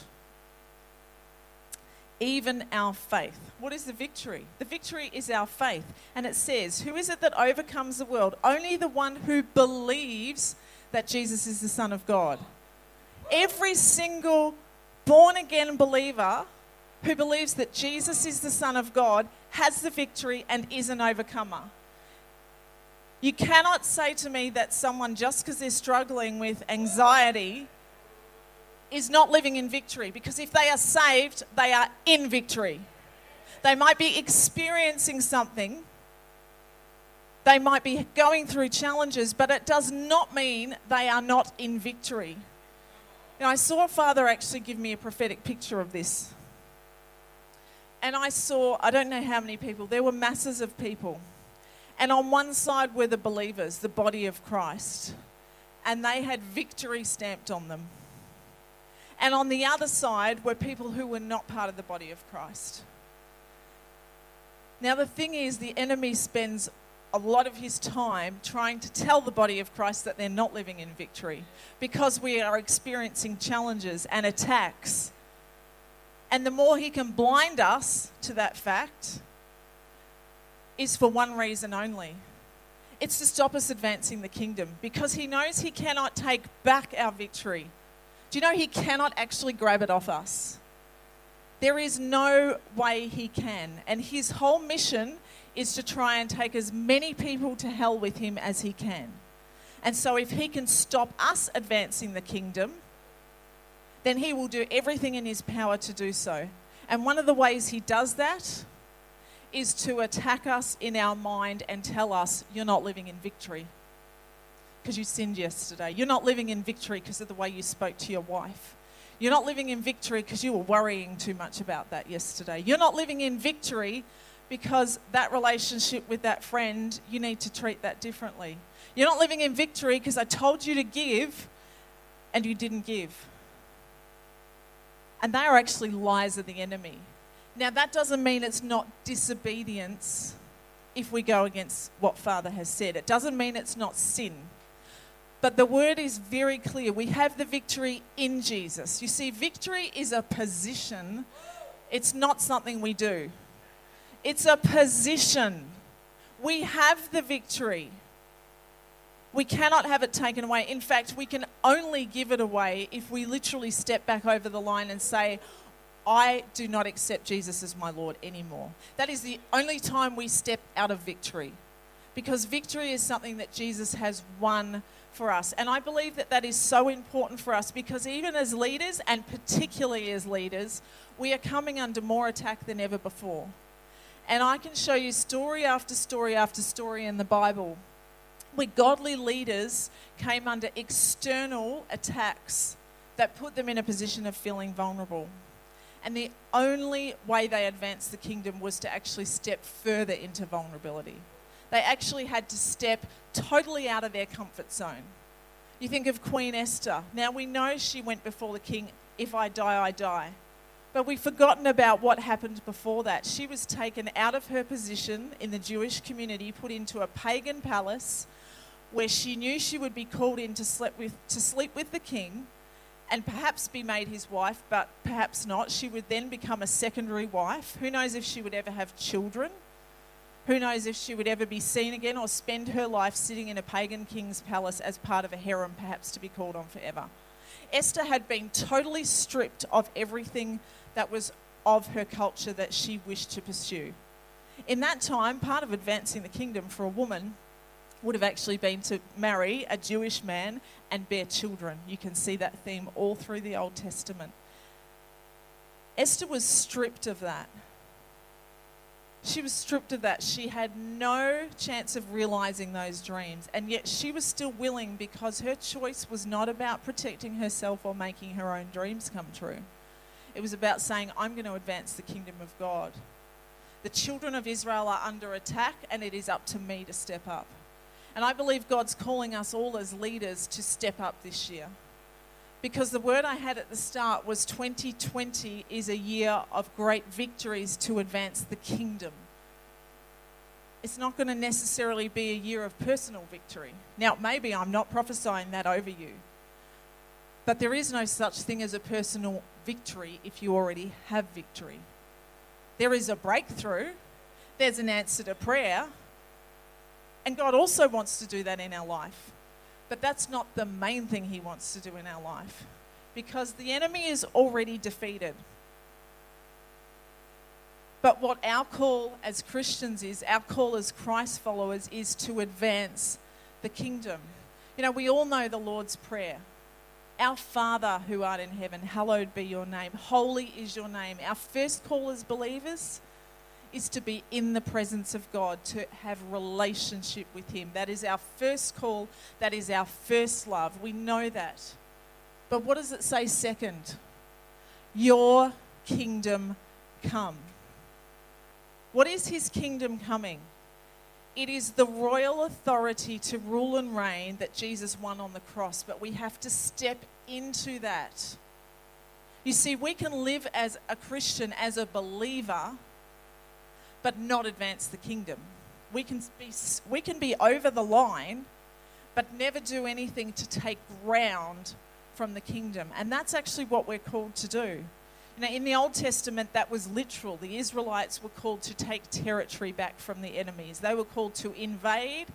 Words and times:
even 2.20 2.66
our 2.72 2.94
faith. 2.94 3.40
What 3.60 3.74
is 3.74 3.86
the 3.86 3.94
victory? 3.94 4.46
The 4.60 4.66
victory 4.66 5.10
is 5.13 5.30
our 5.30 5.48
faith. 5.48 5.86
And 6.16 6.26
it 6.26 6.36
says, 6.36 6.82
Who 6.82 6.96
is 6.96 7.10
it 7.10 7.22
that 7.22 7.38
overcomes 7.40 7.98
the 7.98 8.06
world? 8.06 8.36
Only 8.44 8.78
the 8.78 8.88
one 8.88 9.16
who 9.16 9.44
believes 9.44 10.56
that 10.92 11.08
Jesus 11.08 11.48
is 11.48 11.62
the 11.62 11.70
Son 11.70 11.94
of 11.94 12.06
God. 12.06 12.40
Every 13.32 13.76
single 13.76 14.54
born 15.06 15.38
again 15.38 15.78
believer 15.78 16.46
who 17.04 17.16
believes 17.16 17.54
that 17.56 17.74
Jesus 17.74 18.26
is 18.26 18.42
the 18.42 18.52
Son 18.52 18.76
of 18.76 18.94
God 18.94 19.28
has 19.52 19.82
the 19.82 19.90
victory 19.90 20.46
and 20.50 20.68
is 20.72 20.90
an 20.90 21.02
overcomer. 21.02 21.63
You 23.22 23.34
cannot 23.34 23.86
say 23.86 24.14
to 24.16 24.30
me 24.30 24.52
that 24.52 24.74
someone, 24.74 25.16
just 25.16 25.44
because 25.44 25.60
they're 25.60 25.70
struggling 25.70 26.40
with 26.40 26.64
anxiety, 26.70 27.68
is 28.92 29.10
not 29.10 29.30
living 29.30 29.56
in 29.56 29.68
victory 29.70 30.12
because 30.12 30.40
if 30.40 30.52
they 30.52 30.70
are 30.70 30.78
saved, 30.78 31.44
they 31.56 31.74
are 31.74 31.90
in 32.06 32.30
victory. 32.30 32.80
They 33.64 33.76
might 33.76 33.98
be 33.98 34.18
experiencing 34.18 35.22
something, 35.22 35.84
they 37.44 37.60
might 37.60 37.84
be 37.84 38.06
going 38.16 38.46
through 38.46 38.70
challenges, 38.70 39.34
but 39.34 39.50
it 39.50 39.66
does 39.66 39.92
not 39.92 40.34
mean 40.34 40.76
they 40.90 41.10
are 41.10 41.22
not 41.22 41.52
in 41.58 41.80
victory. 41.80 42.38
Now, 43.40 43.50
I 43.50 43.56
saw 43.56 43.86
a 43.86 43.88
father 43.88 44.28
actually 44.28 44.62
give 44.62 44.78
me 44.78 44.92
a 44.92 44.98
prophetic 44.98 45.44
picture 45.44 45.80
of 45.80 45.92
this 45.92 46.34
and 48.02 48.16
I 48.16 48.30
saw, 48.30 48.78
I 48.80 48.92
don't 48.92 49.10
know 49.10 49.22
how 49.22 49.42
many 49.42 49.58
people, 49.58 49.88
there 49.88 50.04
were 50.04 50.12
masses 50.12 50.62
of 50.62 50.78
people. 50.78 51.20
And 52.00 52.12
on 52.12 52.30
one 52.30 52.54
side 52.54 52.94
were 52.94 53.08
the 53.08 53.18
believers, 53.18 53.80
the 53.80 53.90
body 53.90 54.26
of 54.26 54.44
Christ, 54.46 55.16
and 55.86 56.04
they 56.04 56.22
had 56.22 56.42
victory 56.42 57.04
stamped 57.04 57.50
on 57.50 57.68
them. 57.68 57.88
And 59.20 59.34
on 59.34 59.50
the 59.50 59.66
other 59.66 59.88
side 59.88 60.44
were 60.44 60.54
people 60.54 60.92
who 60.92 61.08
were 61.08 61.20
not 61.20 61.48
part 61.48 61.70
of 61.70 61.78
the 61.78 61.84
body 61.84 62.12
of 62.12 62.24
Christ. 62.32 62.84
Now, 64.80 64.94
the 64.94 65.08
thing 65.08 65.34
is, 65.34 65.58
the 65.58 65.74
enemy 65.76 66.14
spends 66.14 66.70
a 67.14 67.18
lot 67.18 67.48
of 67.48 67.58
his 67.58 67.80
time 67.80 68.40
trying 68.44 68.80
to 68.82 68.92
tell 68.92 69.22
the 69.22 69.32
body 69.32 69.60
of 69.60 69.74
Christ 69.74 70.06
that 70.06 70.18
they're 70.18 70.30
not 70.30 70.54
living 70.54 70.80
in 70.80 70.90
victory 70.90 71.46
because 71.80 72.22
we 72.22 72.42
are 72.42 72.60
experiencing 72.60 73.38
challenges 73.38 74.06
and 74.12 74.26
attacks 74.26 75.12
and 76.30 76.46
the 76.46 76.52
more 76.52 76.78
he 76.78 76.90
can 76.90 77.12
blind 77.12 77.60
us 77.60 78.12
to 78.22 78.34
that 78.34 78.58
fact 78.58 79.20
is 80.78 80.96
for 80.96 81.10
one 81.10 81.38
reason 81.38 81.74
only 81.74 82.16
it's 83.00 83.20
to 83.20 83.26
stop 83.26 83.54
us 83.54 83.70
advancing 83.70 84.22
the 84.22 84.28
kingdom 84.28 84.70
because 84.82 85.13
he 85.13 85.28
knows 85.28 85.60
he 85.60 85.72
cannot 85.72 86.16
take 86.16 86.44
back 86.63 86.96
our 86.98 87.12
victory. 87.12 87.70
Do 88.32 88.40
you 88.40 88.42
know 88.42 88.54
he 88.54 88.68
cannot 88.68 89.13
actually 89.18 89.54
grab 89.54 89.82
it 89.82 89.90
off 89.90 90.10
us? 90.10 90.58
There 91.60 91.78
is 91.78 92.00
no 92.00 92.58
way 92.76 93.08
he 93.08 93.28
can. 93.28 93.82
And 93.88 94.02
his 94.02 94.32
whole 94.32 94.60
mission 94.60 95.18
is 95.56 95.74
to 95.74 95.84
try 95.84 96.18
and 96.18 96.30
take 96.30 96.56
as 96.56 96.72
many 96.72 97.13
people 97.13 97.56
to 97.58 97.68
hell 97.70 97.98
with 97.98 98.18
him 98.18 98.38
as 98.38 98.62
he 98.62 98.74
can. 98.74 99.12
And 99.84 99.96
so, 99.96 100.18
if 100.18 100.32
he 100.32 100.48
can 100.48 100.68
stop 100.68 101.13
us 101.20 101.50
advancing 101.54 102.13
the 102.13 102.22
kingdom, 102.22 102.74
then 104.04 104.18
he 104.18 104.34
will 104.34 104.48
do 104.48 104.66
everything 104.72 105.16
in 105.16 105.26
his 105.26 105.42
power 105.42 105.78
to 105.78 105.94
do 105.94 106.12
so. 106.13 106.50
And 106.90 107.06
one 107.06 107.18
of 107.20 107.26
the 107.26 107.34
ways 107.34 107.68
he 107.70 107.80
does 107.80 108.16
that 108.16 108.66
is 109.54 109.74
to 109.74 110.00
attack 110.00 110.46
us 110.46 110.78
in 110.80 110.96
our 110.96 111.16
mind 111.16 111.64
and 111.70 111.84
tell 111.84 112.14
us, 112.14 112.44
you're 112.54 112.66
not 112.66 112.84
living 112.84 113.08
in 113.08 113.16
victory 113.16 113.66
because 114.82 114.98
you 114.98 115.04
sinned 115.04 115.38
yesterday. 115.38 115.92
You're 115.92 116.08
not 116.08 116.24
living 116.24 116.50
in 116.50 116.64
victory 116.64 117.00
because 117.00 117.20
of 117.22 117.28
the 117.28 117.34
way 117.34 117.50
you 117.50 117.62
spoke 117.62 117.98
to 117.98 118.12
your 118.12 118.22
wife. 118.22 118.76
You're 119.20 119.32
not 119.32 119.46
living 119.46 119.70
in 119.70 119.82
victory 119.82 120.22
because 120.22 120.44
you 120.44 120.54
were 120.54 120.60
worrying 120.64 121.18
too 121.18 121.34
much 121.34 121.60
about 121.60 121.90
that 121.90 122.10
yesterday. 122.10 122.64
You're 122.66 122.78
not 122.78 122.94
living 122.94 123.22
in 123.22 123.38
victory 123.38 124.04
because 124.50 125.00
that 125.12 125.32
relationship 125.32 126.08
with 126.08 126.22
that 126.22 126.44
friend, 126.44 127.00
you 127.10 127.20
need 127.20 127.40
to 127.42 127.52
treat 127.52 127.82
that 127.82 128.00
differently. 128.00 128.58
You're 128.96 129.08
not 129.08 129.20
living 129.20 129.42
in 129.42 129.54
victory 129.54 130.00
because 130.00 130.18
I 130.18 130.24
told 130.24 130.66
you 130.66 130.76
to 130.76 130.84
give 130.84 131.50
and 132.34 132.46
you 132.46 132.56
didn't 132.56 132.86
give. 132.86 133.26
And 135.22 135.34
they 135.34 135.40
are 135.40 135.58
actually 135.58 135.90
lies 135.90 136.38
of 136.38 136.46
the 136.46 136.60
enemy. 136.62 137.00
Now, 137.58 137.72
that 137.72 137.91
doesn't 137.91 138.22
mean 138.22 138.43
it's 138.43 138.62
not 138.62 138.88
disobedience 139.04 140.36
if 140.93 141.12
we 141.12 141.22
go 141.24 141.46
against 141.46 141.91
what 142.00 142.17
Father 142.17 142.52
has 142.52 142.70
said. 142.70 142.96
It 142.96 143.06
doesn't 143.06 143.36
mean 143.36 143.56
it's 143.56 143.76
not 143.76 143.96
sin. 143.96 144.34
But 145.41 145.58
the 145.58 145.65
word 145.65 146.00
is 146.00 146.17
very 146.17 146.58
clear. 146.58 146.91
We 146.91 147.08
have 147.08 147.38
the 147.38 147.46
victory 147.46 148.04
in 148.15 148.41
Jesus. 148.41 149.02
You 149.02 149.08
see, 149.08 149.32
victory 149.32 149.91
is 149.96 150.12
a 150.12 150.22
position, 150.22 151.26
it's 151.91 152.13
not 152.13 152.41
something 152.41 152.82
we 152.82 152.93
do. 152.93 153.32
It's 154.24 154.46
a 154.46 154.58
position. 154.58 155.65
We 156.41 156.62
have 156.62 157.12
the 157.12 157.22
victory. 157.22 157.89
We 159.34 159.46
cannot 159.46 159.86
have 159.86 160.04
it 160.04 160.13
taken 160.13 160.43
away. 160.43 160.65
In 160.67 160.82
fact, 160.82 161.13
we 161.15 161.26
can 161.26 161.46
only 161.63 162.06
give 162.06 162.32
it 162.32 162.41
away 162.41 162.89
if 162.91 163.10
we 163.12 163.26
literally 163.26 163.72
step 163.72 164.06
back 164.06 164.26
over 164.26 164.50
the 164.50 164.60
line 164.60 164.89
and 164.89 165.02
say, 165.02 165.39
I 166.08 166.46
do 166.54 166.70
not 166.70 166.88
accept 166.88 167.26
Jesus 167.26 167.62
as 167.63 167.76
my 167.76 167.89
Lord 167.89 168.15
anymore. 168.24 168.72
That 168.96 169.10
is 169.10 169.22
the 169.22 169.41
only 169.52 169.78
time 169.78 170.15
we 170.15 170.30
step 170.30 170.62
out 170.78 170.89
of 170.89 171.00
victory. 171.00 171.52
Because 172.15 172.46
victory 172.46 172.91
is 172.91 173.04
something 173.04 173.38
that 173.38 173.52
Jesus 173.52 173.93
has 173.96 174.24
won 174.39 174.84
for 175.12 175.32
us. 175.32 175.54
And 175.54 175.70
I 175.70 175.82
believe 175.82 176.15
that 176.15 176.30
that 176.30 176.46
is 176.46 176.56
so 176.56 176.88
important 176.88 177.41
for 177.41 177.54
us 177.54 177.72
because 177.72 178.08
even 178.08 178.36
as 178.36 178.54
leaders, 178.54 179.02
and 179.06 179.28
particularly 179.28 180.12
as 180.12 180.26
leaders, 180.26 180.82
we 181.17 181.34
are 181.34 181.38
coming 181.38 181.78
under 181.78 182.00
more 182.00 182.30
attack 182.30 182.65
than 182.65 182.80
ever 182.80 182.98
before. 182.98 183.50
And 184.30 184.41
I 184.41 184.58
can 184.58 184.76
show 184.76 184.93
you 184.93 185.12
story 185.12 185.65
after 185.65 185.93
story 185.93 186.36
after 186.36 186.62
story 186.62 187.06
in 187.06 187.17
the 187.17 187.26
Bible 187.26 187.78
where 188.56 188.67
godly 188.76 189.15
leaders 189.15 189.91
came 190.17 190.48
under 190.48 190.70
external 190.76 191.86
attacks 191.91 192.76
that 193.17 193.36
put 193.36 193.56
them 193.56 193.70
in 193.70 193.78
a 193.78 193.84
position 193.84 194.26
of 194.26 194.36
feeling 194.36 194.74
vulnerable. 194.74 195.28
And 196.04 196.16
the 196.16 196.32
only 196.54 197.16
way 197.26 197.48
they 197.48 197.66
advanced 197.66 198.12
the 198.12 198.18
kingdom 198.18 198.60
was 198.60 198.80
to 198.80 198.94
actually 198.94 199.26
step 199.26 199.64
further 199.64 200.14
into 200.14 200.46
vulnerability. 200.46 201.18
They 201.70 201.80
actually 201.80 202.26
had 202.26 202.48
to 202.50 202.58
step 202.58 203.06
totally 203.34 203.90
out 203.90 204.04
of 204.04 204.14
their 204.14 204.26
comfort 204.26 204.72
zone. 204.72 205.04
You 205.80 205.90
think 205.90 206.08
of 206.08 206.22
Queen 206.22 206.56
Esther. 206.56 207.04
Now 207.14 207.32
we 207.32 207.46
know 207.46 207.78
she 207.78 208.02
went 208.02 208.24
before 208.24 208.54
the 208.54 208.60
king, 208.60 208.90
if 209.18 209.36
I 209.36 209.50
die, 209.50 209.82
I 209.82 209.92
die. 209.92 210.32
But 210.94 211.06
we've 211.06 211.20
forgotten 211.20 211.68
about 211.68 212.02
what 212.02 212.20
happened 212.20 212.66
before 212.66 213.04
that. 213.04 213.26
She 213.26 213.46
was 213.46 213.66
taken 213.66 214.10
out 214.16 214.34
of 214.34 214.48
her 214.48 214.64
position 214.64 215.32
in 215.40 215.52
the 215.52 215.60
Jewish 215.60 216.02
community, 216.02 216.52
put 216.52 216.72
into 216.72 217.02
a 217.02 217.08
pagan 217.08 217.62
palace, 217.62 218.26
where 218.92 219.08
she 219.08 219.36
knew 219.36 219.60
she 219.60 219.78
would 219.78 219.94
be 219.94 220.06
called 220.06 220.40
in 220.40 220.54
to 220.56 220.66
sleep 220.66 220.94
with, 220.98 221.14
to 221.28 221.42
sleep 221.42 221.76
with 221.76 221.92
the 221.92 222.00
king 222.00 222.48
and 223.10 223.26
perhaps 223.26 223.67
be 223.67 223.84
made 223.84 224.08
his 224.08 224.30
wife, 224.30 224.62
but 224.70 224.89
perhaps 225.04 225.46
not. 225.46 225.72
She 225.72 225.88
would 225.88 226.06
then 226.10 226.30
become 226.30 226.62
a 226.62 226.67
secondary 226.67 227.26
wife. 227.26 227.78
Who 227.80 227.89
knows 227.89 228.15
if 228.15 228.24
she 228.24 228.41
would 228.41 228.54
ever 228.54 228.72
have 228.72 228.96
children? 228.98 229.52
Who 230.48 230.60
knows 230.60 230.86
if 230.86 230.96
she 230.96 231.13
would 231.13 231.28
ever 231.28 231.46
be 231.46 231.60
seen 231.60 231.93
again 231.93 232.17
or 232.17 232.28
spend 232.28 232.70
her 232.70 232.88
life 232.88 233.15
sitting 233.15 233.50
in 233.50 233.58
a 233.58 233.62
pagan 233.62 234.06
king's 234.06 234.41
palace 234.41 234.80
as 234.80 234.98
part 234.98 235.26
of 235.26 235.34
a 235.34 235.38
harem, 235.38 235.76
perhaps 235.78 236.12
to 236.12 236.20
be 236.20 236.30
called 236.30 236.56
on 236.56 236.65
forever? 236.65 237.06
Esther 237.74 238.06
had 238.06 238.28
been 238.28 238.50
totally 238.50 239.04
stripped 239.04 239.65
of 239.72 239.89
everything 239.96 240.60
that 240.96 241.12
was 241.12 241.32
of 241.65 241.88
her 241.88 242.06
culture 242.06 242.54
that 242.54 242.74
she 242.74 243.02
wished 243.06 243.32
to 243.32 243.41
pursue. 243.41 243.93
In 244.67 244.80
that 244.80 245.02
time, 245.02 245.39
part 245.39 245.63
of 245.63 245.74
advancing 245.74 246.24
the 246.24 246.30
kingdom 246.30 246.70
for 246.70 246.86
a 246.86 246.89
woman 246.89 247.36
would 248.04 248.16
have 248.16 248.24
actually 248.24 248.58
been 248.58 248.82
to 248.82 249.00
marry 249.18 249.66
a 249.70 249.78
Jewish 249.78 250.24
man 250.24 250.62
and 250.92 251.08
bear 251.10 251.26
children. 251.26 251.80
You 251.88 251.98
can 251.98 252.16
see 252.16 252.36
that 252.38 252.58
theme 252.60 252.90
all 252.96 253.16
through 253.16 253.42
the 253.42 253.56
Old 253.56 253.76
Testament. 253.76 254.32
Esther 255.98 256.28
was 256.28 256.44
stripped 256.44 257.08
of 257.08 257.20
that. 257.22 257.50
She 259.24 259.42
was 259.42 259.52
stripped 259.52 259.92
of 259.92 260.02
that. 260.04 260.22
She 260.22 260.48
had 260.48 260.78
no 260.78 261.48
chance 261.58 261.96
of 261.96 262.14
realizing 262.14 262.72
those 262.72 263.02
dreams. 263.02 263.50
And 263.54 263.70
yet 263.70 263.88
she 263.88 264.12
was 264.12 264.24
still 264.24 264.52
willing 264.52 264.96
because 264.96 265.42
her 265.42 265.56
choice 265.56 266.08
was 266.10 266.26
not 266.26 266.48
about 266.48 266.86
protecting 266.86 267.36
herself 267.36 267.80
or 267.84 267.96
making 267.96 268.36
her 268.36 268.56
own 268.56 268.68
dreams 268.72 269.12
come 269.14 269.26
true. 269.34 269.58
It 270.36 270.42
was 270.42 270.54
about 270.54 270.82
saying, 270.82 271.12
I'm 271.18 271.34
going 271.34 271.46
to 271.46 271.56
advance 271.56 271.94
the 271.94 272.04
kingdom 272.04 272.36
of 272.42 272.58
God. 272.60 272.94
The 273.84 273.90
children 273.90 274.36
of 274.36 274.48
Israel 274.48 274.88
are 274.88 275.02
under 275.04 275.34
attack, 275.34 275.76
and 275.90 276.04
it 276.04 276.14
is 276.14 276.30
up 276.30 276.46
to 276.48 276.60
me 276.60 276.84
to 276.86 276.94
step 276.94 277.28
up. 277.28 277.48
And 278.18 278.26
I 278.26 278.34
believe 278.34 278.68
God's 278.68 278.96
calling 278.96 279.36
us 279.36 279.54
all 279.54 279.78
as 279.78 279.94
leaders 279.94 280.48
to 280.48 280.64
step 280.64 281.00
up 281.00 281.22
this 281.22 281.52
year. 281.52 281.68
Because 282.64 282.90
the 282.90 283.00
word 283.00 283.26
I 283.26 283.36
had 283.36 283.60
at 283.60 283.70
the 283.70 283.76
start 283.76 284.26
was 284.26 284.44
2020 284.44 285.66
is 285.70 285.88
a 285.88 285.96
year 285.96 286.42
of 286.52 286.76
great 286.76 287.06
victories 287.14 287.78
to 287.78 288.00
advance 288.00 288.42
the 288.42 288.56
kingdom. 288.56 289.12
It's 290.82 290.98
not 290.98 291.16
going 291.16 291.28
to 291.28 291.36
necessarily 291.36 292.08
be 292.08 292.32
a 292.32 292.34
year 292.34 292.66
of 292.66 292.80
personal 292.80 293.24
victory. 293.30 293.74
Now, 294.00 294.18
maybe 294.20 294.52
I'm 294.52 294.72
not 294.72 294.90
prophesying 294.90 295.52
that 295.52 295.68
over 295.68 295.92
you. 295.92 296.14
But 297.46 297.60
there 297.60 297.76
is 297.76 297.94
no 297.94 298.06
such 298.06 298.42
thing 298.42 298.64
as 298.64 298.74
a 298.74 298.80
personal 298.80 299.44
victory 299.64 300.20
if 300.24 300.42
you 300.42 300.56
already 300.56 300.92
have 301.10 301.26
victory. 301.36 301.82
There 302.80 302.96
is 302.96 303.10
a 303.10 303.16
breakthrough, 303.16 303.90
there's 304.58 304.80
an 304.80 304.90
answer 304.90 305.22
to 305.22 305.36
prayer, 305.36 305.86
and 307.28 307.36
God 307.36 307.54
also 307.54 307.90
wants 307.90 308.20
to 308.20 308.26
do 308.26 308.42
that 308.44 308.62
in 308.62 308.72
our 308.72 308.86
life. 308.86 309.34
But 309.90 310.00
that's 310.00 310.30
not 310.30 310.48
the 310.56 310.66
main 310.66 311.08
thing 311.08 311.26
He 311.26 311.42
wants 311.42 311.74
to 311.74 311.82
do 311.82 311.98
in 311.98 312.08
our 312.08 312.22
life 312.22 312.66
because 313.13 313.52
the 313.52 313.74
enemy 313.74 314.08
is 314.08 314.24
already 314.34 314.78
defeated. 314.78 315.36
But 318.02 318.22
what 318.22 318.38
our 318.46 318.63
call 318.63 319.18
as 319.26 319.42
Christians 319.42 320.04
is, 320.04 320.24
our 320.26 320.40
call 320.40 320.78
as 320.78 320.94
Christ 320.94 321.42
followers, 321.42 321.90
is 321.92 322.16
to 322.16 322.40
advance 322.40 323.20
the 323.62 323.68
kingdom. 323.68 324.22
You 324.78 324.84
know, 324.84 324.92
we 324.92 325.10
all 325.10 325.26
know 325.26 325.50
the 325.50 325.58
Lord's 325.58 325.98
Prayer. 325.98 326.38
Our 327.20 327.36
Father 327.36 328.00
who 328.08 328.24
art 328.24 328.40
in 328.40 328.52
heaven, 328.52 328.80
hallowed 328.80 329.36
be 329.36 329.44
your 329.44 329.66
name. 329.66 329.92
Holy 329.92 330.54
is 330.58 330.78
your 330.78 330.88
name. 330.88 331.18
Our 331.26 331.36
first 331.36 331.84
call 331.84 332.10
as 332.10 332.24
believers 332.24 333.02
is 333.74 333.90
to 333.90 334.02
be 334.02 334.24
in 334.32 334.54
the 334.54 334.62
presence 334.62 335.14
of 335.16 335.32
God, 335.32 335.64
to 335.66 335.86
have 336.02 336.18
relationship 336.32 337.28
with 337.34 337.50
Him. 337.52 337.72
That 337.74 337.90
is 337.90 338.04
our 338.04 338.20
first 338.38 338.76
call, 338.76 339.08
that 339.40 339.54
is 339.54 339.70
our 339.70 339.86
first 339.86 340.48
love. 340.48 340.82
We 340.82 340.92
know 340.92 341.30
that. 341.30 341.62
But 342.50 342.64
what 342.64 342.78
does 342.78 342.92
it 342.92 343.04
say 343.04 343.26
second? 343.26 343.96
Your 344.96 345.54
kingdom 345.86 346.56
come. 347.04 347.38
What 348.94 349.08
is 349.08 349.28
His 349.28 349.50
kingdom 349.50 350.00
coming? 350.00 350.40
It 351.36 351.50
is 351.50 351.72
the 351.72 351.86
royal 351.86 352.46
authority 352.46 353.20
to 353.20 353.38
rule 353.38 353.78
and 353.78 353.96
reign 353.96 354.38
that 354.38 354.56
Jesus 354.56 355.00
won 355.00 355.20
on 355.20 355.34
the 355.34 355.40
cross, 355.40 355.84
but 355.84 356.02
we 356.02 356.12
have 356.14 356.40
to 356.40 356.50
step 356.50 356.98
into 357.28 357.78
that. 357.80 358.38
You 359.44 359.54
see, 359.54 359.76
we 359.76 359.94
can 359.94 360.24
live 360.24 360.48
as 360.54 360.80
a 360.90 360.96
Christian, 360.96 361.54
as 361.54 361.78
a 361.78 361.86
believer, 361.86 362.72
but 364.04 364.18
not 364.18 364.46
advance 364.46 364.88
the 364.88 364.98
kingdom. 364.98 365.40
We 365.94 366.04
can 366.04 366.22
be, 366.40 366.52
we 366.90 367.02
can 367.02 367.20
be 367.20 367.36
over 367.40 367.70
the 367.70 367.84
line, 367.84 368.46
but 369.16 369.34
never 369.34 369.60
do 369.60 369.86
anything 369.86 370.34
to 370.34 370.48
take 370.48 370.80
ground 371.04 371.74
from 372.16 372.34
the 372.34 372.42
kingdom. 372.42 372.90
And 372.98 373.12
that's 373.12 373.34
actually 373.34 373.66
what 373.66 373.88
we're 373.88 374.00
called 374.00 374.36
to 374.36 374.48
do. 374.48 374.84
Know, 375.40 375.48
in 375.48 375.64
the 375.64 375.76
Old 375.76 375.94
Testament, 375.94 376.54
that 376.54 376.72
was 376.72 376.90
literal. 376.90 377.38
The 377.38 377.58
Israelites 377.58 378.24
were 378.24 378.30
called 378.30 378.64
to 378.64 378.74
take 378.74 379.04
territory 379.12 379.72
back 379.72 380.00
from 380.00 380.22
the 380.24 380.38
enemies. 380.38 380.80
They 380.80 380.96
were 380.96 381.06
called 381.06 381.36
to 381.36 381.54
invade 381.54 382.26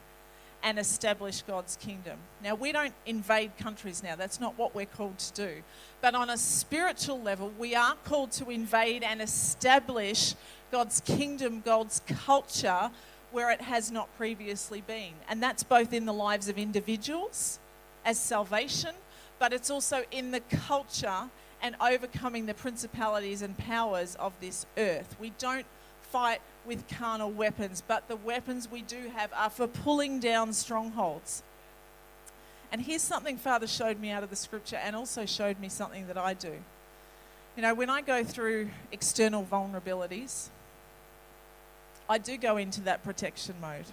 and 0.63 0.79
establish 0.79 1.43
God's 1.43 1.77
kingdom. 1.77 2.19
Now, 2.43 2.55
we 2.55 2.73
don't 2.73 2.95
invade 3.07 3.57
countries 3.59 4.03
now. 4.03 4.17
That's 4.17 4.41
not 4.41 4.57
what 4.59 4.75
we're 4.75 4.87
called 4.87 5.19
to 5.19 5.33
do. 5.33 5.63
But 6.01 6.15
on 6.15 6.31
a 6.31 6.37
spiritual 6.39 7.21
level, 7.21 7.53
we 7.59 7.75
are 7.75 7.95
called 8.05 8.33
to 8.33 8.51
invade 8.51 9.03
and 9.03 9.21
establish 9.21 10.35
God's 10.71 11.01
kingdom, 11.01 11.63
God's 11.65 12.01
culture, 12.07 12.91
where 13.33 13.51
it 13.51 13.63
has 13.63 13.91
not 13.91 14.15
previously 14.17 14.83
been. 14.83 15.15
And 15.29 15.43
that's 15.43 15.63
both 15.63 15.93
in 15.93 16.07
the 16.07 16.13
lives 16.13 16.49
of 16.49 16.59
individuals 16.59 17.59
as 18.05 18.19
salvation, 18.19 18.95
but 19.39 19.53
it's 19.53 19.71
also 19.71 20.05
in 20.11 20.31
the 20.31 20.41
culture 20.41 21.31
and 21.63 21.77
overcoming 21.81 22.47
the 22.47 22.55
principalities 22.55 23.43
and 23.43 23.57
powers 23.57 24.17
of 24.17 24.33
this 24.41 24.67
earth. 24.77 25.17
We 25.21 25.31
don't 25.39 25.67
fight 26.03 26.41
with 26.67 26.89
carnal 26.89 27.31
weapons, 27.31 27.83
but 27.87 28.09
the 28.09 28.17
weapons 28.17 28.71
we 28.71 28.83
do 28.83 29.11
have 29.15 29.33
are 29.35 29.51
for 29.51 29.67
pulling 29.67 30.21
down 30.21 30.53
strongholds. 30.53 31.43
And 32.71 32.81
here's 32.81 33.03
something 33.03 33.37
Father 33.37 33.67
showed 33.67 34.01
me 34.01 34.11
out 34.11 34.23
of 34.23 34.31
the 34.31 34.37
scripture 34.37 34.77
and 34.77 34.97
also 34.97 35.27
showed 35.27 35.61
me 35.61 35.69
something 35.69 36.07
that 36.07 36.17
I 36.17 36.35
do. 36.35 36.55
You 37.57 37.63
know, 37.63 37.75
when 37.75 37.91
I 37.91 38.01
go 38.01 38.25
through 38.25 38.71
external 38.91 39.45
vulnerabilities, 39.45 40.49
I 42.09 42.19
do 42.19 42.39
go 42.39 42.57
into 42.57 42.81
that 42.83 43.05
protection 43.05 43.57
mode. 43.61 43.85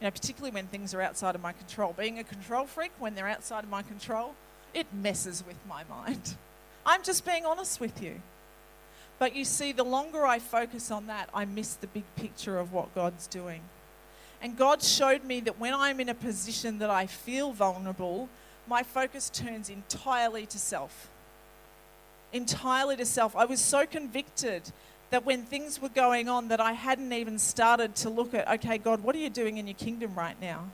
You 0.00 0.04
know, 0.04 0.10
particularly 0.10 0.52
when 0.54 0.66
things 0.66 0.94
are 0.94 1.00
outside 1.00 1.34
of 1.34 1.40
my 1.40 1.52
control. 1.52 1.94
Being 1.98 2.18
a 2.18 2.24
control 2.24 2.66
freak, 2.66 2.92
when 2.98 3.14
they're 3.14 3.28
outside 3.28 3.64
of 3.64 3.70
my 3.70 3.82
control, 3.82 4.34
it 4.72 4.86
messes 4.92 5.42
with 5.46 5.56
my 5.68 5.82
mind. 5.84 6.36
I'm 6.84 7.02
just 7.02 7.24
being 7.24 7.44
honest 7.44 7.80
with 7.80 8.00
you. 8.00 8.20
But 9.18 9.34
you 9.34 9.44
see, 9.44 9.72
the 9.72 9.84
longer 9.84 10.26
I 10.26 10.38
focus 10.38 10.90
on 10.90 11.06
that, 11.06 11.30
I 11.32 11.44
miss 11.44 11.74
the 11.74 11.86
big 11.86 12.04
picture 12.16 12.58
of 12.58 12.72
what 12.72 12.94
God's 12.94 13.26
doing. 13.26 13.62
And 14.42 14.56
God 14.56 14.82
showed 14.82 15.24
me 15.24 15.40
that 15.40 15.58
when 15.58 15.72
I'm 15.72 16.00
in 16.00 16.08
a 16.08 16.14
position 16.14 16.78
that 16.78 16.90
I 16.90 17.06
feel 17.06 17.52
vulnerable, 17.52 18.28
my 18.68 18.82
focus 18.82 19.30
turns 19.30 19.70
entirely 19.70 20.44
to 20.46 20.58
self. 20.58 21.08
Entirely 22.32 22.96
to 22.96 23.06
self. 23.06 23.34
I 23.34 23.46
was 23.46 23.60
so 23.60 23.86
convicted 23.86 24.70
that 25.10 25.24
when 25.24 25.44
things 25.44 25.80
were 25.80 25.88
going 25.88 26.28
on 26.28 26.48
that 26.48 26.60
I 26.60 26.72
hadn't 26.72 27.12
even 27.12 27.38
started 27.38 27.94
to 27.96 28.10
look 28.10 28.34
at, 28.34 28.48
okay, 28.48 28.76
God, 28.76 29.02
what 29.02 29.14
are 29.14 29.20
you 29.20 29.30
doing 29.30 29.56
in 29.56 29.66
your 29.66 29.74
kingdom 29.74 30.14
right 30.14 30.38
now? 30.40 30.64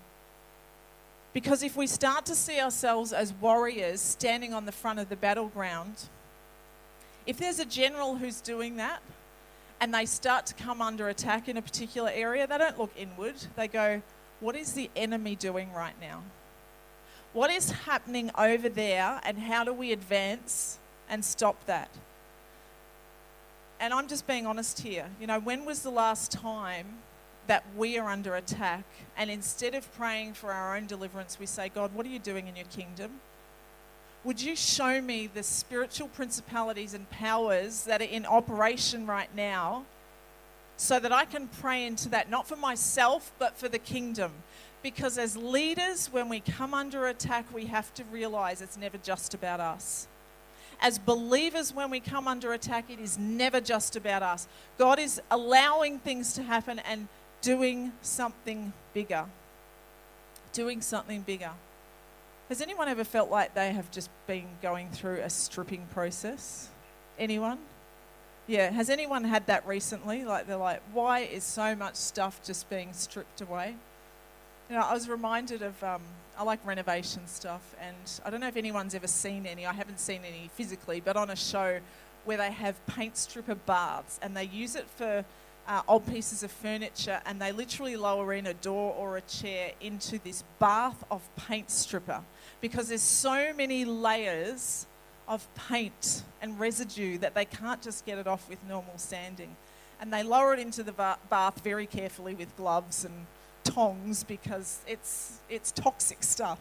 Because 1.32 1.62
if 1.62 1.76
we 1.76 1.86
start 1.86 2.26
to 2.26 2.34
see 2.34 2.60
ourselves 2.60 3.12
as 3.12 3.32
warriors 3.34 4.00
standing 4.00 4.52
on 4.52 4.66
the 4.66 4.72
front 4.72 4.98
of 4.98 5.08
the 5.08 5.16
battleground, 5.16 6.08
if 7.26 7.38
there's 7.38 7.58
a 7.58 7.64
general 7.64 8.16
who's 8.16 8.40
doing 8.40 8.76
that 8.76 9.00
and 9.80 9.92
they 9.92 10.06
start 10.06 10.46
to 10.46 10.54
come 10.54 10.80
under 10.80 11.08
attack 11.08 11.48
in 11.48 11.56
a 11.56 11.62
particular 11.62 12.10
area, 12.12 12.46
they 12.46 12.58
don't 12.58 12.78
look 12.78 12.92
inward. 12.96 13.34
They 13.56 13.68
go, 13.68 14.02
what 14.40 14.56
is 14.56 14.72
the 14.72 14.90
enemy 14.96 15.36
doing 15.36 15.72
right 15.72 15.94
now? 16.00 16.22
What 17.32 17.50
is 17.50 17.70
happening 17.70 18.30
over 18.36 18.68
there 18.68 19.20
and 19.24 19.38
how 19.38 19.64
do 19.64 19.72
we 19.72 19.92
advance 19.92 20.78
and 21.08 21.24
stop 21.24 21.64
that? 21.66 21.90
and 23.82 23.92
I'm 23.92 24.06
just 24.06 24.28
being 24.28 24.46
honest 24.46 24.78
here. 24.78 25.06
You 25.20 25.26
know, 25.26 25.40
when 25.40 25.64
was 25.64 25.82
the 25.82 25.90
last 25.90 26.30
time 26.30 26.86
that 27.48 27.64
we 27.76 27.98
are 27.98 28.08
under 28.08 28.36
attack 28.36 28.84
and 29.16 29.28
instead 29.28 29.74
of 29.74 29.92
praying 29.94 30.34
for 30.34 30.52
our 30.52 30.76
own 30.76 30.86
deliverance, 30.86 31.36
we 31.40 31.46
say, 31.46 31.68
God, 31.68 31.92
what 31.92 32.06
are 32.06 32.08
you 32.08 32.20
doing 32.20 32.46
in 32.46 32.54
your 32.54 32.66
kingdom? 32.66 33.20
Would 34.24 34.40
you 34.40 34.54
show 34.54 35.00
me 35.00 35.26
the 35.26 35.42
spiritual 35.42 36.08
principalities 36.08 36.94
and 36.94 37.08
powers 37.10 37.84
that 37.84 38.00
are 38.00 38.04
in 38.04 38.24
operation 38.24 39.06
right 39.06 39.34
now 39.34 39.84
so 40.76 40.98
that 41.00 41.12
I 41.12 41.24
can 41.24 41.48
pray 41.48 41.84
into 41.84 42.08
that, 42.10 42.30
not 42.30 42.46
for 42.46 42.56
myself, 42.56 43.32
but 43.38 43.56
for 43.56 43.68
the 43.68 43.78
kingdom? 43.78 44.32
Because 44.82 45.18
as 45.18 45.36
leaders, 45.36 46.12
when 46.12 46.28
we 46.28 46.40
come 46.40 46.74
under 46.74 47.06
attack, 47.06 47.52
we 47.52 47.66
have 47.66 47.92
to 47.94 48.04
realize 48.04 48.62
it's 48.62 48.76
never 48.76 48.98
just 48.98 49.34
about 49.34 49.60
us 49.60 50.08
as 50.82 50.98
believers, 50.98 51.72
when 51.72 51.90
we 51.90 52.00
come 52.00 52.26
under 52.26 52.52
attack, 52.52 52.90
it 52.90 52.98
is 52.98 53.16
never 53.16 53.60
just 53.60 53.94
about 53.94 54.22
us. 54.22 54.48
God 54.76 54.98
is 54.98 55.22
allowing 55.30 56.00
things 56.00 56.34
to 56.34 56.42
happen 56.42 56.80
and 56.80 57.06
doing 57.40 57.92
something 58.02 58.72
bigger. 58.92 59.26
Doing 60.52 60.80
something 60.80 61.20
bigger. 61.22 61.52
Has 62.52 62.60
anyone 62.60 62.86
ever 62.86 63.02
felt 63.02 63.30
like 63.30 63.54
they 63.54 63.72
have 63.72 63.90
just 63.90 64.10
been 64.26 64.44
going 64.60 64.90
through 64.90 65.20
a 65.22 65.30
stripping 65.30 65.86
process? 65.90 66.68
Anyone? 67.18 67.56
Yeah. 68.46 68.70
Has 68.70 68.90
anyone 68.90 69.24
had 69.24 69.46
that 69.46 69.66
recently? 69.66 70.26
Like 70.26 70.46
they're 70.46 70.58
like, 70.58 70.82
why 70.92 71.20
is 71.20 71.44
so 71.44 71.74
much 71.74 71.94
stuff 71.94 72.42
just 72.44 72.68
being 72.68 72.92
stripped 72.92 73.40
away? 73.40 73.74
You 74.68 74.76
know, 74.76 74.82
I 74.82 74.92
was 74.92 75.08
reminded 75.08 75.62
of 75.62 75.82
um, 75.82 76.02
I 76.38 76.42
like 76.42 76.58
renovation 76.66 77.22
stuff, 77.26 77.74
and 77.80 77.96
I 78.22 78.28
don't 78.28 78.40
know 78.40 78.48
if 78.48 78.58
anyone's 78.58 78.94
ever 78.94 79.06
seen 79.06 79.46
any. 79.46 79.64
I 79.64 79.72
haven't 79.72 79.98
seen 79.98 80.20
any 80.22 80.50
physically, 80.52 81.00
but 81.00 81.16
on 81.16 81.30
a 81.30 81.36
show 81.36 81.80
where 82.26 82.36
they 82.36 82.52
have 82.52 82.84
paint 82.84 83.16
stripper 83.16 83.54
baths, 83.54 84.20
and 84.20 84.36
they 84.36 84.44
use 84.44 84.76
it 84.76 84.90
for 84.90 85.24
uh, 85.66 85.82
old 85.88 86.06
pieces 86.06 86.42
of 86.42 86.50
furniture, 86.50 87.20
and 87.26 87.40
they 87.40 87.52
literally 87.52 87.96
lower 87.96 88.32
in 88.32 88.46
a 88.46 88.54
door 88.54 88.94
or 88.98 89.16
a 89.16 89.20
chair 89.22 89.72
into 89.80 90.18
this 90.18 90.44
bath 90.58 91.04
of 91.10 91.22
paint 91.36 91.70
stripper 91.70 92.20
because 92.60 92.88
there's 92.88 93.02
so 93.02 93.52
many 93.54 93.84
layers 93.84 94.86
of 95.28 95.46
paint 95.54 96.24
and 96.40 96.58
residue 96.58 97.18
that 97.18 97.34
they 97.34 97.44
can't 97.44 97.80
just 97.80 98.04
get 98.04 98.18
it 98.18 98.26
off 98.26 98.48
with 98.48 98.58
normal 98.68 98.98
sanding. 98.98 99.56
and 100.00 100.12
they 100.12 100.24
lower 100.24 100.52
it 100.52 100.58
into 100.58 100.82
the 100.82 100.90
ba- 100.90 101.18
bath 101.30 101.60
very 101.62 101.86
carefully 101.86 102.34
with 102.34 102.56
gloves 102.56 103.04
and 103.04 103.26
tongs 103.62 104.24
because 104.24 104.80
it's, 104.86 105.38
it's 105.48 105.70
toxic 105.70 106.24
stuff. 106.24 106.58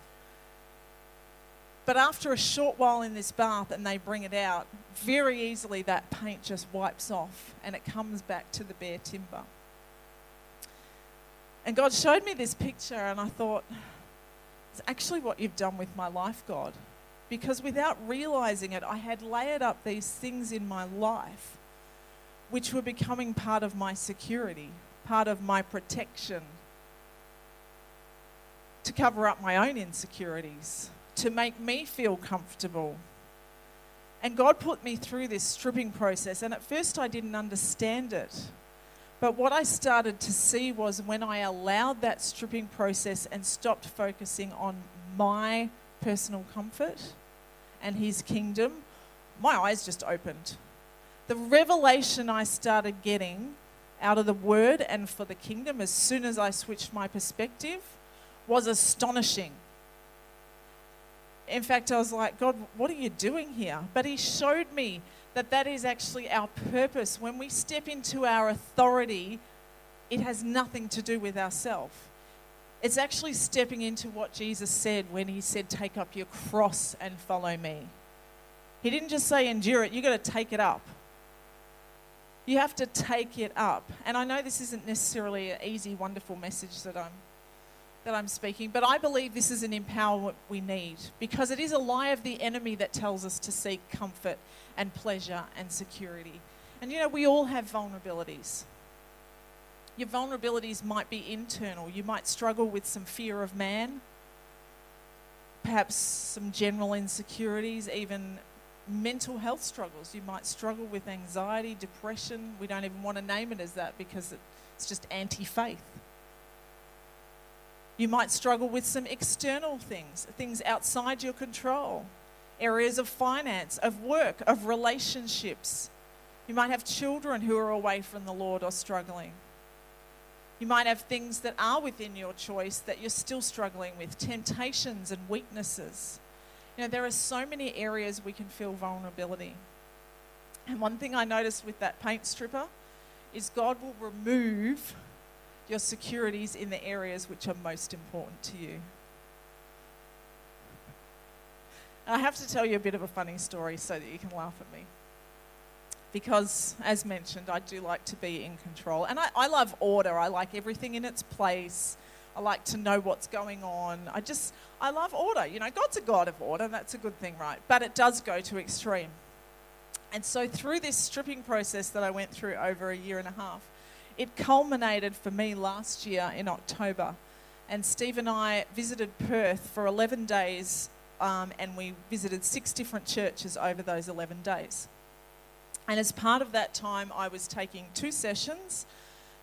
But 1.85 1.97
after 1.97 2.31
a 2.31 2.37
short 2.37 2.77
while 2.77 3.01
in 3.01 3.13
this 3.13 3.31
bath 3.31 3.71
and 3.71 3.85
they 3.85 3.97
bring 3.97 4.23
it 4.23 4.33
out, 4.33 4.67
very 4.95 5.41
easily 5.41 5.81
that 5.83 6.09
paint 6.09 6.43
just 6.43 6.67
wipes 6.71 7.09
off 7.09 7.55
and 7.63 7.75
it 7.75 7.83
comes 7.85 8.21
back 8.21 8.51
to 8.53 8.63
the 8.63 8.75
bare 8.75 8.99
timber. 8.99 9.43
And 11.65 11.75
God 11.75 11.93
showed 11.93 12.23
me 12.25 12.33
this 12.33 12.53
picture, 12.53 12.95
and 12.95 13.19
I 13.19 13.27
thought, 13.27 13.63
it's 14.71 14.81
actually 14.87 15.19
what 15.19 15.39
you've 15.39 15.55
done 15.55 15.77
with 15.77 15.95
my 15.95 16.07
life, 16.07 16.43
God. 16.47 16.73
Because 17.29 17.61
without 17.61 17.97
realizing 18.07 18.71
it, 18.71 18.83
I 18.83 18.97
had 18.97 19.21
layered 19.21 19.61
up 19.61 19.83
these 19.83 20.09
things 20.09 20.51
in 20.51 20.67
my 20.67 20.85
life 20.85 21.57
which 22.49 22.73
were 22.73 22.81
becoming 22.81 23.33
part 23.33 23.63
of 23.63 23.75
my 23.75 23.93
security, 23.93 24.69
part 25.05 25.27
of 25.27 25.41
my 25.41 25.61
protection, 25.61 26.41
to 28.83 28.91
cover 28.91 29.27
up 29.27 29.41
my 29.41 29.55
own 29.55 29.77
insecurities, 29.77 30.89
to 31.21 31.29
make 31.29 31.59
me 31.59 31.85
feel 31.85 32.17
comfortable. 32.17 32.95
And 34.23 34.35
God 34.35 34.59
put 34.59 34.83
me 34.83 34.95
through 34.95 35.27
this 35.27 35.43
stripping 35.43 35.91
process, 35.91 36.41
and 36.43 36.53
at 36.53 36.61
first 36.61 36.99
I 36.99 37.07
didn't 37.07 37.35
understand 37.35 38.13
it. 38.13 38.33
But 39.19 39.37
what 39.37 39.51
I 39.51 39.63
started 39.63 40.19
to 40.21 40.31
see 40.31 40.71
was 40.71 41.01
when 41.01 41.21
I 41.21 41.39
allowed 41.39 42.01
that 42.01 42.21
stripping 42.21 42.67
process 42.67 43.27
and 43.31 43.45
stopped 43.45 43.85
focusing 43.85 44.51
on 44.53 44.75
my 45.15 45.69
personal 46.01 46.43
comfort 46.53 46.99
and 47.83 47.95
His 47.95 48.23
kingdom, 48.23 48.71
my 49.39 49.55
eyes 49.55 49.85
just 49.85 50.03
opened. 50.03 50.57
The 51.27 51.35
revelation 51.35 52.29
I 52.29 52.43
started 52.43 53.03
getting 53.03 53.53
out 54.01 54.17
of 54.17 54.25
the 54.25 54.33
Word 54.33 54.81
and 54.81 55.07
for 55.07 55.25
the 55.25 55.35
kingdom 55.35 55.81
as 55.81 55.91
soon 55.91 56.25
as 56.25 56.39
I 56.39 56.49
switched 56.49 56.91
my 56.91 57.07
perspective 57.07 57.81
was 58.47 58.65
astonishing. 58.65 59.51
In 61.51 61.63
fact, 61.63 61.91
I 61.91 61.97
was 61.97 62.13
like, 62.13 62.39
God, 62.39 62.55
what 62.77 62.89
are 62.89 62.95
you 62.95 63.09
doing 63.09 63.53
here? 63.53 63.79
But 63.93 64.05
He 64.05 64.17
showed 64.17 64.71
me 64.73 65.01
that 65.33 65.49
that 65.51 65.67
is 65.67 65.85
actually 65.85 66.29
our 66.29 66.47
purpose. 66.71 67.19
When 67.19 67.37
we 67.37 67.49
step 67.49 67.87
into 67.87 68.25
our 68.25 68.49
authority, 68.49 69.39
it 70.09 70.21
has 70.21 70.43
nothing 70.43 70.87
to 70.89 71.01
do 71.01 71.19
with 71.19 71.37
ourselves. 71.37 71.93
It's 72.81 72.97
actually 72.97 73.33
stepping 73.33 73.81
into 73.81 74.09
what 74.09 74.33
Jesus 74.33 74.69
said 74.69 75.05
when 75.11 75.27
He 75.27 75.41
said, 75.41 75.69
Take 75.69 75.97
up 75.97 76.15
your 76.15 76.25
cross 76.49 76.95
and 76.99 77.17
follow 77.19 77.55
me. 77.57 77.87
He 78.81 78.89
didn't 78.89 79.09
just 79.09 79.27
say, 79.27 79.49
Endure 79.49 79.83
it, 79.83 79.91
you've 79.91 80.03
got 80.03 80.23
to 80.23 80.31
take 80.31 80.53
it 80.53 80.59
up. 80.59 80.81
You 82.45 82.57
have 82.57 82.75
to 82.75 82.85
take 82.87 83.37
it 83.37 83.51
up. 83.55 83.91
And 84.05 84.17
I 84.17 84.23
know 84.23 84.41
this 84.41 84.61
isn't 84.61 84.87
necessarily 84.87 85.51
an 85.51 85.59
easy, 85.63 85.95
wonderful 85.95 86.35
message 86.35 86.81
that 86.83 86.97
I'm 86.97 87.11
that 88.03 88.15
I'm 88.15 88.27
speaking, 88.27 88.71
but 88.71 88.83
I 88.83 88.97
believe 88.97 89.33
this 89.33 89.51
is 89.51 89.63
an 89.63 89.71
empowerment 89.71 90.33
we 90.49 90.59
need 90.59 90.97
because 91.19 91.51
it 91.51 91.59
is 91.59 91.71
a 91.71 91.77
lie 91.77 92.09
of 92.09 92.23
the 92.23 92.41
enemy 92.41 92.75
that 92.75 92.93
tells 92.93 93.25
us 93.25 93.37
to 93.39 93.51
seek 93.51 93.79
comfort 93.91 94.37
and 94.75 94.93
pleasure 94.93 95.43
and 95.55 95.71
security. 95.71 96.41
And 96.81 96.91
you 96.91 96.99
know, 96.99 97.07
we 97.07 97.27
all 97.27 97.45
have 97.45 97.71
vulnerabilities. 97.71 98.63
Your 99.97 100.07
vulnerabilities 100.07 100.83
might 100.83 101.09
be 101.09 101.23
internal. 101.31 101.89
You 101.89 102.03
might 102.03 102.27
struggle 102.27 102.67
with 102.67 102.87
some 102.87 103.05
fear 103.05 103.43
of 103.43 103.55
man, 103.55 104.01
perhaps 105.63 105.95
some 105.95 106.51
general 106.51 106.93
insecurities, 106.93 107.87
even 107.87 108.39
mental 108.87 109.37
health 109.37 109.61
struggles. 109.61 110.15
You 110.15 110.21
might 110.25 110.47
struggle 110.47 110.85
with 110.85 111.07
anxiety, 111.07 111.75
depression. 111.79 112.55
We 112.59 112.65
don't 112.65 112.83
even 112.83 113.03
want 113.03 113.17
to 113.17 113.23
name 113.23 113.51
it 113.51 113.59
as 113.59 113.73
that 113.73 113.95
because 113.99 114.33
it's 114.75 114.87
just 114.87 115.05
anti 115.11 115.43
faith. 115.43 115.83
You 118.01 118.07
might 118.07 118.31
struggle 118.31 118.67
with 118.67 118.83
some 118.83 119.05
external 119.05 119.77
things, 119.77 120.25
things 120.35 120.59
outside 120.65 121.21
your 121.21 121.33
control, 121.33 122.07
areas 122.59 122.97
of 122.97 123.07
finance, 123.07 123.77
of 123.77 124.01
work, 124.01 124.41
of 124.47 124.65
relationships. 124.65 125.91
You 126.47 126.55
might 126.55 126.71
have 126.71 126.83
children 126.83 127.41
who 127.41 127.55
are 127.59 127.69
away 127.69 128.01
from 128.01 128.25
the 128.25 128.33
Lord 128.33 128.63
or 128.63 128.71
struggling. 128.71 129.33
You 130.57 130.65
might 130.65 130.87
have 130.87 131.01
things 131.01 131.41
that 131.41 131.53
are 131.59 131.79
within 131.79 132.15
your 132.15 132.33
choice 132.33 132.79
that 132.79 133.01
you're 133.01 133.11
still 133.11 133.39
struggling 133.39 133.93
with, 133.99 134.17
temptations 134.17 135.11
and 135.11 135.19
weaknesses. 135.29 136.19
You 136.79 136.85
know, 136.85 136.87
there 136.87 137.05
are 137.05 137.11
so 137.11 137.45
many 137.45 137.75
areas 137.75 138.25
we 138.25 138.33
can 138.33 138.47
feel 138.47 138.73
vulnerability. 138.73 139.53
And 140.65 140.81
one 140.81 140.97
thing 140.97 141.13
I 141.13 141.23
noticed 141.23 141.67
with 141.67 141.79
that 141.81 142.01
paint 142.01 142.25
stripper 142.25 142.65
is 143.31 143.51
God 143.53 143.77
will 143.79 143.95
remove 143.99 144.95
your 145.71 145.79
securities 145.79 146.53
in 146.53 146.69
the 146.69 146.83
areas 146.83 147.29
which 147.29 147.47
are 147.47 147.55
most 147.63 147.93
important 147.93 148.43
to 148.43 148.57
you. 148.57 148.81
And 152.05 152.15
I 152.17 152.19
have 152.19 152.35
to 152.35 152.47
tell 152.47 152.65
you 152.65 152.75
a 152.75 152.79
bit 152.79 152.93
of 152.93 153.01
a 153.01 153.07
funny 153.07 153.37
story 153.37 153.77
so 153.77 153.93
that 153.97 154.07
you 154.11 154.19
can 154.19 154.35
laugh 154.35 154.53
at 154.59 154.71
me. 154.77 154.85
Because, 156.11 156.75
as 156.83 157.05
mentioned, 157.05 157.49
I 157.49 157.59
do 157.59 157.79
like 157.79 158.03
to 158.05 158.17
be 158.17 158.43
in 158.43 158.57
control. 158.57 159.05
And 159.05 159.17
I, 159.17 159.29
I 159.33 159.47
love 159.47 159.73
order, 159.79 160.19
I 160.19 160.27
like 160.27 160.53
everything 160.53 160.95
in 160.95 161.05
its 161.05 161.23
place. 161.23 161.95
I 162.35 162.41
like 162.41 162.65
to 162.65 162.77
know 162.77 162.99
what's 162.99 163.27
going 163.27 163.63
on. 163.63 164.09
I 164.13 164.19
just, 164.19 164.53
I 164.81 164.91
love 164.91 165.13
order. 165.13 165.45
You 165.45 165.59
know, 165.59 165.69
God's 165.69 165.97
a 165.97 166.01
God 166.01 166.27
of 166.27 166.41
order, 166.41 166.67
that's 166.67 166.93
a 166.93 166.97
good 166.97 167.17
thing, 167.19 167.37
right? 167.39 167.59
But 167.69 167.81
it 167.81 167.95
does 167.95 168.19
go 168.19 168.41
to 168.41 168.57
extreme. 168.57 169.09
And 170.13 170.25
so, 170.25 170.49
through 170.49 170.81
this 170.81 170.97
stripping 170.97 171.43
process 171.43 171.89
that 171.89 172.03
I 172.03 172.11
went 172.11 172.31
through 172.31 172.55
over 172.55 172.91
a 172.91 172.97
year 172.97 173.19
and 173.19 173.27
a 173.27 173.31
half, 173.31 173.61
it 174.17 174.35
culminated 174.35 175.15
for 175.15 175.31
me 175.31 175.55
last 175.55 176.05
year 176.05 176.31
in 176.35 176.47
October. 176.47 177.15
And 177.69 177.85
Steve 177.85 178.17
and 178.17 178.29
I 178.29 178.65
visited 178.75 179.17
Perth 179.17 179.69
for 179.69 179.85
11 179.85 180.25
days, 180.25 180.89
um, 181.19 181.51
and 181.57 181.77
we 181.77 181.93
visited 182.09 182.43
six 182.43 182.73
different 182.73 183.05
churches 183.05 183.57
over 183.57 183.81
those 183.81 184.09
11 184.09 184.41
days. 184.41 184.87
And 185.87 185.99
as 185.99 186.11
part 186.11 186.41
of 186.41 186.51
that 186.51 186.73
time, 186.73 187.11
I 187.15 187.27
was 187.27 187.47
taking 187.47 187.85
two 187.93 188.11
sessions 188.11 188.85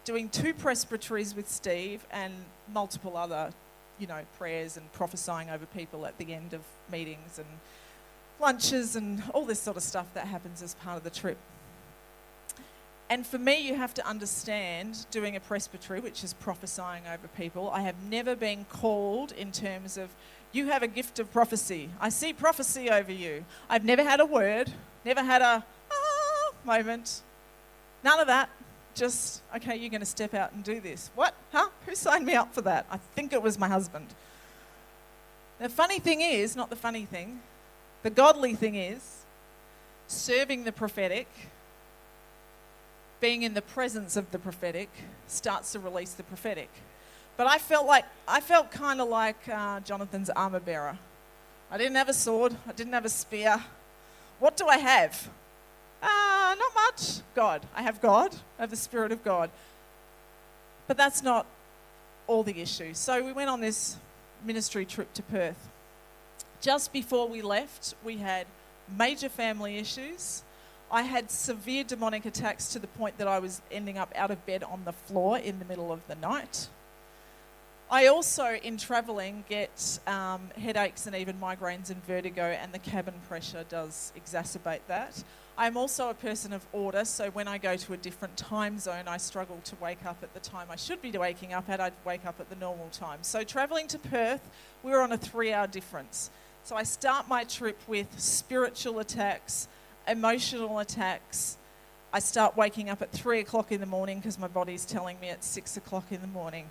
doing 0.04 0.30
two 0.30 0.54
presbyteries 0.54 1.34
with 1.34 1.50
Steve 1.50 2.06
and 2.10 2.32
multiple 2.72 3.16
other, 3.16 3.50
you 3.98 4.06
know, 4.06 4.20
prayers 4.38 4.78
and 4.78 4.90
prophesying 4.94 5.50
over 5.50 5.66
people 5.66 6.06
at 6.06 6.16
the 6.16 6.32
end 6.32 6.54
of 6.54 6.62
meetings 6.90 7.38
and 7.38 7.46
lunches 8.40 8.96
and 8.96 9.22
all 9.34 9.44
this 9.44 9.60
sort 9.60 9.76
of 9.76 9.82
stuff 9.82 10.06
that 10.14 10.26
happens 10.26 10.62
as 10.62 10.74
part 10.76 10.96
of 10.96 11.04
the 11.04 11.10
trip. 11.10 11.36
And 13.10 13.26
for 13.26 13.38
me, 13.38 13.66
you 13.66 13.74
have 13.74 13.94
to 13.94 14.06
understand 14.06 15.06
doing 15.10 15.34
a 15.34 15.40
presbytery, 15.40 16.00
which 16.00 16.22
is 16.22 16.34
prophesying 16.34 17.04
over 17.06 17.26
people. 17.28 17.70
I 17.70 17.80
have 17.80 17.96
never 18.10 18.36
been 18.36 18.66
called 18.66 19.32
in 19.32 19.50
terms 19.50 19.96
of, 19.96 20.10
you 20.52 20.66
have 20.66 20.82
a 20.82 20.88
gift 20.88 21.18
of 21.18 21.32
prophecy. 21.32 21.88
I 22.00 22.10
see 22.10 22.32
prophecy 22.32 22.90
over 22.90 23.12
you. 23.12 23.44
I've 23.70 23.84
never 23.84 24.04
had 24.04 24.20
a 24.20 24.26
word, 24.26 24.70
never 25.04 25.22
had 25.22 25.40
a 25.40 25.64
ah 25.90 26.50
moment. 26.64 27.22
None 28.04 28.20
of 28.20 28.26
that 28.26 28.50
just, 28.94 29.42
okay, 29.56 29.76
you're 29.76 29.90
going 29.90 30.00
to 30.00 30.06
step 30.06 30.34
out 30.34 30.52
and 30.52 30.62
do 30.62 30.80
this. 30.80 31.10
What? 31.14 31.34
Huh? 31.52 31.68
Who 31.86 31.94
signed 31.94 32.26
me 32.26 32.34
up 32.34 32.52
for 32.52 32.62
that? 32.62 32.84
I 32.90 32.98
think 33.14 33.32
it 33.32 33.42
was 33.42 33.58
my 33.58 33.68
husband. 33.68 34.08
The 35.60 35.68
funny 35.68 35.98
thing 35.98 36.20
is, 36.20 36.54
not 36.54 36.68
the 36.68 36.76
funny 36.76 37.04
thing, 37.04 37.40
the 38.02 38.10
godly 38.10 38.54
thing 38.54 38.74
is, 38.74 39.24
serving 40.08 40.64
the 40.64 40.72
prophetic, 40.72 41.28
being 43.20 43.42
in 43.42 43.54
the 43.54 43.62
presence 43.62 44.16
of 44.16 44.30
the 44.30 44.38
prophetic, 44.38 44.88
starts 45.26 45.72
to 45.72 45.78
release 45.78 46.12
the 46.12 46.22
prophetic. 46.22 46.70
But 47.36 47.46
I 47.46 47.58
felt 47.58 47.86
like, 47.86 48.04
I 48.26 48.40
felt 48.40 48.70
kind 48.70 49.00
of 49.00 49.08
like 49.08 49.36
uh, 49.48 49.80
Jonathan's 49.80 50.30
armor 50.30 50.60
bearer. 50.60 50.98
I 51.70 51.78
didn't 51.78 51.96
have 51.96 52.08
a 52.08 52.14
sword, 52.14 52.56
I 52.66 52.72
didn't 52.72 52.92
have 52.92 53.04
a 53.04 53.10
spear. 53.10 53.62
What 54.38 54.56
do 54.56 54.66
I 54.66 54.78
have? 54.78 55.28
Uh, 56.02 56.54
not 56.58 56.74
much. 56.74 57.20
God. 57.34 57.66
I 57.74 57.82
have 57.82 58.00
God. 58.00 58.34
I 58.58 58.62
have 58.62 58.70
the 58.70 58.76
Spirit 58.76 59.10
of 59.10 59.24
God. 59.24 59.50
But 60.86 60.96
that's 60.96 61.22
not 61.22 61.46
all 62.26 62.42
the 62.42 62.60
issue. 62.60 62.94
So 62.94 63.22
we 63.22 63.32
went 63.32 63.50
on 63.50 63.60
this 63.60 63.96
ministry 64.44 64.84
trip 64.84 65.12
to 65.14 65.22
Perth. 65.22 65.68
Just 66.60 66.92
before 66.92 67.28
we 67.28 67.42
left, 67.42 67.94
we 68.04 68.18
had 68.18 68.46
major 68.96 69.28
family 69.28 69.78
issues. 69.78 70.42
I 70.90 71.02
had 71.02 71.30
severe 71.30 71.84
demonic 71.84 72.24
attacks 72.24 72.68
to 72.72 72.78
the 72.78 72.86
point 72.86 73.18
that 73.18 73.28
I 73.28 73.38
was 73.38 73.60
ending 73.70 73.98
up 73.98 74.12
out 74.16 74.30
of 74.30 74.44
bed 74.46 74.62
on 74.62 74.84
the 74.84 74.92
floor 74.92 75.38
in 75.38 75.58
the 75.58 75.64
middle 75.64 75.92
of 75.92 76.00
the 76.08 76.14
night. 76.14 76.68
I 77.90 78.06
also, 78.06 78.58
in 78.62 78.76
travelling, 78.76 79.44
get 79.48 79.98
um, 80.06 80.50
headaches 80.60 81.06
and 81.06 81.16
even 81.16 81.40
migraines 81.40 81.90
and 81.90 82.04
vertigo, 82.04 82.42
and 82.42 82.72
the 82.72 82.78
cabin 82.78 83.14
pressure 83.28 83.64
does 83.70 84.12
exacerbate 84.14 84.80
that. 84.88 85.22
I'm 85.56 85.76
also 85.76 86.10
a 86.10 86.14
person 86.14 86.52
of 86.52 86.66
order, 86.72 87.04
so 87.06 87.30
when 87.30 87.48
I 87.48 87.56
go 87.56 87.76
to 87.76 87.92
a 87.94 87.96
different 87.96 88.36
time 88.36 88.78
zone, 88.78 89.08
I 89.08 89.16
struggle 89.16 89.58
to 89.64 89.76
wake 89.80 90.04
up 90.04 90.18
at 90.22 90.34
the 90.34 90.40
time 90.40 90.68
I 90.70 90.76
should 90.76 91.00
be 91.00 91.10
waking 91.12 91.54
up 91.54 91.68
at. 91.70 91.80
I'd 91.80 91.94
wake 92.04 92.26
up 92.26 92.38
at 92.40 92.50
the 92.50 92.56
normal 92.56 92.88
time. 92.92 93.20
So, 93.22 93.42
travelling 93.42 93.88
to 93.88 93.98
Perth, 93.98 94.48
we 94.82 94.92
were 94.92 95.00
on 95.00 95.12
a 95.12 95.18
three 95.18 95.52
hour 95.52 95.66
difference. 95.66 96.30
So, 96.64 96.76
I 96.76 96.82
start 96.82 97.26
my 97.26 97.44
trip 97.44 97.80
with 97.88 98.20
spiritual 98.20 98.98
attacks, 98.98 99.66
emotional 100.08 100.78
attacks, 100.78 101.58
I 102.12 102.20
start 102.20 102.56
waking 102.56 102.88
up 102.88 103.02
at 103.02 103.12
three 103.12 103.40
o'clock 103.40 103.70
in 103.70 103.80
the 103.80 103.86
morning 103.86 104.18
because 104.18 104.38
my 104.38 104.48
body's 104.48 104.84
telling 104.84 105.20
me 105.20 105.28
it's 105.28 105.46
six 105.46 105.76
o'clock 105.76 106.06
in 106.10 106.20
the 106.20 106.26
morning. 106.26 106.70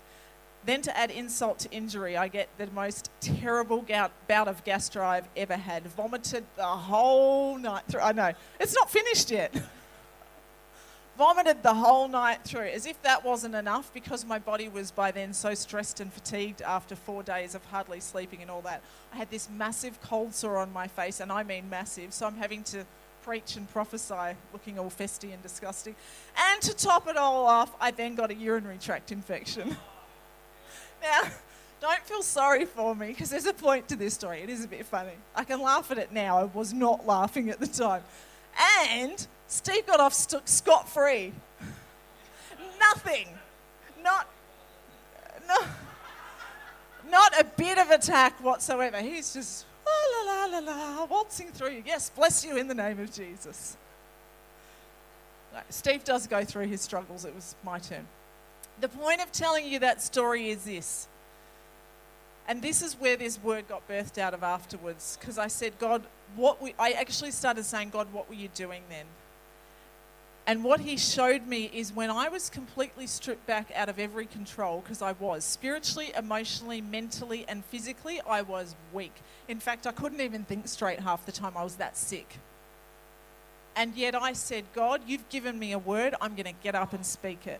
Then, 0.65 0.81
to 0.81 0.97
add 0.97 1.11
insult 1.11 1.59
to 1.59 1.71
injury, 1.71 2.17
I 2.17 2.27
get 2.27 2.49
the 2.57 2.67
most 2.71 3.09
terrible 3.21 3.81
gout, 3.81 4.11
bout 4.27 4.47
of 4.47 4.63
gastro 4.65 5.05
I've 5.05 5.29
ever 5.37 5.55
had. 5.55 5.87
Vomited 5.87 6.43
the 6.57 6.63
whole 6.63 7.57
night 7.57 7.83
through. 7.87 8.01
I 8.01 8.11
know, 8.11 8.33
it's 8.59 8.75
not 8.75 8.89
finished 8.89 9.31
yet. 9.31 9.55
Vomited 11.17 11.63
the 11.63 11.73
whole 11.73 12.07
night 12.07 12.43
through, 12.43 12.67
as 12.67 12.85
if 12.85 13.01
that 13.03 13.23
wasn't 13.23 13.55
enough 13.55 13.93
because 13.93 14.25
my 14.25 14.39
body 14.39 14.67
was 14.67 14.91
by 14.91 15.11
then 15.11 15.33
so 15.33 15.53
stressed 15.53 15.99
and 15.99 16.11
fatigued 16.11 16.61
after 16.61 16.95
four 16.95 17.23
days 17.23 17.55
of 17.55 17.63
hardly 17.65 17.99
sleeping 17.99 18.41
and 18.41 18.51
all 18.51 18.61
that. 18.61 18.83
I 19.13 19.17
had 19.17 19.31
this 19.31 19.49
massive 19.49 20.01
cold 20.01 20.35
sore 20.35 20.57
on 20.57 20.73
my 20.73 20.87
face, 20.87 21.19
and 21.19 21.31
I 21.31 21.43
mean 21.43 21.69
massive, 21.69 22.13
so 22.13 22.27
I'm 22.27 22.35
having 22.35 22.63
to 22.65 22.85
preach 23.27 23.57
and 23.57 23.69
prophesy 23.69 24.37
looking 24.53 24.79
all 24.79 24.89
festy 24.89 25.33
and 25.33 25.43
disgusting. 25.43 25.93
And 26.37 26.61
to 26.61 26.73
top 26.73 27.09
it 27.09 27.17
all 27.17 27.45
off, 27.45 27.75
I 27.77 27.91
then 27.91 28.15
got 28.15 28.31
a 28.31 28.33
urinary 28.33 28.77
tract 28.77 29.11
infection. 29.11 29.75
now, 31.01 31.29
don't 31.81 31.99
feel 32.03 32.23
sorry 32.23 32.63
for 32.63 32.95
me 32.95 33.07
because 33.07 33.29
there's 33.29 33.45
a 33.45 33.53
point 33.53 33.89
to 33.89 33.97
this 33.97 34.13
story. 34.13 34.39
It 34.39 34.49
is 34.49 34.63
a 34.63 34.67
bit 34.69 34.85
funny. 34.85 35.11
I 35.35 35.43
can 35.43 35.61
laugh 35.61 35.91
at 35.91 35.97
it 35.97 36.13
now. 36.13 36.37
I 36.37 36.45
was 36.45 36.71
not 36.71 37.05
laughing 37.05 37.49
at 37.49 37.59
the 37.59 37.67
time. 37.67 38.01
And 38.91 39.27
Steve 39.47 39.85
got 39.85 39.99
off 39.99 40.13
st- 40.13 40.47
scot 40.47 40.87
free. 40.87 41.33
Nothing. 42.79 43.27
Not, 44.01 44.29
no, 45.45 45.57
not 47.11 47.37
a 47.37 47.43
bit 47.43 47.77
of 47.77 47.91
attack 47.91 48.41
whatsoever. 48.41 48.99
He's 49.01 49.33
just 49.33 49.65
la 49.87 50.33
la 50.33 50.45
la 50.45 50.59
la 50.59 50.99
la, 50.99 51.05
waltzing 51.05 51.49
through. 51.49 51.71
You. 51.71 51.83
Yes, 51.85 52.09
bless 52.09 52.45
you 52.45 52.57
in 52.57 52.67
the 52.67 52.75
name 52.75 52.99
of 52.99 53.11
Jesus. 53.11 53.77
Steve 55.69 56.03
does 56.03 56.27
go 56.27 56.43
through 56.43 56.67
his 56.67 56.81
struggles. 56.81 57.25
It 57.25 57.33
was 57.33 57.55
my 57.63 57.79
turn. 57.79 58.05
The 58.79 58.89
point 58.89 59.21
of 59.21 59.31
telling 59.31 59.65
you 59.65 59.79
that 59.79 60.01
story 60.01 60.49
is 60.49 60.65
this. 60.65 61.07
And 62.47 62.61
this 62.61 62.81
is 62.81 62.93
where 62.93 63.17
this 63.17 63.41
word 63.41 63.67
got 63.67 63.87
birthed 63.87 64.17
out 64.17 64.33
of 64.33 64.43
afterwards. 64.43 65.17
Because 65.19 65.37
I 65.37 65.47
said, 65.47 65.77
God, 65.79 66.03
what 66.35 66.61
we, 66.61 66.73
I 66.79 66.91
actually 66.91 67.31
started 67.31 67.65
saying, 67.65 67.89
God, 67.89 68.07
what 68.13 68.29
were 68.29 68.35
you 68.35 68.49
doing 68.49 68.83
then? 68.89 69.05
And 70.47 70.63
what 70.63 70.79
he 70.79 70.95
showed 70.95 71.45
me 71.45 71.69
is 71.73 71.91
when 71.91 72.09
I 72.09 72.29
was 72.29 72.49
completely 72.49 73.05
stripped 73.05 73.45
back 73.45 73.69
out 73.75 73.89
of 73.89 73.99
every 73.99 74.25
control, 74.25 74.79
because 74.79 75.01
I 75.01 75.11
was 75.11 75.43
spiritually, 75.43 76.13
emotionally, 76.17 76.79
mentally, 76.79 77.43
and 77.49 77.65
physically, 77.65 78.21
I 78.21 78.43
was 78.43 78.73
weak. 78.93 79.13
In 79.49 79.59
fact, 79.59 79.85
I 79.85 79.91
couldn't 79.91 80.21
even 80.21 80.45
think 80.45 80.69
straight 80.69 81.01
half 81.01 81.25
the 81.25 81.33
time. 81.33 81.57
I 81.57 81.65
was 81.65 81.75
that 81.75 81.97
sick. 81.97 82.39
And 83.75 83.93
yet 83.95 84.15
I 84.15 84.31
said, 84.31 84.63
God, 84.73 85.01
you've 85.05 85.27
given 85.27 85.59
me 85.59 85.73
a 85.73 85.77
word. 85.77 86.15
I'm 86.21 86.33
going 86.33 86.45
to 86.45 86.63
get 86.63 86.75
up 86.75 86.93
and 86.93 87.05
speak 87.05 87.45
it. 87.45 87.59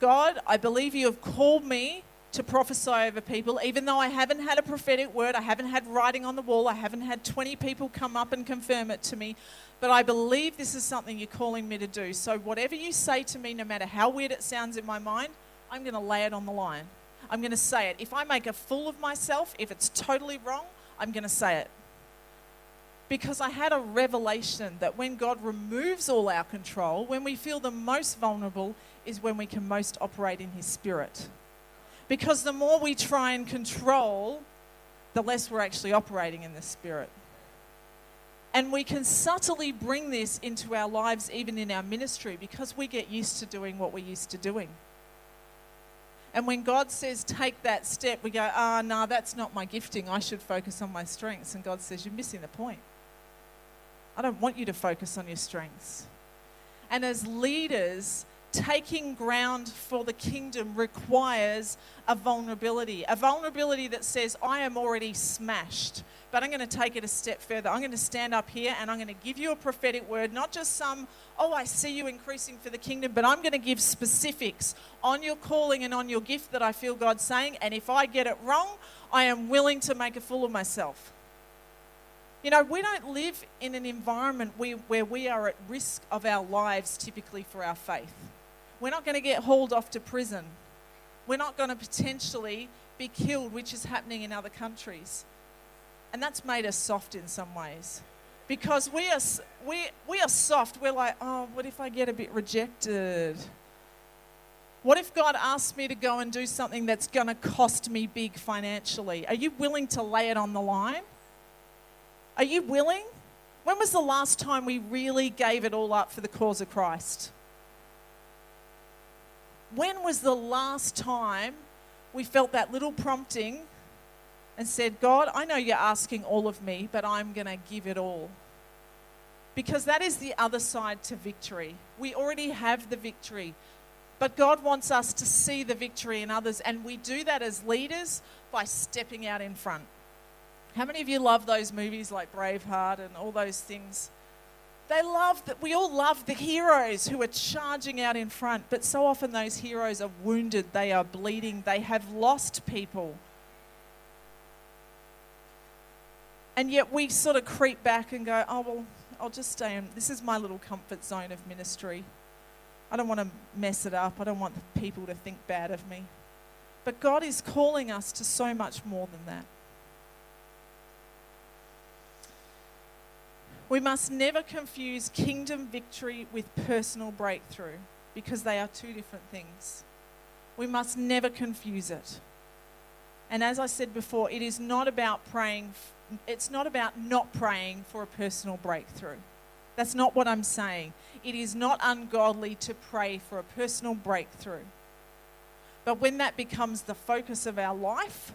God, 0.00 0.38
I 0.46 0.56
believe 0.56 0.94
you 0.94 1.06
have 1.06 1.20
called 1.20 1.64
me 1.64 2.04
to 2.32 2.42
prophesy 2.42 2.90
over 2.90 3.20
people, 3.20 3.60
even 3.62 3.84
though 3.84 3.98
I 3.98 4.08
haven't 4.08 4.40
had 4.40 4.58
a 4.58 4.62
prophetic 4.62 5.14
word, 5.14 5.34
I 5.34 5.42
haven't 5.42 5.66
had 5.66 5.86
writing 5.86 6.24
on 6.24 6.34
the 6.34 6.42
wall, 6.42 6.66
I 6.66 6.74
haven't 6.74 7.02
had 7.02 7.24
20 7.24 7.56
people 7.56 7.90
come 7.90 8.16
up 8.16 8.32
and 8.32 8.46
confirm 8.46 8.90
it 8.90 9.02
to 9.04 9.16
me. 9.16 9.36
But 9.80 9.90
I 9.90 10.02
believe 10.02 10.56
this 10.56 10.74
is 10.74 10.82
something 10.82 11.18
you're 11.18 11.26
calling 11.26 11.68
me 11.68 11.76
to 11.78 11.86
do. 11.86 12.12
So, 12.12 12.38
whatever 12.38 12.74
you 12.74 12.92
say 12.92 13.22
to 13.24 13.38
me, 13.38 13.52
no 13.52 13.64
matter 13.64 13.84
how 13.84 14.08
weird 14.08 14.32
it 14.32 14.42
sounds 14.42 14.76
in 14.76 14.86
my 14.86 14.98
mind, 14.98 15.32
I'm 15.70 15.82
going 15.82 15.94
to 15.94 16.00
lay 16.00 16.24
it 16.24 16.32
on 16.32 16.46
the 16.46 16.52
line. 16.52 16.84
I'm 17.28 17.40
going 17.40 17.50
to 17.50 17.56
say 17.56 17.90
it. 17.90 17.96
If 17.98 18.14
I 18.14 18.24
make 18.24 18.46
a 18.46 18.52
fool 18.52 18.88
of 18.88 18.98
myself, 19.00 19.54
if 19.58 19.70
it's 19.70 19.90
totally 19.90 20.38
wrong, 20.44 20.64
I'm 20.98 21.12
going 21.12 21.22
to 21.22 21.28
say 21.28 21.58
it. 21.58 21.68
Because 23.08 23.40
I 23.40 23.50
had 23.50 23.72
a 23.72 23.78
revelation 23.78 24.76
that 24.80 24.96
when 24.96 25.16
God 25.16 25.42
removes 25.42 26.08
all 26.08 26.30
our 26.30 26.44
control, 26.44 27.04
when 27.04 27.24
we 27.24 27.36
feel 27.36 27.60
the 27.60 27.70
most 27.70 28.18
vulnerable, 28.18 28.74
is 29.04 29.22
when 29.22 29.36
we 29.36 29.46
can 29.46 29.66
most 29.68 29.98
operate 30.00 30.40
in 30.40 30.50
His 30.52 30.64
Spirit. 30.64 31.28
Because 32.12 32.42
the 32.42 32.52
more 32.52 32.78
we 32.78 32.94
try 32.94 33.32
and 33.32 33.46
control, 33.46 34.42
the 35.14 35.22
less 35.22 35.50
we're 35.50 35.60
actually 35.60 35.94
operating 35.94 36.42
in 36.42 36.52
the 36.52 36.60
Spirit. 36.60 37.08
And 38.52 38.70
we 38.70 38.84
can 38.84 39.02
subtly 39.02 39.72
bring 39.72 40.10
this 40.10 40.38
into 40.40 40.74
our 40.74 40.90
lives, 40.90 41.30
even 41.30 41.56
in 41.56 41.70
our 41.70 41.82
ministry, 41.82 42.36
because 42.38 42.76
we 42.76 42.86
get 42.86 43.08
used 43.08 43.38
to 43.38 43.46
doing 43.46 43.78
what 43.78 43.94
we're 43.94 44.04
used 44.04 44.28
to 44.28 44.36
doing. 44.36 44.68
And 46.34 46.46
when 46.46 46.64
God 46.64 46.90
says, 46.90 47.24
take 47.24 47.62
that 47.62 47.86
step, 47.86 48.18
we 48.22 48.28
go, 48.28 48.46
ah, 48.54 48.80
oh, 48.80 48.82
no, 48.82 49.06
that's 49.06 49.34
not 49.34 49.54
my 49.54 49.64
gifting. 49.64 50.06
I 50.10 50.18
should 50.18 50.42
focus 50.42 50.82
on 50.82 50.92
my 50.92 51.04
strengths. 51.04 51.54
And 51.54 51.64
God 51.64 51.80
says, 51.80 52.04
you're 52.04 52.12
missing 52.12 52.42
the 52.42 52.48
point. 52.48 52.80
I 54.18 54.20
don't 54.20 54.38
want 54.38 54.58
you 54.58 54.66
to 54.66 54.74
focus 54.74 55.16
on 55.16 55.28
your 55.28 55.36
strengths. 55.36 56.04
And 56.90 57.06
as 57.06 57.26
leaders, 57.26 58.26
taking 58.52 59.14
ground 59.14 59.68
for 59.68 60.04
the 60.04 60.12
kingdom 60.12 60.74
requires 60.76 61.76
a 62.06 62.14
vulnerability, 62.14 63.04
a 63.08 63.16
vulnerability 63.16 63.88
that 63.88 64.04
says, 64.04 64.36
I 64.42 64.60
am 64.60 64.76
already 64.76 65.14
smashed, 65.14 66.02
but 66.30 66.42
I'm 66.42 66.50
going 66.50 66.60
to 66.60 66.66
take 66.66 66.94
it 66.94 67.04
a 67.04 67.08
step 67.08 67.40
further. 67.40 67.70
I'm 67.70 67.80
going 67.80 67.90
to 67.90 67.96
stand 67.96 68.34
up 68.34 68.48
here 68.48 68.74
and 68.78 68.90
I'm 68.90 68.98
going 68.98 69.08
to 69.08 69.24
give 69.24 69.38
you 69.38 69.52
a 69.52 69.56
prophetic 69.56 70.08
word, 70.08 70.32
not 70.32 70.52
just 70.52 70.76
some, 70.76 71.08
oh, 71.38 71.52
I 71.52 71.64
see 71.64 71.96
you 71.96 72.06
increasing 72.06 72.58
for 72.58 72.70
the 72.70 72.78
kingdom, 72.78 73.12
but 73.14 73.24
I'm 73.24 73.38
going 73.42 73.52
to 73.52 73.58
give 73.58 73.80
specifics 73.80 74.74
on 75.02 75.22
your 75.22 75.36
calling 75.36 75.82
and 75.84 75.94
on 75.94 76.08
your 76.08 76.20
gift 76.20 76.52
that 76.52 76.62
I 76.62 76.72
feel 76.72 76.94
God 76.94 77.20
saying. 77.20 77.56
And 77.62 77.72
if 77.72 77.88
I 77.88 78.06
get 78.06 78.26
it 78.26 78.36
wrong, 78.44 78.68
I 79.12 79.24
am 79.24 79.48
willing 79.48 79.80
to 79.80 79.94
make 79.94 80.16
a 80.16 80.20
fool 80.20 80.44
of 80.44 80.50
myself. 80.50 81.12
You 82.42 82.50
know, 82.50 82.64
we 82.64 82.82
don't 82.82 83.10
live 83.10 83.44
in 83.60 83.76
an 83.76 83.86
environment 83.86 84.54
where 84.56 85.04
we 85.04 85.28
are 85.28 85.48
at 85.48 85.54
risk 85.68 86.02
of 86.10 86.26
our 86.26 86.44
lives 86.44 86.96
typically 86.98 87.44
for 87.44 87.64
our 87.64 87.76
faith. 87.76 88.12
We're 88.82 88.90
not 88.90 89.04
going 89.04 89.14
to 89.14 89.20
get 89.20 89.44
hauled 89.44 89.72
off 89.72 89.90
to 89.90 90.00
prison. 90.00 90.44
We're 91.28 91.36
not 91.36 91.56
going 91.56 91.68
to 91.68 91.76
potentially 91.76 92.68
be 92.98 93.06
killed, 93.06 93.52
which 93.52 93.72
is 93.72 93.84
happening 93.84 94.22
in 94.22 94.32
other 94.32 94.48
countries. 94.48 95.24
And 96.12 96.20
that's 96.20 96.44
made 96.44 96.66
us 96.66 96.74
soft 96.74 97.14
in 97.14 97.28
some 97.28 97.54
ways. 97.54 98.02
Because 98.48 98.92
we 98.92 99.08
are, 99.08 99.20
we, 99.64 99.86
we 100.08 100.20
are 100.20 100.28
soft. 100.28 100.82
We're 100.82 100.90
like, 100.90 101.14
oh, 101.20 101.48
what 101.54 101.64
if 101.64 101.78
I 101.78 101.90
get 101.90 102.08
a 102.08 102.12
bit 102.12 102.32
rejected? 102.32 103.36
What 104.82 104.98
if 104.98 105.14
God 105.14 105.36
asks 105.38 105.76
me 105.76 105.86
to 105.86 105.94
go 105.94 106.18
and 106.18 106.32
do 106.32 106.44
something 106.44 106.84
that's 106.84 107.06
going 107.06 107.28
to 107.28 107.36
cost 107.36 107.88
me 107.88 108.08
big 108.08 108.34
financially? 108.34 109.28
Are 109.28 109.34
you 109.34 109.52
willing 109.58 109.86
to 109.88 110.02
lay 110.02 110.28
it 110.28 110.36
on 110.36 110.54
the 110.54 110.60
line? 110.60 111.02
Are 112.36 112.42
you 112.42 112.62
willing? 112.62 113.04
When 113.62 113.78
was 113.78 113.92
the 113.92 114.00
last 114.00 114.40
time 114.40 114.64
we 114.64 114.80
really 114.80 115.30
gave 115.30 115.64
it 115.64 115.72
all 115.72 115.92
up 115.92 116.10
for 116.10 116.20
the 116.20 116.26
cause 116.26 116.60
of 116.60 116.68
Christ? 116.68 117.30
When 119.74 120.02
was 120.02 120.20
the 120.20 120.34
last 120.34 120.96
time 120.96 121.54
we 122.12 122.24
felt 122.24 122.52
that 122.52 122.72
little 122.72 122.92
prompting 122.92 123.62
and 124.58 124.68
said, 124.68 125.00
God, 125.00 125.28
I 125.34 125.44
know 125.44 125.56
you're 125.56 125.76
asking 125.76 126.24
all 126.24 126.46
of 126.46 126.62
me, 126.62 126.88
but 126.92 127.04
I'm 127.04 127.32
going 127.32 127.46
to 127.46 127.58
give 127.70 127.86
it 127.86 127.96
all? 127.96 128.30
Because 129.54 129.84
that 129.86 130.02
is 130.02 130.16
the 130.16 130.34
other 130.38 130.58
side 130.58 131.02
to 131.04 131.16
victory. 131.16 131.74
We 131.98 132.14
already 132.14 132.50
have 132.50 132.88
the 132.90 132.96
victory, 132.96 133.54
but 134.18 134.36
God 134.36 134.62
wants 134.62 134.90
us 134.90 135.12
to 135.14 135.26
see 135.26 135.62
the 135.62 135.74
victory 135.74 136.22
in 136.22 136.30
others, 136.30 136.60
and 136.60 136.84
we 136.84 136.96
do 136.96 137.24
that 137.24 137.42
as 137.42 137.64
leaders 137.64 138.22
by 138.50 138.64
stepping 138.64 139.26
out 139.26 139.40
in 139.40 139.54
front. 139.54 139.84
How 140.74 140.86
many 140.86 141.02
of 141.02 141.08
you 141.08 141.18
love 141.18 141.44
those 141.44 141.72
movies 141.72 142.10
like 142.10 142.34
Braveheart 142.34 142.98
and 142.98 143.14
all 143.16 143.30
those 143.30 143.60
things? 143.60 144.10
They 144.92 145.02
love 145.02 145.42
that 145.46 145.62
we 145.62 145.72
all 145.72 145.90
love 145.90 146.26
the 146.26 146.34
heroes 146.34 147.08
who 147.08 147.22
are 147.22 147.26
charging 147.26 148.02
out 148.02 148.14
in 148.14 148.28
front, 148.28 148.64
but 148.68 148.84
so 148.84 149.06
often 149.06 149.32
those 149.32 149.56
heroes 149.56 150.02
are 150.02 150.10
wounded, 150.22 150.66
they 150.74 150.92
are 150.92 151.02
bleeding, 151.02 151.62
they 151.64 151.80
have 151.80 152.12
lost 152.12 152.66
people. 152.66 153.16
And 156.58 156.70
yet 156.70 156.92
we 156.92 157.08
sort 157.08 157.36
of 157.36 157.46
creep 157.46 157.82
back 157.82 158.12
and 158.12 158.26
go, 158.26 158.44
oh, 158.46 158.60
well, 158.60 158.84
I'll 159.18 159.30
just 159.30 159.52
stay 159.52 159.76
in. 159.76 159.88
This 159.94 160.10
is 160.10 160.22
my 160.22 160.36
little 160.36 160.58
comfort 160.58 161.02
zone 161.02 161.32
of 161.32 161.46
ministry. 161.46 162.04
I 162.90 162.98
don't 162.98 163.08
want 163.08 163.20
to 163.20 163.28
mess 163.56 163.86
it 163.86 163.94
up. 163.94 164.20
I 164.20 164.24
don't 164.24 164.40
want 164.40 164.52
people 164.74 165.06
to 165.06 165.14
think 165.14 165.38
bad 165.46 165.70
of 165.70 165.88
me. 165.88 166.04
But 166.84 167.00
God 167.00 167.22
is 167.22 167.40
calling 167.40 167.90
us 167.90 168.12
to 168.12 168.24
so 168.24 168.52
much 168.52 168.84
more 168.84 169.08
than 169.10 169.24
that. 169.24 169.46
We 173.72 173.80
must 173.80 174.12
never 174.12 174.42
confuse 174.42 175.08
kingdom 175.08 175.66
victory 175.66 176.26
with 176.30 176.44
personal 176.66 177.10
breakthrough 177.10 177.78
because 178.14 178.42
they 178.42 178.58
are 178.58 178.66
two 178.66 178.92
different 178.92 179.24
things. 179.30 179.82
We 180.58 180.66
must 180.66 180.98
never 180.98 181.30
confuse 181.30 181.90
it. 181.90 182.20
And 183.30 183.42
as 183.42 183.58
I 183.58 183.64
said 183.64 183.94
before, 183.94 184.30
it 184.30 184.42
is 184.42 184.60
not 184.60 184.88
about 184.88 185.24
praying, 185.30 185.72
it's 186.26 186.50
not 186.50 186.66
about 186.66 187.00
not 187.00 187.32
praying 187.32 187.86
for 187.88 188.02
a 188.02 188.06
personal 188.06 188.58
breakthrough. 188.58 189.16
That's 189.76 189.94
not 189.94 190.14
what 190.14 190.28
I'm 190.28 190.42
saying. 190.42 190.92
It 191.24 191.34
is 191.34 191.54
not 191.54 191.80
ungodly 191.82 192.56
to 192.56 192.74
pray 192.74 193.22
for 193.26 193.38
a 193.38 193.42
personal 193.42 193.94
breakthrough. 193.94 194.66
But 195.86 195.98
when 195.98 196.18
that 196.18 196.36
becomes 196.36 196.82
the 196.82 196.94
focus 196.94 197.46
of 197.46 197.58
our 197.58 197.74
life, 197.74 198.32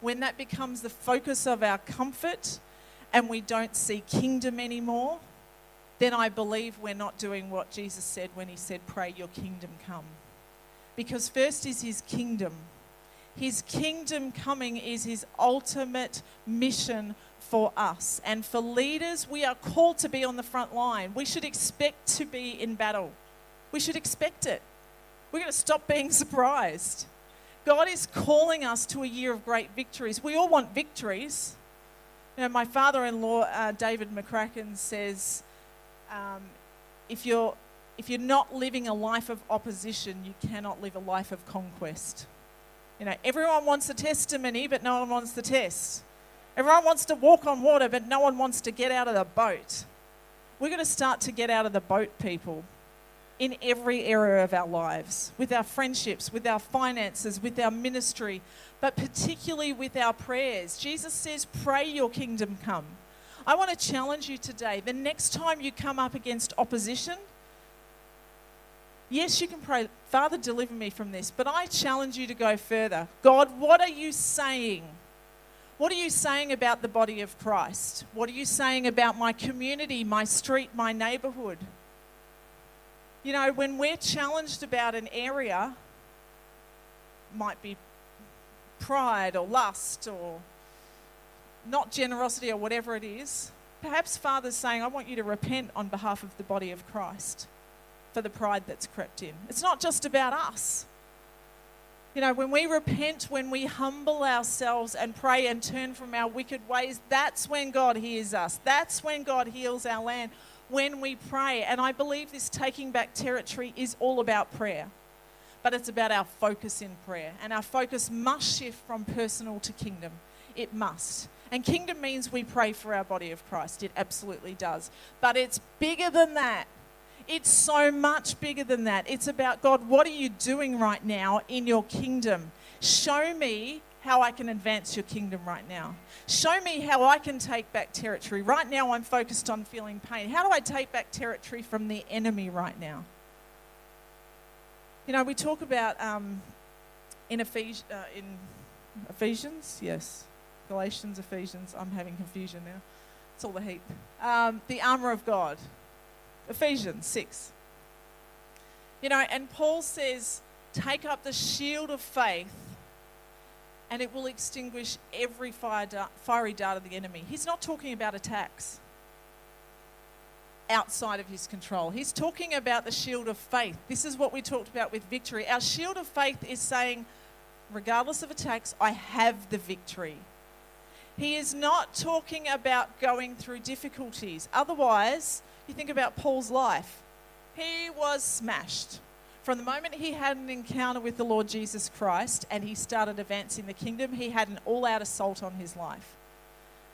when 0.00 0.20
that 0.20 0.38
becomes 0.38 0.82
the 0.82 0.90
focus 0.90 1.44
of 1.44 1.64
our 1.64 1.78
comfort, 1.78 2.60
and 3.16 3.30
we 3.30 3.40
don't 3.40 3.74
see 3.74 4.02
kingdom 4.06 4.60
anymore, 4.60 5.18
then 5.98 6.12
I 6.12 6.28
believe 6.28 6.78
we're 6.78 6.92
not 6.92 7.16
doing 7.16 7.48
what 7.48 7.70
Jesus 7.70 8.04
said 8.04 8.28
when 8.34 8.46
he 8.46 8.56
said, 8.56 8.86
Pray 8.86 9.14
your 9.16 9.28
kingdom 9.28 9.70
come. 9.86 10.04
Because 10.96 11.26
first 11.26 11.64
is 11.64 11.80
his 11.80 12.02
kingdom. 12.02 12.52
His 13.34 13.62
kingdom 13.62 14.32
coming 14.32 14.76
is 14.76 15.04
his 15.04 15.24
ultimate 15.38 16.20
mission 16.46 17.14
for 17.40 17.72
us. 17.74 18.20
And 18.22 18.44
for 18.44 18.60
leaders, 18.60 19.26
we 19.26 19.46
are 19.46 19.54
called 19.54 19.96
to 19.98 20.10
be 20.10 20.22
on 20.22 20.36
the 20.36 20.42
front 20.42 20.74
line. 20.74 21.12
We 21.14 21.24
should 21.24 21.44
expect 21.44 22.08
to 22.18 22.26
be 22.26 22.50
in 22.50 22.74
battle. 22.74 23.12
We 23.72 23.80
should 23.80 23.96
expect 23.96 24.44
it. 24.44 24.60
We're 25.32 25.38
going 25.38 25.50
to 25.50 25.56
stop 25.56 25.86
being 25.86 26.10
surprised. 26.22 27.06
God 27.64 27.88
is 27.88 28.04
calling 28.04 28.62
us 28.62 28.84
to 28.86 29.04
a 29.04 29.06
year 29.06 29.32
of 29.32 29.42
great 29.46 29.70
victories. 29.74 30.22
We 30.22 30.36
all 30.36 30.50
want 30.50 30.74
victories. 30.74 31.56
You 32.36 32.42
know, 32.42 32.48
my 32.50 32.66
father 32.66 33.04
in 33.06 33.22
law, 33.22 33.42
uh, 33.42 33.72
David 33.72 34.10
McCracken, 34.14 34.76
says 34.76 35.42
um, 36.10 36.42
if, 37.08 37.24
you're, 37.24 37.56
if 37.96 38.10
you're 38.10 38.18
not 38.18 38.54
living 38.54 38.88
a 38.88 38.94
life 38.94 39.30
of 39.30 39.38
opposition, 39.48 40.22
you 40.24 40.34
cannot 40.48 40.82
live 40.82 40.96
a 40.96 41.00
life 41.00 41.32
of 41.32 41.44
conquest. 41.46 42.26
You 43.00 43.06
know, 43.06 43.14
everyone 43.24 43.64
wants 43.64 43.88
a 43.88 43.94
testimony, 43.94 44.66
but 44.66 44.82
no 44.82 45.00
one 45.00 45.08
wants 45.08 45.32
the 45.32 45.42
test. 45.42 46.02
Everyone 46.56 46.84
wants 46.84 47.04
to 47.06 47.14
walk 47.14 47.46
on 47.46 47.62
water, 47.62 47.88
but 47.88 48.06
no 48.06 48.20
one 48.20 48.36
wants 48.36 48.60
to 48.62 48.70
get 48.70 48.90
out 48.90 49.08
of 49.08 49.14
the 49.14 49.24
boat. 49.24 49.84
We're 50.58 50.68
going 50.68 50.78
to 50.78 50.86
start 50.86 51.20
to 51.22 51.32
get 51.32 51.50
out 51.50 51.66
of 51.66 51.72
the 51.72 51.80
boat, 51.80 52.18
people, 52.18 52.64
in 53.38 53.56
every 53.60 54.04
area 54.04 54.42
of 54.42 54.54
our 54.54 54.66
lives 54.66 55.32
with 55.36 55.52
our 55.52 55.62
friendships, 55.62 56.32
with 56.32 56.46
our 56.46 56.58
finances, 56.58 57.42
with 57.42 57.58
our 57.58 57.70
ministry, 57.70 58.40
but 58.80 58.96
particularly 58.96 59.72
with 59.72 59.96
our 59.96 60.12
prayers. 60.12 60.78
Jesus 60.78 61.12
says, 61.12 61.46
Pray 61.62 61.84
your 61.84 62.10
kingdom 62.10 62.58
come. 62.64 62.84
I 63.46 63.54
want 63.54 63.70
to 63.70 63.76
challenge 63.76 64.28
you 64.28 64.38
today. 64.38 64.82
The 64.84 64.92
next 64.92 65.32
time 65.32 65.60
you 65.60 65.70
come 65.70 65.98
up 65.98 66.14
against 66.14 66.52
opposition, 66.58 67.16
yes, 69.08 69.40
you 69.40 69.46
can 69.46 69.60
pray, 69.60 69.88
Father, 70.10 70.36
deliver 70.36 70.74
me 70.74 70.90
from 70.90 71.12
this, 71.12 71.30
but 71.30 71.46
I 71.46 71.66
challenge 71.66 72.16
you 72.16 72.26
to 72.26 72.34
go 72.34 72.56
further. 72.56 73.06
God, 73.22 73.60
what 73.60 73.80
are 73.80 73.88
you 73.88 74.12
saying? 74.12 74.82
What 75.78 75.92
are 75.92 75.96
you 75.96 76.08
saying 76.08 76.52
about 76.52 76.80
the 76.80 76.88
body 76.88 77.20
of 77.20 77.38
Christ? 77.38 78.04
What 78.14 78.30
are 78.30 78.32
you 78.32 78.46
saying 78.46 78.86
about 78.86 79.18
my 79.18 79.32
community, 79.32 80.04
my 80.04 80.24
street, 80.24 80.70
my 80.74 80.92
neighborhood? 80.92 81.58
You 83.26 83.32
know, 83.32 83.52
when 83.52 83.76
we're 83.76 83.96
challenged 83.96 84.62
about 84.62 84.94
an 84.94 85.08
area, 85.10 85.74
might 87.34 87.60
be 87.60 87.76
pride 88.78 89.34
or 89.34 89.44
lust 89.44 90.06
or 90.06 90.38
not 91.68 91.90
generosity 91.90 92.52
or 92.52 92.56
whatever 92.56 92.94
it 92.94 93.02
is, 93.02 93.50
perhaps 93.82 94.16
Father's 94.16 94.54
saying, 94.54 94.80
I 94.80 94.86
want 94.86 95.08
you 95.08 95.16
to 95.16 95.24
repent 95.24 95.72
on 95.74 95.88
behalf 95.88 96.22
of 96.22 96.36
the 96.36 96.44
body 96.44 96.70
of 96.70 96.86
Christ 96.86 97.48
for 98.14 98.22
the 98.22 98.30
pride 98.30 98.62
that's 98.68 98.86
crept 98.86 99.24
in. 99.24 99.32
It's 99.48 99.60
not 99.60 99.80
just 99.80 100.04
about 100.04 100.32
us. 100.32 100.86
You 102.14 102.20
know, 102.20 102.32
when 102.32 102.52
we 102.52 102.66
repent, 102.66 103.24
when 103.24 103.50
we 103.50 103.66
humble 103.66 104.22
ourselves 104.22 104.94
and 104.94 105.16
pray 105.16 105.48
and 105.48 105.60
turn 105.60 105.94
from 105.94 106.14
our 106.14 106.28
wicked 106.28 106.60
ways, 106.68 107.00
that's 107.08 107.48
when 107.48 107.72
God 107.72 107.96
hears 107.96 108.32
us. 108.34 108.60
That's 108.62 109.02
when 109.02 109.24
God 109.24 109.48
heals 109.48 109.84
our 109.84 110.04
land, 110.04 110.30
when 110.68 111.00
we 111.00 111.16
pray. 111.16 111.62
And 111.62 111.80
I 111.80 111.92
believe 111.92 112.32
this 112.32 112.48
taking 112.48 112.90
back 112.90 113.14
territory 113.14 113.72
is 113.76 113.96
all 114.00 114.20
about 114.20 114.52
prayer, 114.52 114.90
but 115.62 115.74
it's 115.74 115.88
about 115.88 116.12
our 116.12 116.24
focus 116.24 116.82
in 116.82 116.96
prayer. 117.06 117.32
And 117.42 117.52
our 117.52 117.62
focus 117.62 118.10
must 118.10 118.58
shift 118.58 118.78
from 118.86 119.04
personal 119.04 119.60
to 119.60 119.72
kingdom. 119.72 120.12
It 120.54 120.74
must. 120.74 121.28
And 121.52 121.64
kingdom 121.64 122.00
means 122.00 122.32
we 122.32 122.42
pray 122.44 122.72
for 122.72 122.94
our 122.94 123.04
body 123.04 123.30
of 123.30 123.46
Christ. 123.48 123.82
It 123.82 123.92
absolutely 123.96 124.54
does. 124.54 124.90
But 125.20 125.36
it's 125.36 125.60
bigger 125.78 126.10
than 126.10 126.34
that. 126.34 126.66
It's 127.28 127.50
so 127.50 127.90
much 127.90 128.38
bigger 128.40 128.64
than 128.64 128.84
that. 128.84 129.08
It's 129.08 129.26
about 129.26 129.60
God, 129.60 129.88
what 129.88 130.06
are 130.06 130.10
you 130.10 130.28
doing 130.28 130.78
right 130.78 131.04
now 131.04 131.40
in 131.48 131.66
your 131.66 131.82
kingdom? 131.84 132.52
Show 132.80 133.34
me 133.34 133.82
how 134.06 134.22
I 134.22 134.30
can 134.30 134.48
advance 134.48 134.96
your 134.96 135.02
kingdom 135.02 135.40
right 135.44 135.68
now. 135.68 135.96
Show 136.28 136.60
me 136.60 136.78
how 136.78 137.02
I 137.04 137.18
can 137.18 137.40
take 137.40 137.70
back 137.72 137.92
territory. 137.92 138.40
Right 138.40 138.70
now, 138.70 138.92
I'm 138.92 139.02
focused 139.02 139.50
on 139.50 139.64
feeling 139.64 140.00
pain. 140.00 140.30
How 140.30 140.46
do 140.46 140.52
I 140.52 140.60
take 140.60 140.92
back 140.92 141.10
territory 141.10 141.60
from 141.60 141.88
the 141.88 142.04
enemy 142.08 142.48
right 142.48 142.78
now? 142.80 143.04
You 145.08 145.12
know, 145.12 145.24
we 145.24 145.34
talk 145.34 145.60
about 145.60 146.00
um, 146.00 146.40
in, 147.28 147.40
Ephes- 147.40 147.82
uh, 147.90 148.04
in 148.16 148.24
Ephesians, 149.10 149.80
yes, 149.82 150.24
Galatians, 150.68 151.18
Ephesians. 151.18 151.74
I'm 151.76 151.90
having 151.90 152.16
confusion 152.16 152.62
now. 152.64 152.80
It's 153.34 153.44
all 153.44 153.52
the 153.52 153.60
heap. 153.60 153.82
Um, 154.22 154.62
the 154.68 154.80
armor 154.82 155.10
of 155.10 155.26
God. 155.26 155.58
Ephesians 156.48 157.06
6. 157.06 157.50
You 159.02 159.08
know, 159.08 159.24
and 159.30 159.50
Paul 159.50 159.82
says, 159.82 160.42
take 160.72 161.04
up 161.04 161.24
the 161.24 161.32
shield 161.32 161.90
of 161.90 162.00
faith 162.00 162.65
and 163.90 164.02
it 164.02 164.12
will 164.14 164.26
extinguish 164.26 164.98
every 165.14 165.52
fire 165.52 165.86
dart, 165.86 166.10
fiery 166.22 166.52
dart 166.52 166.76
of 166.76 166.88
the 166.88 166.96
enemy. 166.96 167.24
He's 167.28 167.46
not 167.46 167.60
talking 167.60 167.92
about 167.92 168.14
attacks 168.14 168.80
outside 170.68 171.20
of 171.20 171.26
his 171.26 171.46
control. 171.46 171.90
He's 171.90 172.12
talking 172.12 172.54
about 172.54 172.84
the 172.84 172.90
shield 172.90 173.28
of 173.28 173.36
faith. 173.36 173.76
This 173.88 174.04
is 174.04 174.16
what 174.16 174.32
we 174.32 174.42
talked 174.42 174.68
about 174.68 174.92
with 174.92 175.04
victory. 175.04 175.46
Our 175.48 175.60
shield 175.60 175.96
of 175.96 176.06
faith 176.06 176.42
is 176.48 176.58
saying, 176.58 177.06
regardless 177.72 178.22
of 178.22 178.30
attacks, 178.30 178.74
I 178.80 178.90
have 178.90 179.48
the 179.50 179.58
victory. 179.58 180.16
He 181.16 181.36
is 181.36 181.54
not 181.54 181.94
talking 181.94 182.46
about 182.48 183.00
going 183.00 183.36
through 183.36 183.60
difficulties. 183.60 184.48
Otherwise, 184.52 185.42
you 185.66 185.74
think 185.74 185.88
about 185.88 186.16
Paul's 186.16 186.50
life. 186.50 187.02
He 187.54 187.88
was 187.90 188.22
smashed. 188.22 189.00
From 189.46 189.58
the 189.58 189.64
moment 189.64 189.94
he 189.94 190.10
had 190.10 190.36
an 190.36 190.50
encounter 190.50 190.98
with 190.98 191.18
the 191.18 191.24
Lord 191.24 191.46
Jesus 191.46 191.88
Christ 191.88 192.44
and 192.50 192.64
he 192.64 192.74
started 192.74 193.20
advancing 193.20 193.66
the 193.66 193.72
kingdom, 193.72 194.12
he 194.12 194.30
had 194.30 194.48
an 194.48 194.58
all 194.64 194.84
out 194.84 195.02
assault 195.02 195.40
on 195.40 195.52
his 195.52 195.76
life. 195.76 196.16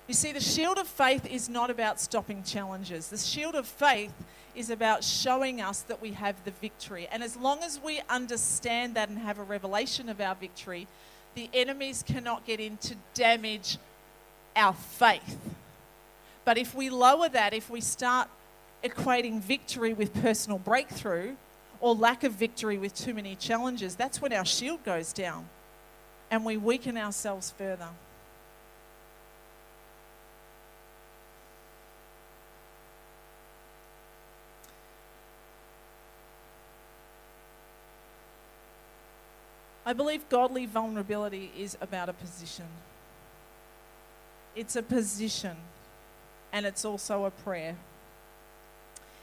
You 0.06 0.12
see, 0.12 0.32
the 0.32 0.40
shield 0.40 0.76
of 0.76 0.86
faith 0.86 1.24
is 1.24 1.48
not 1.48 1.70
about 1.70 1.98
stopping 1.98 2.42
challenges. 2.42 3.08
The 3.08 3.16
shield 3.16 3.54
of 3.54 3.66
faith 3.66 4.12
is 4.54 4.68
about 4.68 5.02
showing 5.02 5.62
us 5.62 5.80
that 5.80 6.02
we 6.02 6.10
have 6.10 6.44
the 6.44 6.50
victory. 6.50 7.08
And 7.10 7.22
as 7.22 7.38
long 7.38 7.62
as 7.62 7.80
we 7.82 8.02
understand 8.10 8.96
that 8.96 9.08
and 9.08 9.16
have 9.16 9.38
a 9.38 9.44
revelation 9.44 10.10
of 10.10 10.20
our 10.20 10.34
victory, 10.34 10.88
the 11.34 11.48
enemies 11.54 12.04
cannot 12.06 12.44
get 12.44 12.60
in 12.60 12.76
to 12.82 12.96
damage 13.14 13.78
our 14.54 14.74
faith. 14.74 15.38
But 16.44 16.58
if 16.58 16.74
we 16.74 16.90
lower 16.90 17.30
that, 17.30 17.54
if 17.54 17.70
we 17.70 17.80
start 17.80 18.28
equating 18.84 19.40
victory 19.40 19.94
with 19.94 20.12
personal 20.12 20.58
breakthrough 20.58 21.36
or 21.82 21.94
lack 21.94 22.22
of 22.24 22.32
victory 22.32 22.78
with 22.78 22.94
too 22.94 23.12
many 23.12 23.34
challenges, 23.34 23.96
that's 23.96 24.22
when 24.22 24.32
our 24.32 24.44
shield 24.44 24.82
goes 24.84 25.12
down 25.12 25.48
and 26.30 26.46
we 26.46 26.56
weaken 26.56 26.96
ourselves 26.96 27.52
further. 27.58 27.88
I 39.84 39.92
believe 39.92 40.26
godly 40.28 40.64
vulnerability 40.64 41.50
is 41.58 41.76
about 41.80 42.08
a 42.08 42.12
position. 42.12 42.66
It's 44.54 44.76
a 44.76 44.82
position, 44.82 45.56
and 46.52 46.64
it's 46.64 46.84
also 46.84 47.24
a 47.24 47.30
prayer. 47.32 47.74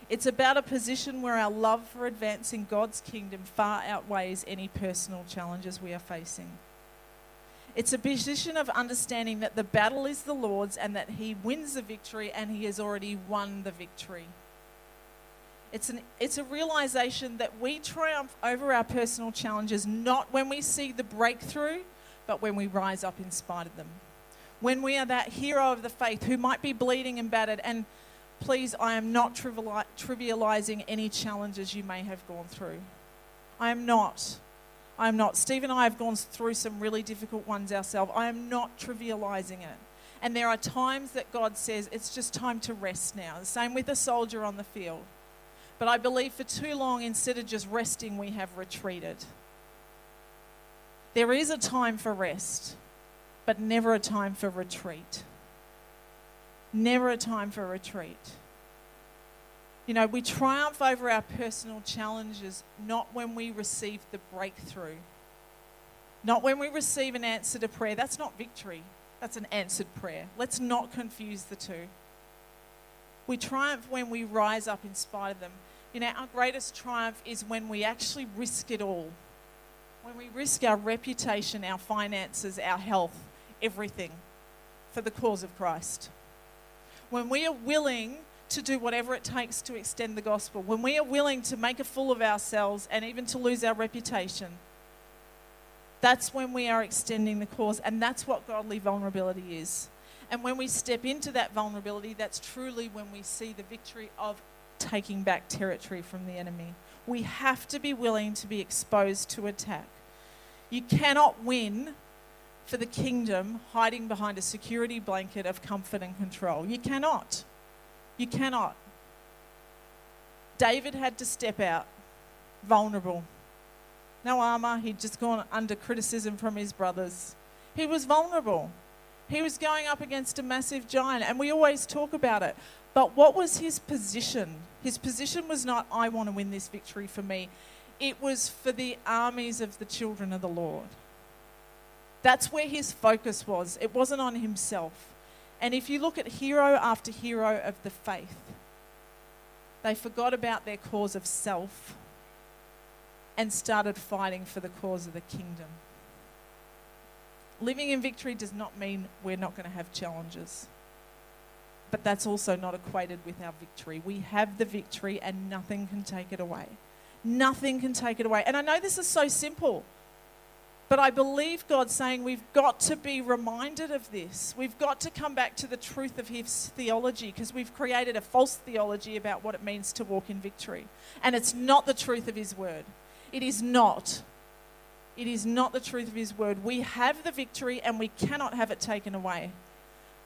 It's 0.10 0.26
about 0.26 0.58
a 0.58 0.64
position 0.64 1.22
where 1.22 1.36
our 1.36 1.52
love 1.52 1.88
for 1.88 2.08
advancing 2.08 2.66
God's 2.70 3.02
kingdom 3.02 3.42
far 3.44 3.84
outweighs 3.84 4.44
any 4.48 4.68
personal 4.68 5.24
challenges 5.30 5.80
we 5.82 5.94
are 5.94 6.00
facing. 6.00 6.50
It's 7.76 7.94
a 7.94 8.00
position 8.00 8.58
of 8.58 8.70
understanding 8.70 9.40
that 9.42 9.56
the 9.56 9.64
battle 9.64 10.08
is 10.08 10.24
the 10.24 10.34
Lord's 10.34 10.78
and 10.78 10.96
that 10.96 11.12
He 11.12 11.36
wins 11.44 11.76
the 11.76 11.84
victory 11.84 12.32
and 12.32 12.50
He 12.50 12.66
has 12.66 12.80
already 12.80 13.20
won 13.28 13.62
the 13.62 13.72
victory. 13.72 14.26
It's, 15.72 15.92
an, 15.92 16.02
it's 16.20 16.40
a 16.40 16.44
realization 16.44 17.38
that 17.38 17.60
we 17.60 17.78
triumph 17.78 18.36
over 18.44 18.74
our 18.74 18.84
personal 18.84 19.32
challenges 19.32 19.86
not 19.86 20.34
when 20.34 20.50
we 20.50 20.62
see 20.62 20.92
the 20.92 21.04
breakthrough, 21.04 21.82
but 22.26 22.42
when 22.42 22.56
we 22.56 22.66
rise 22.66 23.04
up 23.04 23.20
in 23.20 23.30
spite 23.30 23.68
of 23.68 23.76
them. 23.76 23.88
When 24.60 24.82
we 24.82 24.98
are 24.98 25.06
that 25.06 25.30
hero 25.30 25.72
of 25.72 25.84
the 25.84 25.90
faith 25.90 26.24
who 26.24 26.38
might 26.38 26.64
be 26.64 26.74
bleeding 26.74 27.20
and 27.20 27.30
battered 27.30 27.62
and 27.64 27.86
please, 28.40 28.76
I 28.80 28.94
am 28.94 29.12
not 29.12 29.36
trivializing 29.36 30.84
any 30.88 31.10
challenges 31.10 31.74
you 31.74 31.84
may 31.84 32.04
have 32.04 32.26
gone 32.28 32.46
through. 32.48 32.80
I 33.60 33.72
am 33.72 33.86
not. 33.86 34.38
I 34.98 35.08
am 35.08 35.18
not. 35.18 35.38
Steve 35.38 35.64
and 35.64 35.72
I 35.72 35.84
have 35.84 35.98
gone 35.98 36.16
through 36.16 36.54
some 36.54 36.80
really 36.80 37.04
difficult 37.04 37.48
ones 37.48 37.72
ourselves. 37.72 38.12
I 38.16 38.28
am 38.28 38.50
not 38.50 38.78
trivializing 38.78 39.62
it. 39.62 39.78
And 40.22 40.36
there 40.36 40.50
are 40.50 40.58
times 40.58 41.12
that 41.12 41.32
God 41.32 41.58
says 41.58 41.90
it's 41.92 42.14
just 42.14 42.34
time 42.34 42.60
to 42.62 42.74
rest 42.74 43.16
now. 43.16 43.40
The 43.40 43.46
same 43.46 43.74
with 43.74 43.88
a 43.88 43.96
soldier 43.96 44.44
on 44.44 44.58
the 44.58 44.64
field. 44.64 45.04
But 45.78 45.88
I 45.88 45.98
believe 45.98 46.34
for 46.34 46.44
too 46.44 46.76
long, 46.76 47.04
instead 47.04 47.38
of 47.38 47.46
just 47.46 47.68
resting, 47.70 48.18
we 48.18 48.32
have 48.32 48.50
retreated. 48.58 49.16
There 51.14 51.32
is 51.32 51.50
a 51.50 51.58
time 51.58 51.98
for 51.98 52.14
rest, 52.14 52.76
but 53.46 53.60
never 53.60 53.94
a 53.94 54.00
time 54.00 54.36
for 54.36 54.50
retreat. 54.50 55.24
Never 56.72 57.10
a 57.10 57.18
time 57.18 57.52
for 57.52 57.66
retreat. 57.66 58.18
You 59.88 59.96
know, 59.96 60.06
we 60.06 60.22
triumph 60.22 60.82
over 60.82 61.10
our 61.10 61.24
personal 61.24 61.82
challenges 61.82 62.64
not 62.86 63.08
when 63.12 63.34
we 63.34 63.50
receive 63.50 64.02
the 64.12 64.20
breakthrough, 64.32 64.98
not 66.24 66.44
when 66.44 66.60
we 66.60 66.68
receive 66.68 67.16
an 67.16 67.24
answer 67.24 67.58
to 67.58 67.68
prayer. 67.68 67.96
That's 67.96 68.20
not 68.20 68.38
victory, 68.38 68.84
that's 69.20 69.36
an 69.36 69.48
answered 69.52 69.88
prayer. 69.96 70.28
Let's 70.38 70.60
not 70.60 70.92
confuse 70.92 71.44
the 71.44 71.56
two. 71.56 71.88
We 73.26 73.38
triumph 73.38 73.88
when 73.90 74.12
we 74.12 74.24
rise 74.24 74.68
up 74.68 74.86
in 74.86 74.94
spite 74.94 75.32
of 75.32 75.40
them. 75.40 75.54
You 75.94 76.02
know, 76.02 76.12
our 76.16 76.28
greatest 76.34 76.76
triumph 76.76 77.20
is 77.26 77.44
when 77.44 77.68
we 77.68 77.84
actually 77.84 78.28
risk 78.38 78.70
it 78.70 78.84
all. 78.84 79.10
When 80.04 80.16
we 80.18 80.30
risk 80.30 80.64
our 80.64 80.78
reputation, 80.78 81.64
our 81.64 81.80
finances, 81.80 82.60
our 82.60 82.78
health, 82.78 83.18
everything 83.60 84.12
for 84.92 85.02
the 85.02 85.12
cause 85.12 85.42
of 85.42 85.56
Christ. 85.58 86.10
When 87.10 87.30
we 87.30 87.46
are 87.48 87.54
willing 87.54 88.18
to 88.50 88.62
do 88.62 88.80
whatever 88.80 89.16
it 89.16 89.24
takes 89.24 89.62
to 89.64 89.76
extend 89.76 90.16
the 90.18 90.22
gospel, 90.22 90.62
when 90.62 90.82
we 90.82 90.98
are 90.98 91.04
willing 91.04 91.42
to 91.44 91.58
make 91.58 91.80
a 91.80 91.84
fool 91.84 92.12
of 92.12 92.22
ourselves 92.22 92.88
and 92.92 93.04
even 93.06 93.26
to 93.28 93.38
lose 93.38 93.64
our 93.64 93.74
reputation, 93.74 94.58
that's 96.02 96.34
when 96.34 96.54
we 96.54 96.70
are 96.70 96.84
extending 96.84 97.40
the 97.40 97.46
cause, 97.46 97.80
and 97.80 98.02
that's 98.02 98.26
what 98.26 98.48
godly 98.48 98.80
vulnerability 98.80 99.58
is. 99.58 99.90
And 100.32 100.44
when 100.44 100.58
we 100.58 100.68
step 100.68 101.04
into 101.04 101.32
that 101.32 101.54
vulnerability, 101.54 102.14
that's 102.18 102.40
truly 102.40 102.88
when 102.88 103.12
we 103.12 103.24
see 103.24 103.54
the 103.54 103.64
victory 103.64 104.12
of 104.18 104.42
taking 104.78 105.24
back 105.24 105.50
territory 105.50 106.02
from 106.02 106.26
the 106.26 106.34
enemy. 106.34 106.74
We 107.08 107.24
have 107.24 107.68
to 107.70 107.80
be 107.80 107.94
willing 107.94 108.34
to 108.36 108.48
be 108.48 108.62
exposed 108.62 109.30
to 109.32 109.48
attack. 109.48 109.88
You 110.70 110.84
cannot 110.84 111.44
win 111.44 111.96
for 112.70 112.78
the 112.78 112.86
kingdom 112.86 113.60
hiding 113.74 114.08
behind 114.08 114.38
a 114.38 114.44
security 114.44 115.00
blanket 115.00 115.48
of 115.48 115.60
comfort 115.64 116.04
and 116.04 116.16
control. 116.18 116.68
You 116.68 116.78
cannot. 116.78 117.44
You 118.16 118.28
cannot. 118.28 118.76
David 120.60 120.94
had 120.94 121.18
to 121.18 121.26
step 121.26 121.60
out 121.60 121.88
vulnerable. 122.64 123.24
No 124.24 124.40
armor, 124.40 124.78
he'd 124.78 125.00
just 125.00 125.20
gone 125.20 125.46
under 125.52 125.74
criticism 125.74 126.38
from 126.38 126.58
his 126.58 126.72
brothers. 126.72 127.36
He 127.76 127.88
was 127.88 128.06
vulnerable. 128.06 128.70
He 129.30 129.42
was 129.42 129.58
going 129.58 129.88
up 129.88 130.00
against 130.00 130.38
a 130.38 130.44
massive 130.44 130.88
giant, 130.88 131.24
and 131.24 131.40
we 131.40 131.52
always 131.52 131.88
talk 131.88 132.14
about 132.14 132.44
it. 132.44 132.56
But 132.94 133.18
what 133.18 133.36
was 133.36 133.58
his 133.58 133.80
position? 133.80 134.56
His 134.84 135.00
position 135.00 135.48
was 135.48 135.66
not, 135.66 135.88
I 135.92 136.10
want 136.10 136.30
to 136.30 136.34
win 136.34 136.52
this 136.52 136.68
victory 136.68 137.08
for 137.08 137.24
me. 137.24 137.50
It 138.00 138.22
was 138.22 138.48
for 138.48 138.72
the 138.72 138.98
armies 139.08 139.60
of 139.60 139.80
the 139.80 139.86
children 139.86 140.34
of 140.34 140.42
the 140.42 140.48
Lord. 140.48 140.90
That's 142.22 142.52
where 142.52 142.68
his 142.68 142.92
focus 142.92 143.48
was. 143.48 143.78
It 143.82 143.94
wasn't 143.94 144.22
on 144.22 144.36
himself. 144.36 144.94
And 145.62 145.74
if 145.74 145.90
you 145.90 146.00
look 146.00 146.18
at 146.18 146.28
hero 146.28 146.76
after 146.76 147.12
hero 147.12 147.62
of 147.64 147.76
the 147.84 147.90
faith, 147.90 148.36
they 149.84 149.96
forgot 149.96 150.34
about 150.34 150.66
their 150.66 150.78
cause 150.78 151.16
of 151.16 151.26
self 151.26 151.96
and 153.38 153.54
started 153.54 153.98
fighting 153.98 154.44
for 154.44 154.60
the 154.60 154.70
cause 154.70 155.08
of 155.08 155.14
the 155.14 155.22
kingdom. 155.22 155.68
Living 157.62 157.90
in 157.90 158.02
victory 158.02 158.36
does 158.36 158.54
not 158.54 158.78
mean 158.78 159.08
we're 159.24 159.38
not 159.38 159.56
going 159.56 159.64
to 159.66 159.76
have 159.76 159.92
challenges. 159.94 160.68
But 161.92 162.04
that's 162.04 162.28
also 162.28 162.56
not 162.56 162.76
equated 162.76 163.20
with 163.26 163.42
our 163.42 163.54
victory. 163.60 164.02
We 164.06 164.20
have 164.20 164.58
the 164.58 164.66
victory 164.66 165.22
and 165.22 165.50
nothing 165.50 165.88
can 165.88 166.04
take 166.04 166.28
it 166.32 166.40
away. 166.40 166.66
Nothing 167.24 167.82
can 167.82 167.94
take 167.94 168.20
it 168.20 168.26
away. 168.26 168.44
And 168.46 168.56
I 168.56 168.62
know 168.62 168.80
this 168.80 168.98
is 168.98 169.08
so 169.08 169.28
simple. 169.28 169.84
But 170.90 170.98
I 170.98 171.12
believe 171.12 171.68
God's 171.68 171.94
saying 171.94 172.24
we've 172.24 172.44
got 172.52 172.80
to 172.82 172.96
be 172.96 173.22
reminded 173.22 173.92
of 173.92 174.12
this. 174.12 174.56
We've 174.58 174.78
got 174.80 175.00
to 175.02 175.12
come 175.12 175.36
back 175.36 175.56
to 175.58 175.68
the 175.68 175.78
truth 175.78 176.18
of 176.18 176.30
His 176.30 176.72
theology 176.76 177.28
because 177.28 177.54
we've 177.54 177.74
created 177.76 178.16
a 178.16 178.22
false 178.22 178.56
theology 178.56 179.16
about 179.16 179.44
what 179.44 179.54
it 179.54 179.62
means 179.62 179.94
to 179.94 180.04
walk 180.04 180.32
in 180.32 180.40
victory. 180.40 180.88
And 181.22 181.36
it's 181.36 181.54
not 181.54 181.86
the 181.86 181.94
truth 181.94 182.28
of 182.28 182.36
His 182.36 182.58
word. 182.58 182.86
It 183.32 183.44
is 183.44 183.62
not. 183.62 184.24
It 185.16 185.28
is 185.28 185.46
not 185.46 185.74
the 185.74 185.80
truth 185.80 186.08
of 186.08 186.16
His 186.16 186.36
word. 186.36 186.64
We 186.64 186.82
have 186.82 187.24
the 187.24 187.32
victory 187.32 187.80
and 187.82 188.00
we 188.00 188.08
cannot 188.08 188.56
have 188.56 188.72
it 188.72 188.80
taken 188.80 189.14
away. 189.14 189.52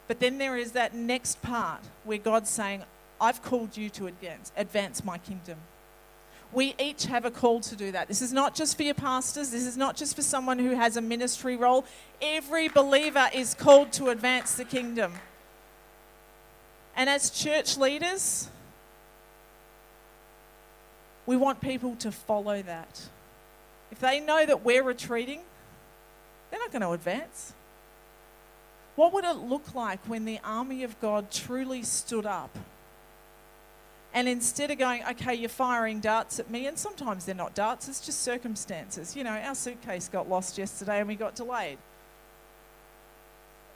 But 0.07 0.22
then 0.22 0.38
there 0.38 0.55
is 0.55 0.72
that 0.72 0.95
next 0.95 1.41
part 1.41 1.82
where 2.05 2.18
God's 2.18 2.49
saying, 2.49 2.84
I've 3.20 3.41
called 3.41 3.76
you 3.76 3.89
to 3.91 4.07
advance, 4.07 4.53
advance 4.55 5.03
my 5.03 5.18
kingdom. 5.18 5.57
We 6.54 6.76
each 6.80 7.06
have 7.06 7.26
a 7.26 7.32
call 7.32 7.62
to 7.62 7.76
do 7.76 7.91
that. 7.91 8.08
This 8.08 8.22
is 8.22 8.32
not 8.32 8.54
just 8.54 8.78
for 8.78 8.84
your 8.84 8.93
pastors, 8.93 9.49
this 9.49 9.66
is 9.66 9.76
not 9.76 9.95
just 9.95 10.16
for 10.16 10.22
someone 10.22 10.60
who 10.60 10.76
has 10.76 10.97
a 10.97 11.01
ministry 11.01 11.56
role. 11.56 11.86
Every 12.22 12.68
believer 12.68 13.30
is 13.34 13.54
called 13.54 13.91
to 13.93 14.10
advance 14.10 14.56
the 14.56 14.66
kingdom. 14.66 15.14
And 16.95 17.10
as 17.10 17.32
church 17.32 17.76
leaders, 17.76 18.49
we 21.26 21.36
want 21.36 21.60
people 21.60 21.95
to 21.97 22.12
follow 22.12 22.62
that. 22.62 23.01
If 23.91 23.99
they 23.99 24.20
know 24.20 24.45
that 24.45 24.64
we're 24.64 24.84
retreating, 24.84 25.41
they're 26.49 26.60
not 26.60 26.72
going 26.72 26.82
to 26.84 26.91
advance. 26.91 27.54
What 28.95 29.12
would 29.14 29.26
it 29.26 29.38
look 29.38 29.74
like 29.74 29.99
when 30.08 30.26
the 30.26 30.39
army 30.43 30.84
of 30.84 30.99
God 31.01 31.32
truly 31.32 31.82
stood 31.82 32.28
up 32.28 32.56
and 34.14 34.28
instead 34.28 34.70
of 34.70 34.78
going, 34.78 35.03
okay, 35.11 35.34
you're 35.34 35.49
firing 35.49 35.99
darts 35.99 36.39
at 36.39 36.49
me, 36.49 36.68
and 36.68 36.78
sometimes 36.78 37.26
they're 37.26 37.34
not 37.34 37.55
darts, 37.55 37.88
it's 37.88 37.99
just 37.99 38.22
circumstances. 38.22 39.16
You 39.16 39.24
know, 39.24 39.32
our 39.32 39.55
suitcase 39.55 40.07
got 40.07 40.30
lost 40.30 40.57
yesterday 40.57 40.99
and 40.99 41.07
we 41.07 41.16
got 41.16 41.36
delayed. 41.36 41.78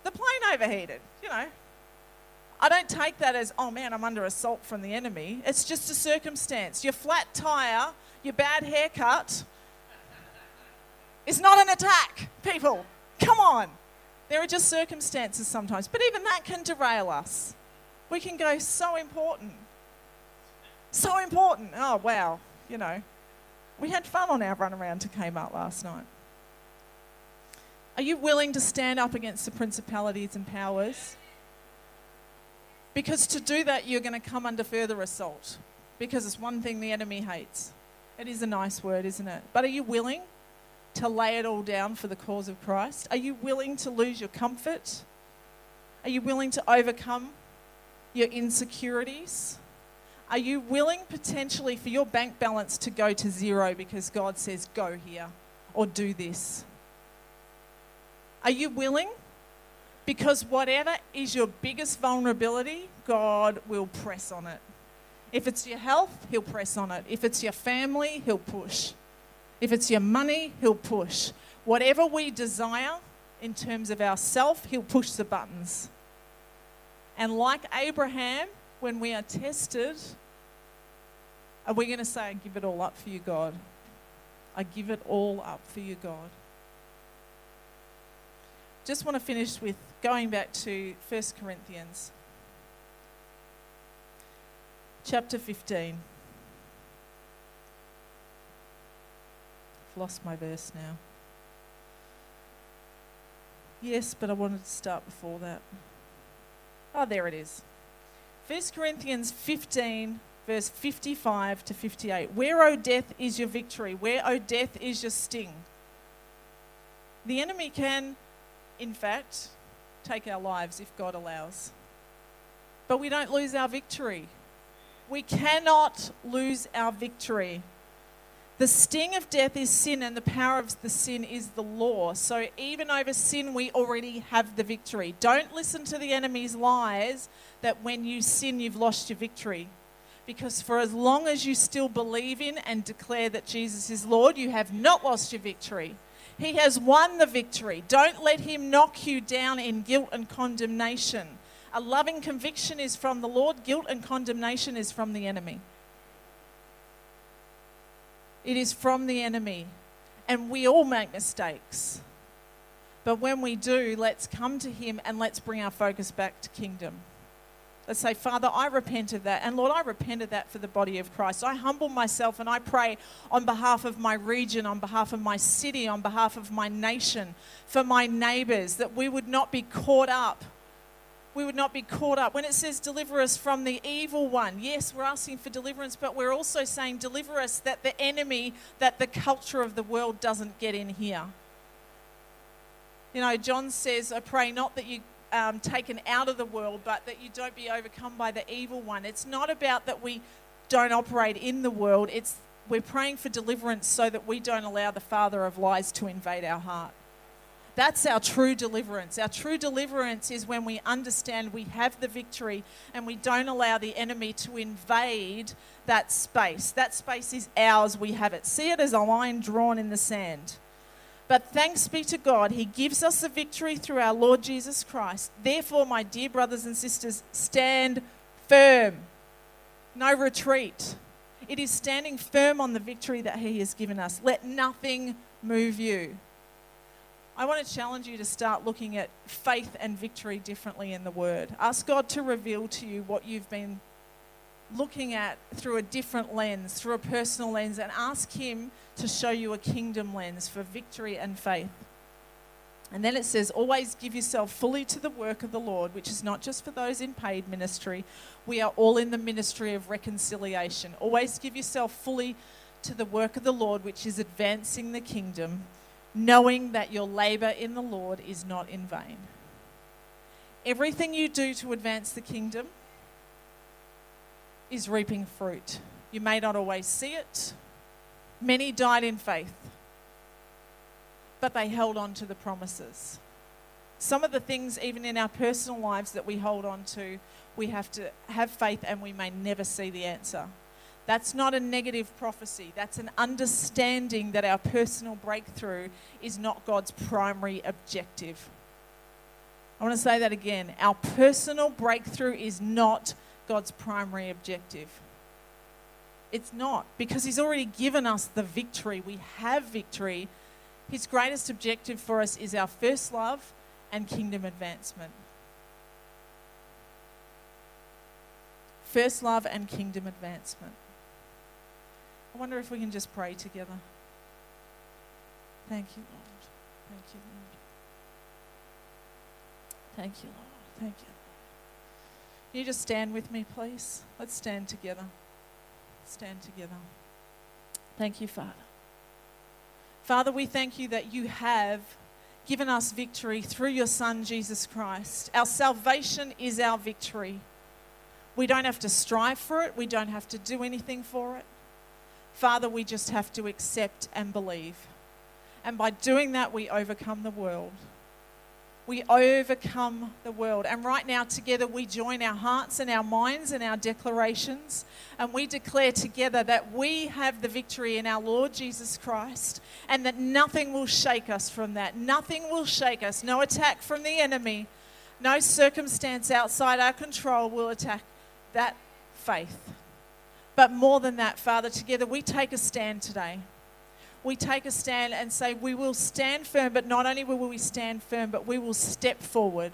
The 0.04 0.12
plane 0.12 0.54
overheated, 0.54 1.02
you 1.24 1.30
know. 1.30 1.46
I 2.60 2.70
don't 2.70 2.90
take 2.90 3.18
that 3.20 3.36
as, 3.36 3.54
oh 3.58 3.70
man, 3.70 3.94
I'm 3.94 4.04
under 4.04 4.26
assault 4.26 4.64
from 4.64 4.82
the 4.82 4.94
enemy. 4.94 5.42
It's 5.46 5.64
just 5.64 5.92
a 5.92 5.94
circumstance. 5.94 6.84
Your 6.84 6.94
flat 6.94 7.28
tire, 7.34 7.92
your 8.24 8.34
bad 8.34 8.64
haircut 8.64 9.44
is 11.26 11.40
not 11.40 11.60
an 11.60 11.70
attack, 11.70 12.30
people. 12.44 12.86
Come 13.20 13.40
on. 13.40 13.70
There 14.30 14.42
are 14.42 14.48
just 14.48 14.70
circumstances 14.70 15.48
sometimes. 15.48 15.88
But 15.88 16.02
even 16.08 16.24
that 16.24 16.42
can 16.44 16.64
derail 16.64 17.10
us. 17.10 17.54
We 18.10 18.20
can 18.20 18.38
go, 18.38 18.58
so 18.60 18.96
important. 18.96 19.54
So 20.92 21.20
important. 21.20 21.72
Oh, 21.76 21.98
wow. 21.98 22.40
You 22.70 22.78
know, 22.78 23.02
we 23.80 23.90
had 23.90 24.06
fun 24.06 24.30
on 24.30 24.42
our 24.42 24.56
run 24.56 24.74
around 24.74 25.00
to 25.00 25.10
Kmart 25.10 25.54
last 25.54 25.84
night. 25.84 26.06
Are 27.96 28.04
you 28.04 28.18
willing 28.18 28.54
to 28.54 28.60
stand 28.60 29.00
up 29.00 29.16
against 29.16 29.46
the 29.46 29.52
principalities 29.52 30.36
and 30.36 30.46
powers? 30.48 31.16
Because 32.94 33.28
to 33.28 33.40
do 33.40 33.64
that, 33.64 33.88
you're 33.88 34.02
going 34.02 34.20
to 34.20 34.30
come 34.30 34.46
under 34.46 34.64
further 34.64 35.02
assault. 35.02 35.58
Because 36.00 36.26
it's 36.26 36.40
one 36.40 36.62
thing 36.62 36.80
the 36.80 36.92
enemy 36.92 37.22
hates. 37.22 37.72
It 38.20 38.28
is 38.28 38.42
a 38.42 38.48
nice 38.48 38.84
word, 38.84 39.06
isn't 39.06 39.28
it? 39.28 39.44
But 39.54 39.64
are 39.64 39.70
you 39.70 39.84
willing 39.84 40.22
to 40.96 41.08
lay 41.08 41.38
it 41.38 41.46
all 41.46 41.62
down 41.62 41.96
for 41.96 42.08
the 42.08 42.16
cause 42.16 42.48
of 42.48 42.60
Christ? 42.64 43.08
Are 43.12 43.18
you 43.18 43.36
willing 43.36 43.76
to 43.78 43.90
lose 43.90 44.20
your 44.20 44.30
comfort? 44.30 45.02
Are 46.04 46.10
you 46.10 46.22
willing 46.22 46.52
to 46.52 46.64
overcome 46.68 47.30
your 48.14 48.28
insecurities? 48.28 49.58
Are 50.30 50.38
you 50.38 50.60
willing 50.60 51.00
potentially 51.10 51.78
for 51.78 51.90
your 51.90 52.06
bank 52.06 52.38
balance 52.38 52.78
to 52.80 52.90
go 52.90 53.14
to 53.14 53.32
zero 53.32 53.74
because 53.74 54.10
God 54.10 54.38
says, 54.38 54.68
go 54.74 54.98
here 55.06 55.28
or 55.74 55.86
do 55.86 56.14
this? 56.14 56.66
Are 58.44 58.52
you 58.52 58.70
willing? 58.70 59.10
Because 60.06 60.44
whatever 60.44 60.96
is 61.14 61.36
your 61.36 61.48
biggest 61.48 62.00
vulnerability, 62.00 62.90
God 63.06 63.62
will 63.68 63.88
press 63.88 64.32
on 64.32 64.48
it. 64.48 64.60
If 65.32 65.48
it's 65.48 65.68
your 65.68 65.78
health, 65.78 66.28
He'll 66.32 66.42
press 66.42 66.78
on 66.78 66.92
it. 66.92 67.06
If 67.10 67.24
it's 67.24 67.44
your 67.44 67.52
family, 67.52 68.22
He'll 68.26 68.38
push. 68.38 68.94
If 69.60 69.72
it's 69.72 69.92
your 69.92 70.00
money, 70.00 70.54
He'll 70.62 70.76
push. 70.76 71.32
Whatever 71.66 72.06
we 72.06 72.32
desire 72.32 72.98
in 73.42 73.54
terms 73.54 73.90
of 73.90 74.02
ourself, 74.02 74.66
He'll 74.66 74.82
push 74.82 75.12
the 75.12 75.26
buttons. 75.26 75.90
And 77.18 77.38
like 77.38 77.62
Abraham, 77.74 78.48
when 78.80 79.00
we 79.00 79.14
are 79.14 79.22
tested, 79.22 79.96
are 81.66 81.74
we 81.74 81.86
going 81.86 82.00
to 82.00 82.06
say, 82.06 82.22
I 82.22 82.34
give 82.34 82.56
it 82.58 82.64
all 82.64 82.82
up 82.82 82.98
for 82.98 83.10
you, 83.10 83.20
God? 83.20 83.54
I 84.56 84.64
give 84.64 84.90
it 84.90 85.02
all 85.08 85.42
up 85.42 85.62
for 85.68 85.80
you, 85.80 85.96
God. 85.96 86.30
Just 88.86 89.04
want 89.06 89.16
to 89.16 89.20
finish 89.20 89.62
with 89.62 89.76
going 90.02 90.30
back 90.30 90.54
to 90.54 90.96
1 91.10 91.22
Corinthians 91.40 92.12
chapter 95.04 95.38
15. 95.38 95.98
I've 99.92 99.98
lost 99.98 100.24
my 100.26 100.36
verse 100.36 100.72
now. 100.76 100.98
Yes, 103.82 104.14
but 104.14 104.30
I 104.30 104.34
wanted 104.34 104.64
to 104.64 104.70
start 104.70 105.06
before 105.06 105.40
that. 105.40 105.62
Oh, 106.96 107.06
there 107.06 107.28
it 107.28 107.34
is. 107.34 107.62
1 108.48 108.62
Corinthians 108.74 109.30
15, 109.30 110.22
verse 110.46 110.70
55 110.70 111.66
to 111.66 111.74
58. 111.74 112.34
Where, 112.34 112.64
O 112.64 112.78
death, 112.78 113.14
is 113.20 113.38
your 113.38 113.50
victory? 113.50 113.94
Where, 113.94 114.22
O 114.26 114.40
death, 114.40 114.82
is 114.82 115.04
your 115.04 115.10
sting? 115.10 115.54
The 117.26 117.42
enemy 117.42 117.70
can, 117.70 118.16
in 118.80 118.94
fact, 118.94 119.50
take 120.06 120.28
our 120.28 120.40
lives 120.40 120.80
if 120.80 120.96
God 120.96 121.14
allows. 121.14 121.72
But 122.88 123.02
we 123.02 123.10
don't 123.10 123.32
lose 123.32 123.54
our 123.54 123.68
victory. 123.68 124.30
We 125.10 125.24
cannot 125.24 126.12
lose 126.24 126.70
our 126.74 126.94
victory. 126.94 127.64
The 128.58 128.68
sting 128.68 129.16
of 129.16 129.30
death 129.30 129.56
is 129.56 129.70
sin, 129.70 130.02
and 130.02 130.18
the 130.18 130.22
power 130.22 130.58
of 130.58 130.82
the 130.82 130.90
sin 130.90 131.24
is 131.24 131.50
the 131.50 131.62
law. 131.62 132.14
So, 132.14 132.48
even 132.58 132.90
over 132.90 133.14
sin, 133.14 133.54
we 133.54 133.70
already 133.72 134.20
have 134.32 134.56
the 134.56 134.64
victory. 134.64 135.14
Don't 135.20 135.54
listen 135.54 135.84
to 135.86 136.00
the 136.00 136.12
enemy's 136.12 136.56
lies 136.56 137.30
that 137.62 137.84
when 137.84 138.04
you 138.04 138.24
sin, 138.24 138.60
you've 138.60 138.76
lost 138.76 139.12
your 139.12 139.18
victory. 139.18 139.70
Because 140.26 140.62
for 140.62 140.80
as 140.80 140.92
long 140.92 141.28
as 141.28 141.46
you 141.46 141.54
still 141.54 141.88
believe 141.88 142.42
in 142.42 142.58
and 142.60 142.84
declare 142.84 143.30
that 143.30 143.46
Jesus 143.46 143.92
is 143.92 144.08
Lord, 144.08 144.38
you 144.38 144.50
have 144.50 144.74
not 144.74 145.04
lost 145.04 145.32
your 145.32 145.42
victory. 145.42 145.96
He 146.40 146.54
has 146.54 146.80
won 146.80 147.20
the 147.20 147.26
victory. 147.28 147.84
Don't 147.88 148.24
let 148.24 148.40
him 148.40 148.72
knock 148.72 149.06
you 149.06 149.22
down 149.22 149.60
in 149.60 149.84
guilt 149.84 150.10
and 150.12 150.28
condemnation. 150.28 151.28
A 151.74 151.80
loving 151.80 152.22
conviction 152.22 152.80
is 152.80 152.96
from 152.96 153.22
the 153.22 153.28
Lord, 153.28 153.64
guilt 153.64 153.86
and 153.88 154.04
condemnation 154.04 154.76
is 154.76 154.92
from 154.92 155.14
the 155.14 155.28
enemy. 155.28 155.62
It 158.48 158.56
is 158.56 158.72
from 158.72 159.08
the 159.08 159.22
enemy. 159.22 159.68
And 160.28 160.50
we 160.50 160.68
all 160.68 160.86
make 160.86 161.12
mistakes. 161.12 162.02
But 163.04 163.20
when 163.20 163.42
we 163.42 163.56
do, 163.58 163.96
let's 163.98 164.26
come 164.26 164.58
to 164.60 164.72
Him 164.72 165.00
and 165.06 165.20
let's 165.20 165.40
bring 165.40 165.62
our 165.62 165.72
focus 165.72 166.12
back 166.12 166.40
to 166.42 166.50
kingdom. 166.50 166.96
Let's 167.88 168.00
say, 168.00 168.14
Father, 168.14 168.50
I 168.52 168.68
repent 168.68 169.12
of 169.14 169.24
that. 169.24 169.42
And 169.44 169.58
Lord, 169.58 169.72
I 169.74 169.82
repent 169.82 170.22
of 170.22 170.30
that 170.30 170.50
for 170.50 170.60
the 170.60 170.68
body 170.68 170.98
of 171.00 171.14
Christ. 171.14 171.44
I 171.44 171.56
humble 171.56 171.90
myself 171.90 172.40
and 172.40 172.50
I 172.50 172.60
pray 172.60 172.98
on 173.32 173.46
behalf 173.46 173.84
of 173.84 174.00
my 174.00 174.14
region, 174.14 174.66
on 174.66 174.80
behalf 174.80 175.12
of 175.12 175.22
my 175.22 175.38
city, 175.38 175.88
on 175.88 176.02
behalf 176.02 176.38
of 176.38 176.50
my 176.50 176.70
nation, 176.70 177.36
for 177.66 177.84
my 177.84 178.08
neighbors, 178.08 178.76
that 178.76 178.94
we 178.94 179.10
would 179.10 179.28
not 179.28 179.52
be 179.52 179.62
caught 179.62 180.10
up 180.10 180.44
we 181.38 181.46
would 181.46 181.56
not 181.56 181.72
be 181.72 181.84
caught 181.84 182.18
up. 182.18 182.34
When 182.34 182.46
it 182.46 182.56
says 182.56 182.80
deliver 182.80 183.22
us 183.22 183.38
from 183.38 183.64
the 183.64 183.80
evil 183.84 184.28
one, 184.28 184.58
yes, 184.60 184.92
we're 184.92 185.04
asking 185.04 185.38
for 185.38 185.52
deliverance, 185.52 185.96
but 185.96 186.16
we're 186.16 186.34
also 186.34 186.64
saying 186.64 186.98
deliver 186.98 187.40
us 187.40 187.60
that 187.60 187.84
the 187.84 188.00
enemy, 188.02 188.56
that 188.80 188.98
the 188.98 189.06
culture 189.06 189.62
of 189.62 189.76
the 189.76 189.84
world 189.84 190.20
doesn't 190.20 190.58
get 190.58 190.74
in 190.74 190.90
here. 190.90 191.26
You 193.14 193.22
know, 193.22 193.38
John 193.38 193.70
says, 193.70 194.12
I 194.12 194.20
pray 194.20 194.52
not 194.52 194.76
that 194.78 194.88
you 194.88 195.02
um, 195.32 195.60
taken 195.60 196.02
out 196.08 196.28
of 196.28 196.38
the 196.38 196.46
world, 196.46 196.82
but 196.84 197.06
that 197.06 197.22
you 197.22 197.30
don't 197.32 197.56
be 197.56 197.70
overcome 197.70 198.18
by 198.18 198.32
the 198.32 198.52
evil 198.52 198.82
one. 198.82 199.06
It's 199.06 199.28
not 199.28 199.52
about 199.52 199.86
that 199.86 200.02
we 200.02 200.22
don't 200.70 200.92
operate 200.92 201.38
in 201.38 201.62
the 201.62 201.70
world. 201.70 202.10
It's 202.12 202.38
we're 202.68 202.82
praying 202.82 203.18
for 203.18 203.30
deliverance 203.30 203.86
so 203.86 204.10
that 204.10 204.26
we 204.26 204.40
don't 204.40 204.64
allow 204.64 204.90
the 204.90 205.00
father 205.00 205.46
of 205.46 205.60
lies 205.60 205.92
to 205.94 206.08
invade 206.08 206.44
our 206.44 206.60
heart. 206.60 206.94
That's 207.78 208.08
our 208.08 208.20
true 208.20 208.56
deliverance. 208.56 209.20
Our 209.20 209.28
true 209.28 209.60
deliverance 209.60 210.32
is 210.32 210.48
when 210.48 210.66
we 210.66 210.82
understand 210.84 211.54
we 211.54 211.66
have 211.66 212.00
the 212.00 212.08
victory 212.08 212.64
and 212.92 213.06
we 213.06 213.16
don't 213.16 213.48
allow 213.48 213.78
the 213.78 213.96
enemy 213.96 214.34
to 214.34 214.58
invade 214.58 215.52
that 215.86 216.12
space. 216.12 216.72
That 216.72 216.96
space 216.96 217.34
is 217.34 217.50
ours, 217.56 217.96
we 217.96 218.14
have 218.14 218.34
it. 218.34 218.48
See 218.48 218.72
it 218.72 218.80
as 218.80 218.94
a 218.94 219.00
line 219.00 219.42
drawn 219.42 219.78
in 219.78 219.92
the 219.92 219.98
sand. 219.98 220.56
But 221.28 221.52
thanks 221.54 221.88
be 221.88 222.04
to 222.06 222.18
God, 222.18 222.50
He 222.50 222.66
gives 222.66 223.04
us 223.04 223.22
the 223.22 223.30
victory 223.30 223.76
through 223.76 224.00
our 224.00 224.14
Lord 224.14 224.42
Jesus 224.42 224.84
Christ. 224.84 225.32
Therefore, 225.44 225.86
my 225.86 226.02
dear 226.02 226.32
brothers 226.32 226.66
and 226.66 226.76
sisters, 226.76 227.22
stand 227.32 228.02
firm. 228.48 228.96
No 229.94 230.16
retreat. 230.16 230.96
It 231.48 231.60
is 231.60 231.70
standing 231.70 232.18
firm 232.18 232.60
on 232.60 232.74
the 232.74 232.80
victory 232.80 233.22
that 233.22 233.38
He 233.38 233.60
has 233.60 233.76
given 233.76 234.00
us. 234.00 234.20
Let 234.24 234.44
nothing 234.44 235.16
move 235.44 235.80
you. 235.80 236.18
I 237.40 237.46
want 237.46 237.64
to 237.64 237.72
challenge 237.72 238.08
you 238.08 238.18
to 238.18 238.26
start 238.26 238.66
looking 238.66 238.98
at 238.98 239.12
faith 239.28 239.78
and 239.80 239.96
victory 239.96 240.40
differently 240.40 240.94
in 240.94 241.04
the 241.04 241.12
Word. 241.12 241.50
Ask 241.60 241.86
God 241.86 242.10
to 242.10 242.24
reveal 242.24 242.68
to 242.70 242.88
you 242.88 243.04
what 243.04 243.28
you've 243.28 243.48
been 243.48 243.80
looking 244.76 245.14
at 245.14 245.38
through 245.54 245.78
a 245.78 245.84
different 245.84 246.34
lens, 246.34 246.74
through 246.74 246.96
a 246.96 246.98
personal 246.98 247.52
lens, 247.52 247.78
and 247.78 247.92
ask 247.96 248.32
Him 248.32 248.72
to 248.96 249.08
show 249.08 249.30
you 249.30 249.54
a 249.54 249.60
kingdom 249.60 250.16
lens 250.16 250.50
for 250.50 250.64
victory 250.64 251.20
and 251.20 251.38
faith. 251.38 251.70
And 252.92 253.06
then 253.06 253.16
it 253.16 253.24
says, 253.24 253.52
always 253.52 253.94
give 253.94 254.16
yourself 254.16 254.52
fully 254.52 254.84
to 254.86 255.00
the 255.00 255.12
work 255.12 255.44
of 255.44 255.52
the 255.52 255.60
Lord, 255.60 255.94
which 255.94 256.10
is 256.10 256.24
not 256.24 256.42
just 256.42 256.66
for 256.66 256.72
those 256.72 257.02
in 257.02 257.14
paid 257.14 257.48
ministry. 257.48 258.04
We 258.48 258.62
are 258.62 258.74
all 258.76 258.98
in 258.98 259.12
the 259.12 259.18
ministry 259.20 259.76
of 259.76 259.92
reconciliation. 259.92 260.96
Always 261.00 261.38
give 261.38 261.56
yourself 261.56 261.92
fully 261.92 262.36
to 262.82 262.96
the 262.96 263.06
work 263.06 263.38
of 263.38 263.44
the 263.44 263.54
Lord, 263.54 263.84
which 263.84 264.08
is 264.08 264.18
advancing 264.18 264.92
the 264.92 265.02
kingdom 265.02 265.66
knowing 266.18 266.72
that 266.72 266.92
your 266.92 267.08
labor 267.08 267.50
in 267.50 267.76
the 267.76 267.82
Lord 267.82 268.20
is 268.28 268.46
not 268.46 268.70
in 268.70 268.88
vain. 268.88 269.18
Everything 270.66 271.14
you 271.14 271.30
do 271.30 271.54
to 271.56 271.72
advance 271.72 272.12
the 272.12 272.22
kingdom 272.22 272.68
is 274.70 274.90
reaping 274.90 275.26
fruit. 275.26 275.80
You 276.12 276.20
may 276.20 276.40
not 276.40 276.56
always 276.56 276.86
see 276.86 277.14
it. 277.14 277.54
Many 278.42 278.72
died 278.72 279.04
in 279.04 279.18
faith, 279.18 279.54
but 281.40 281.54
they 281.54 281.70
held 281.70 281.98
on 281.98 282.14
to 282.16 282.26
the 282.26 282.36
promises. 282.36 283.20
Some 284.00 284.24
of 284.24 284.32
the 284.32 284.40
things, 284.40 284.78
even 284.80 285.06
in 285.06 285.18
our 285.18 285.30
personal 285.30 285.80
lives, 285.80 286.12
that 286.12 286.26
we 286.26 286.38
hold 286.38 286.66
on 286.66 286.84
to, 286.86 287.20
we 287.56 287.68
have 287.68 287.92
to 287.94 288.12
have 288.30 288.52
faith 288.52 288.84
and 288.84 289.02
we 289.02 289.14
may 289.14 289.30
never 289.30 289.64
see 289.64 289.90
the 289.90 290.04
answer. 290.06 290.48
That's 291.08 291.34
not 291.34 291.54
a 291.54 291.60
negative 291.60 292.16
prophecy. 292.18 292.74
That's 292.76 293.00
an 293.00 293.10
understanding 293.18 294.34
that 294.34 294.44
our 294.44 294.58
personal 294.58 295.16
breakthrough 295.16 295.88
is 296.22 296.38
not 296.38 296.66
God's 296.66 296.92
primary 296.92 297.62
objective. 297.64 298.50
I 299.80 299.86
want 299.86 299.96
to 299.96 300.02
say 300.02 300.20
that 300.20 300.34
again. 300.34 300.74
Our 300.80 300.96
personal 300.96 301.70
breakthrough 301.70 302.34
is 302.34 302.60
not 302.60 303.14
God's 303.48 303.72
primary 303.72 304.30
objective. 304.30 304.90
It's 306.32 306.52
not, 306.52 306.86
because 306.98 307.24
He's 307.24 307.40
already 307.40 307.66
given 307.66 308.06
us 308.06 308.26
the 308.26 308.44
victory. 308.44 309.02
We 309.06 309.20
have 309.38 309.64
victory. 309.64 310.28
His 310.92 311.08
greatest 311.08 311.50
objective 311.50 312.02
for 312.02 312.22
us 312.22 312.36
is 312.36 312.54
our 312.54 312.68
first 312.68 313.14
love 313.14 313.54
and 313.94 314.08
kingdom 314.08 314.44
advancement. 314.44 315.12
First 318.84 319.24
love 319.24 319.48
and 319.50 319.70
kingdom 319.70 320.06
advancement. 320.06 320.74
I 322.34 322.38
wonder 322.38 322.60
if 322.60 322.70
we 322.72 322.80
can 322.80 322.92
just 322.92 323.14
pray 323.14 323.34
together. 323.34 323.74
Thank 325.70 325.86
you, 325.98 326.04
Lord. 326.12 326.28
Thank 326.90 327.04
you, 327.14 327.20
Lord. 327.34 327.48
Thank 329.96 330.24
you, 330.24 330.30
Lord. 330.30 330.48
Thank 330.80 330.94
you, 331.00 331.08
Lord. 331.08 331.18
Can 332.52 332.60
you 332.60 332.66
just 332.66 332.82
stand 332.82 333.14
with 333.14 333.32
me, 333.32 333.46
please? 333.56 334.04
Let's 334.20 334.34
stand 334.34 334.68
together. 334.68 335.06
Stand 336.06 336.42
together. 336.42 336.76
Thank 337.98 338.22
you, 338.22 338.28
Father. 338.28 338.54
Father, 340.04 340.32
we 340.32 340.46
thank 340.46 340.80
you 340.80 340.88
that 340.90 341.14
you 341.14 341.28
have 341.28 341.82
given 342.46 342.70
us 342.70 342.94
victory 342.94 343.42
through 343.42 343.70
your 343.70 343.88
Son, 343.88 344.24
Jesus 344.24 344.66
Christ. 344.66 345.30
Our 345.34 345.46
salvation 345.46 346.34
is 346.40 346.60
our 346.60 346.78
victory. 346.78 347.42
We 348.38 348.48
don't 348.48 348.66
have 348.66 348.80
to 348.80 348.90
strive 348.90 349.38
for 349.38 349.64
it, 349.64 349.76
we 349.76 349.86
don't 349.86 350.08
have 350.08 350.28
to 350.30 350.38
do 350.38 350.64
anything 350.64 351.04
for 351.04 351.38
it. 351.38 351.44
Father, 352.38 352.70
we 352.70 352.84
just 352.84 353.10
have 353.10 353.34
to 353.34 353.48
accept 353.48 354.10
and 354.14 354.32
believe. 354.32 354.76
And 355.66 355.76
by 355.76 355.90
doing 355.90 356.34
that, 356.34 356.54
we 356.54 356.70
overcome 356.70 357.24
the 357.24 357.32
world. 357.32 357.72
We 358.86 359.02
overcome 359.10 360.14
the 360.24 360.32
world. 360.32 360.68
And 360.68 360.86
right 360.86 361.06
now, 361.08 361.24
together, 361.24 361.66
we 361.66 361.88
join 361.88 362.22
our 362.22 362.36
hearts 362.36 362.80
and 362.80 362.92
our 362.92 363.04
minds 363.04 363.54
and 363.54 363.64
our 363.64 363.76
declarations. 363.76 364.86
And 365.18 365.34
we 365.34 365.48
declare 365.48 365.92
together 365.92 366.44
that 366.44 366.72
we 366.72 367.08
have 367.08 367.42
the 367.42 367.48
victory 367.48 367.98
in 367.98 368.06
our 368.06 368.22
Lord 368.22 368.54
Jesus 368.54 368.98
Christ 368.98 369.60
and 369.90 370.06
that 370.06 370.20
nothing 370.20 370.74
will 370.74 370.86
shake 370.86 371.32
us 371.32 371.50
from 371.50 371.74
that. 371.74 371.98
Nothing 371.98 372.52
will 372.52 372.66
shake 372.66 373.02
us. 373.02 373.24
No 373.24 373.42
attack 373.42 373.82
from 373.82 374.04
the 374.04 374.20
enemy, 374.20 374.68
no 375.20 375.40
circumstance 375.40 376.30
outside 376.30 376.80
our 376.80 376.94
control 376.94 377.50
will 377.50 377.70
attack 377.70 378.04
that 378.54 378.76
faith. 379.16 379.74
But 380.58 380.72
more 380.72 381.00
than 381.00 381.18
that, 381.18 381.38
Father, 381.38 381.70
together 381.70 382.08
we 382.08 382.24
take 382.24 382.52
a 382.52 382.58
stand 382.58 383.04
today. 383.04 383.40
We 384.24 384.36
take 384.36 384.66
a 384.66 384.72
stand 384.72 385.14
and 385.14 385.32
say, 385.32 385.54
we 385.54 385.76
will 385.76 385.94
stand 385.94 386.48
firm, 386.48 386.74
but 386.74 386.88
not 386.88 387.06
only 387.06 387.24
will 387.24 387.38
we 387.38 387.60
stand 387.60 388.02
firm, 388.02 388.32
but 388.32 388.48
we 388.48 388.58
will 388.58 388.74
step 388.74 389.22
forward. 389.22 389.72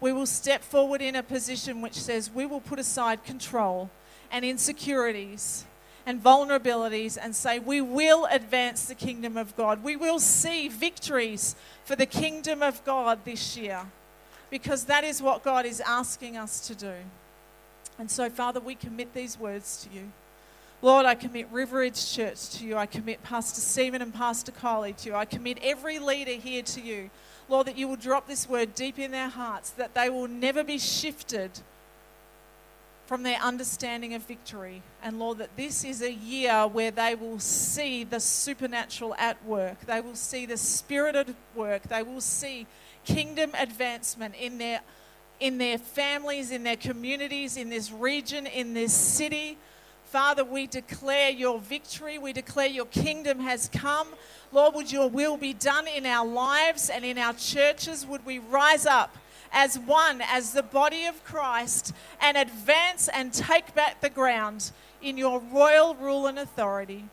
We 0.00 0.12
will 0.12 0.26
step 0.26 0.62
forward 0.62 1.02
in 1.02 1.16
a 1.16 1.22
position 1.24 1.82
which 1.82 1.94
says 1.94 2.30
we 2.30 2.46
will 2.46 2.60
put 2.60 2.78
aside 2.78 3.24
control 3.24 3.90
and 4.30 4.44
insecurities 4.44 5.64
and 6.06 6.22
vulnerabilities 6.22 7.18
and 7.20 7.34
say, 7.34 7.58
we 7.58 7.80
will 7.80 8.28
advance 8.30 8.86
the 8.86 8.94
kingdom 8.94 9.36
of 9.36 9.56
God. 9.56 9.82
We 9.82 9.96
will 9.96 10.20
see 10.20 10.68
victories 10.68 11.56
for 11.84 11.96
the 11.96 12.06
kingdom 12.06 12.62
of 12.62 12.84
God 12.84 13.24
this 13.24 13.56
year 13.56 13.80
because 14.48 14.84
that 14.84 15.02
is 15.02 15.20
what 15.20 15.42
God 15.42 15.66
is 15.66 15.80
asking 15.80 16.36
us 16.36 16.60
to 16.68 16.76
do. 16.76 16.94
And 17.98 18.10
so, 18.10 18.28
Father, 18.28 18.60
we 18.60 18.74
commit 18.74 19.14
these 19.14 19.38
words 19.38 19.84
to 19.84 19.94
you. 19.96 20.10
Lord, 20.82 21.06
I 21.06 21.14
commit 21.14 21.48
Riveridge 21.50 22.12
Church 22.14 22.50
to 22.50 22.66
you. 22.66 22.76
I 22.76 22.86
commit 22.86 23.22
Pastor 23.22 23.60
Stephen 23.60 24.02
and 24.02 24.12
Pastor 24.12 24.52
Kylie 24.52 24.96
to 24.98 25.10
you. 25.10 25.14
I 25.14 25.24
commit 25.24 25.58
every 25.62 25.98
leader 25.98 26.32
here 26.32 26.62
to 26.62 26.80
you. 26.80 27.10
Lord, 27.48 27.68
that 27.68 27.78
you 27.78 27.88
will 27.88 27.96
drop 27.96 28.26
this 28.26 28.48
word 28.48 28.74
deep 28.74 28.98
in 28.98 29.10
their 29.10 29.28
hearts, 29.28 29.70
that 29.70 29.94
they 29.94 30.10
will 30.10 30.28
never 30.28 30.64
be 30.64 30.78
shifted 30.78 31.50
from 33.06 33.22
their 33.22 33.38
understanding 33.40 34.14
of 34.14 34.22
victory. 34.22 34.82
And 35.02 35.18
Lord, 35.18 35.38
that 35.38 35.56
this 35.56 35.84
is 35.84 36.02
a 36.02 36.12
year 36.12 36.66
where 36.66 36.90
they 36.90 37.14
will 37.14 37.38
see 37.38 38.04
the 38.04 38.20
supernatural 38.20 39.14
at 39.16 39.42
work. 39.44 39.80
They 39.86 40.00
will 40.00 40.14
see 40.14 40.46
the 40.46 40.56
spirit 40.56 41.14
at 41.14 41.28
work. 41.54 41.82
They 41.84 42.02
will 42.02 42.22
see 42.22 42.66
kingdom 43.04 43.52
advancement 43.58 44.34
in 44.40 44.58
their 44.58 44.80
in 45.44 45.58
their 45.58 45.76
families, 45.76 46.50
in 46.50 46.62
their 46.62 46.74
communities, 46.74 47.58
in 47.58 47.68
this 47.68 47.92
region, 47.92 48.46
in 48.46 48.72
this 48.72 48.94
city. 48.94 49.58
Father, 50.06 50.42
we 50.42 50.66
declare 50.66 51.28
your 51.28 51.58
victory. 51.58 52.16
We 52.16 52.32
declare 52.32 52.66
your 52.66 52.86
kingdom 52.86 53.40
has 53.40 53.68
come. 53.68 54.08
Lord, 54.52 54.74
would 54.74 54.90
your 54.90 55.10
will 55.10 55.36
be 55.36 55.52
done 55.52 55.86
in 55.86 56.06
our 56.06 56.26
lives 56.26 56.88
and 56.88 57.04
in 57.04 57.18
our 57.18 57.34
churches? 57.34 58.06
Would 58.06 58.24
we 58.24 58.38
rise 58.38 58.86
up 58.86 59.18
as 59.52 59.78
one, 59.78 60.22
as 60.22 60.54
the 60.54 60.62
body 60.62 61.04
of 61.04 61.22
Christ, 61.24 61.92
and 62.22 62.38
advance 62.38 63.08
and 63.08 63.30
take 63.30 63.74
back 63.74 64.00
the 64.00 64.08
ground 64.08 64.72
in 65.02 65.18
your 65.18 65.42
royal 65.52 65.94
rule 65.94 66.26
and 66.26 66.38
authority? 66.38 67.04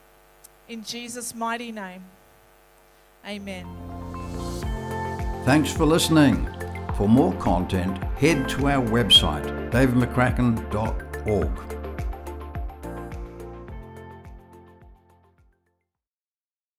In 0.70 0.86
Jesus' 0.86 1.36
mighty 1.36 1.74
name. 1.74 2.06
Amen. 3.28 3.68
Thanks 5.44 5.74
for 5.74 5.84
listening. 5.84 6.48
For 7.02 7.10
more 7.10 7.34
content, 7.38 7.98
head 8.20 8.48
to 8.50 8.68
our 8.68 8.86
website, 8.86 9.72
davidmccracken.org. 9.72 11.81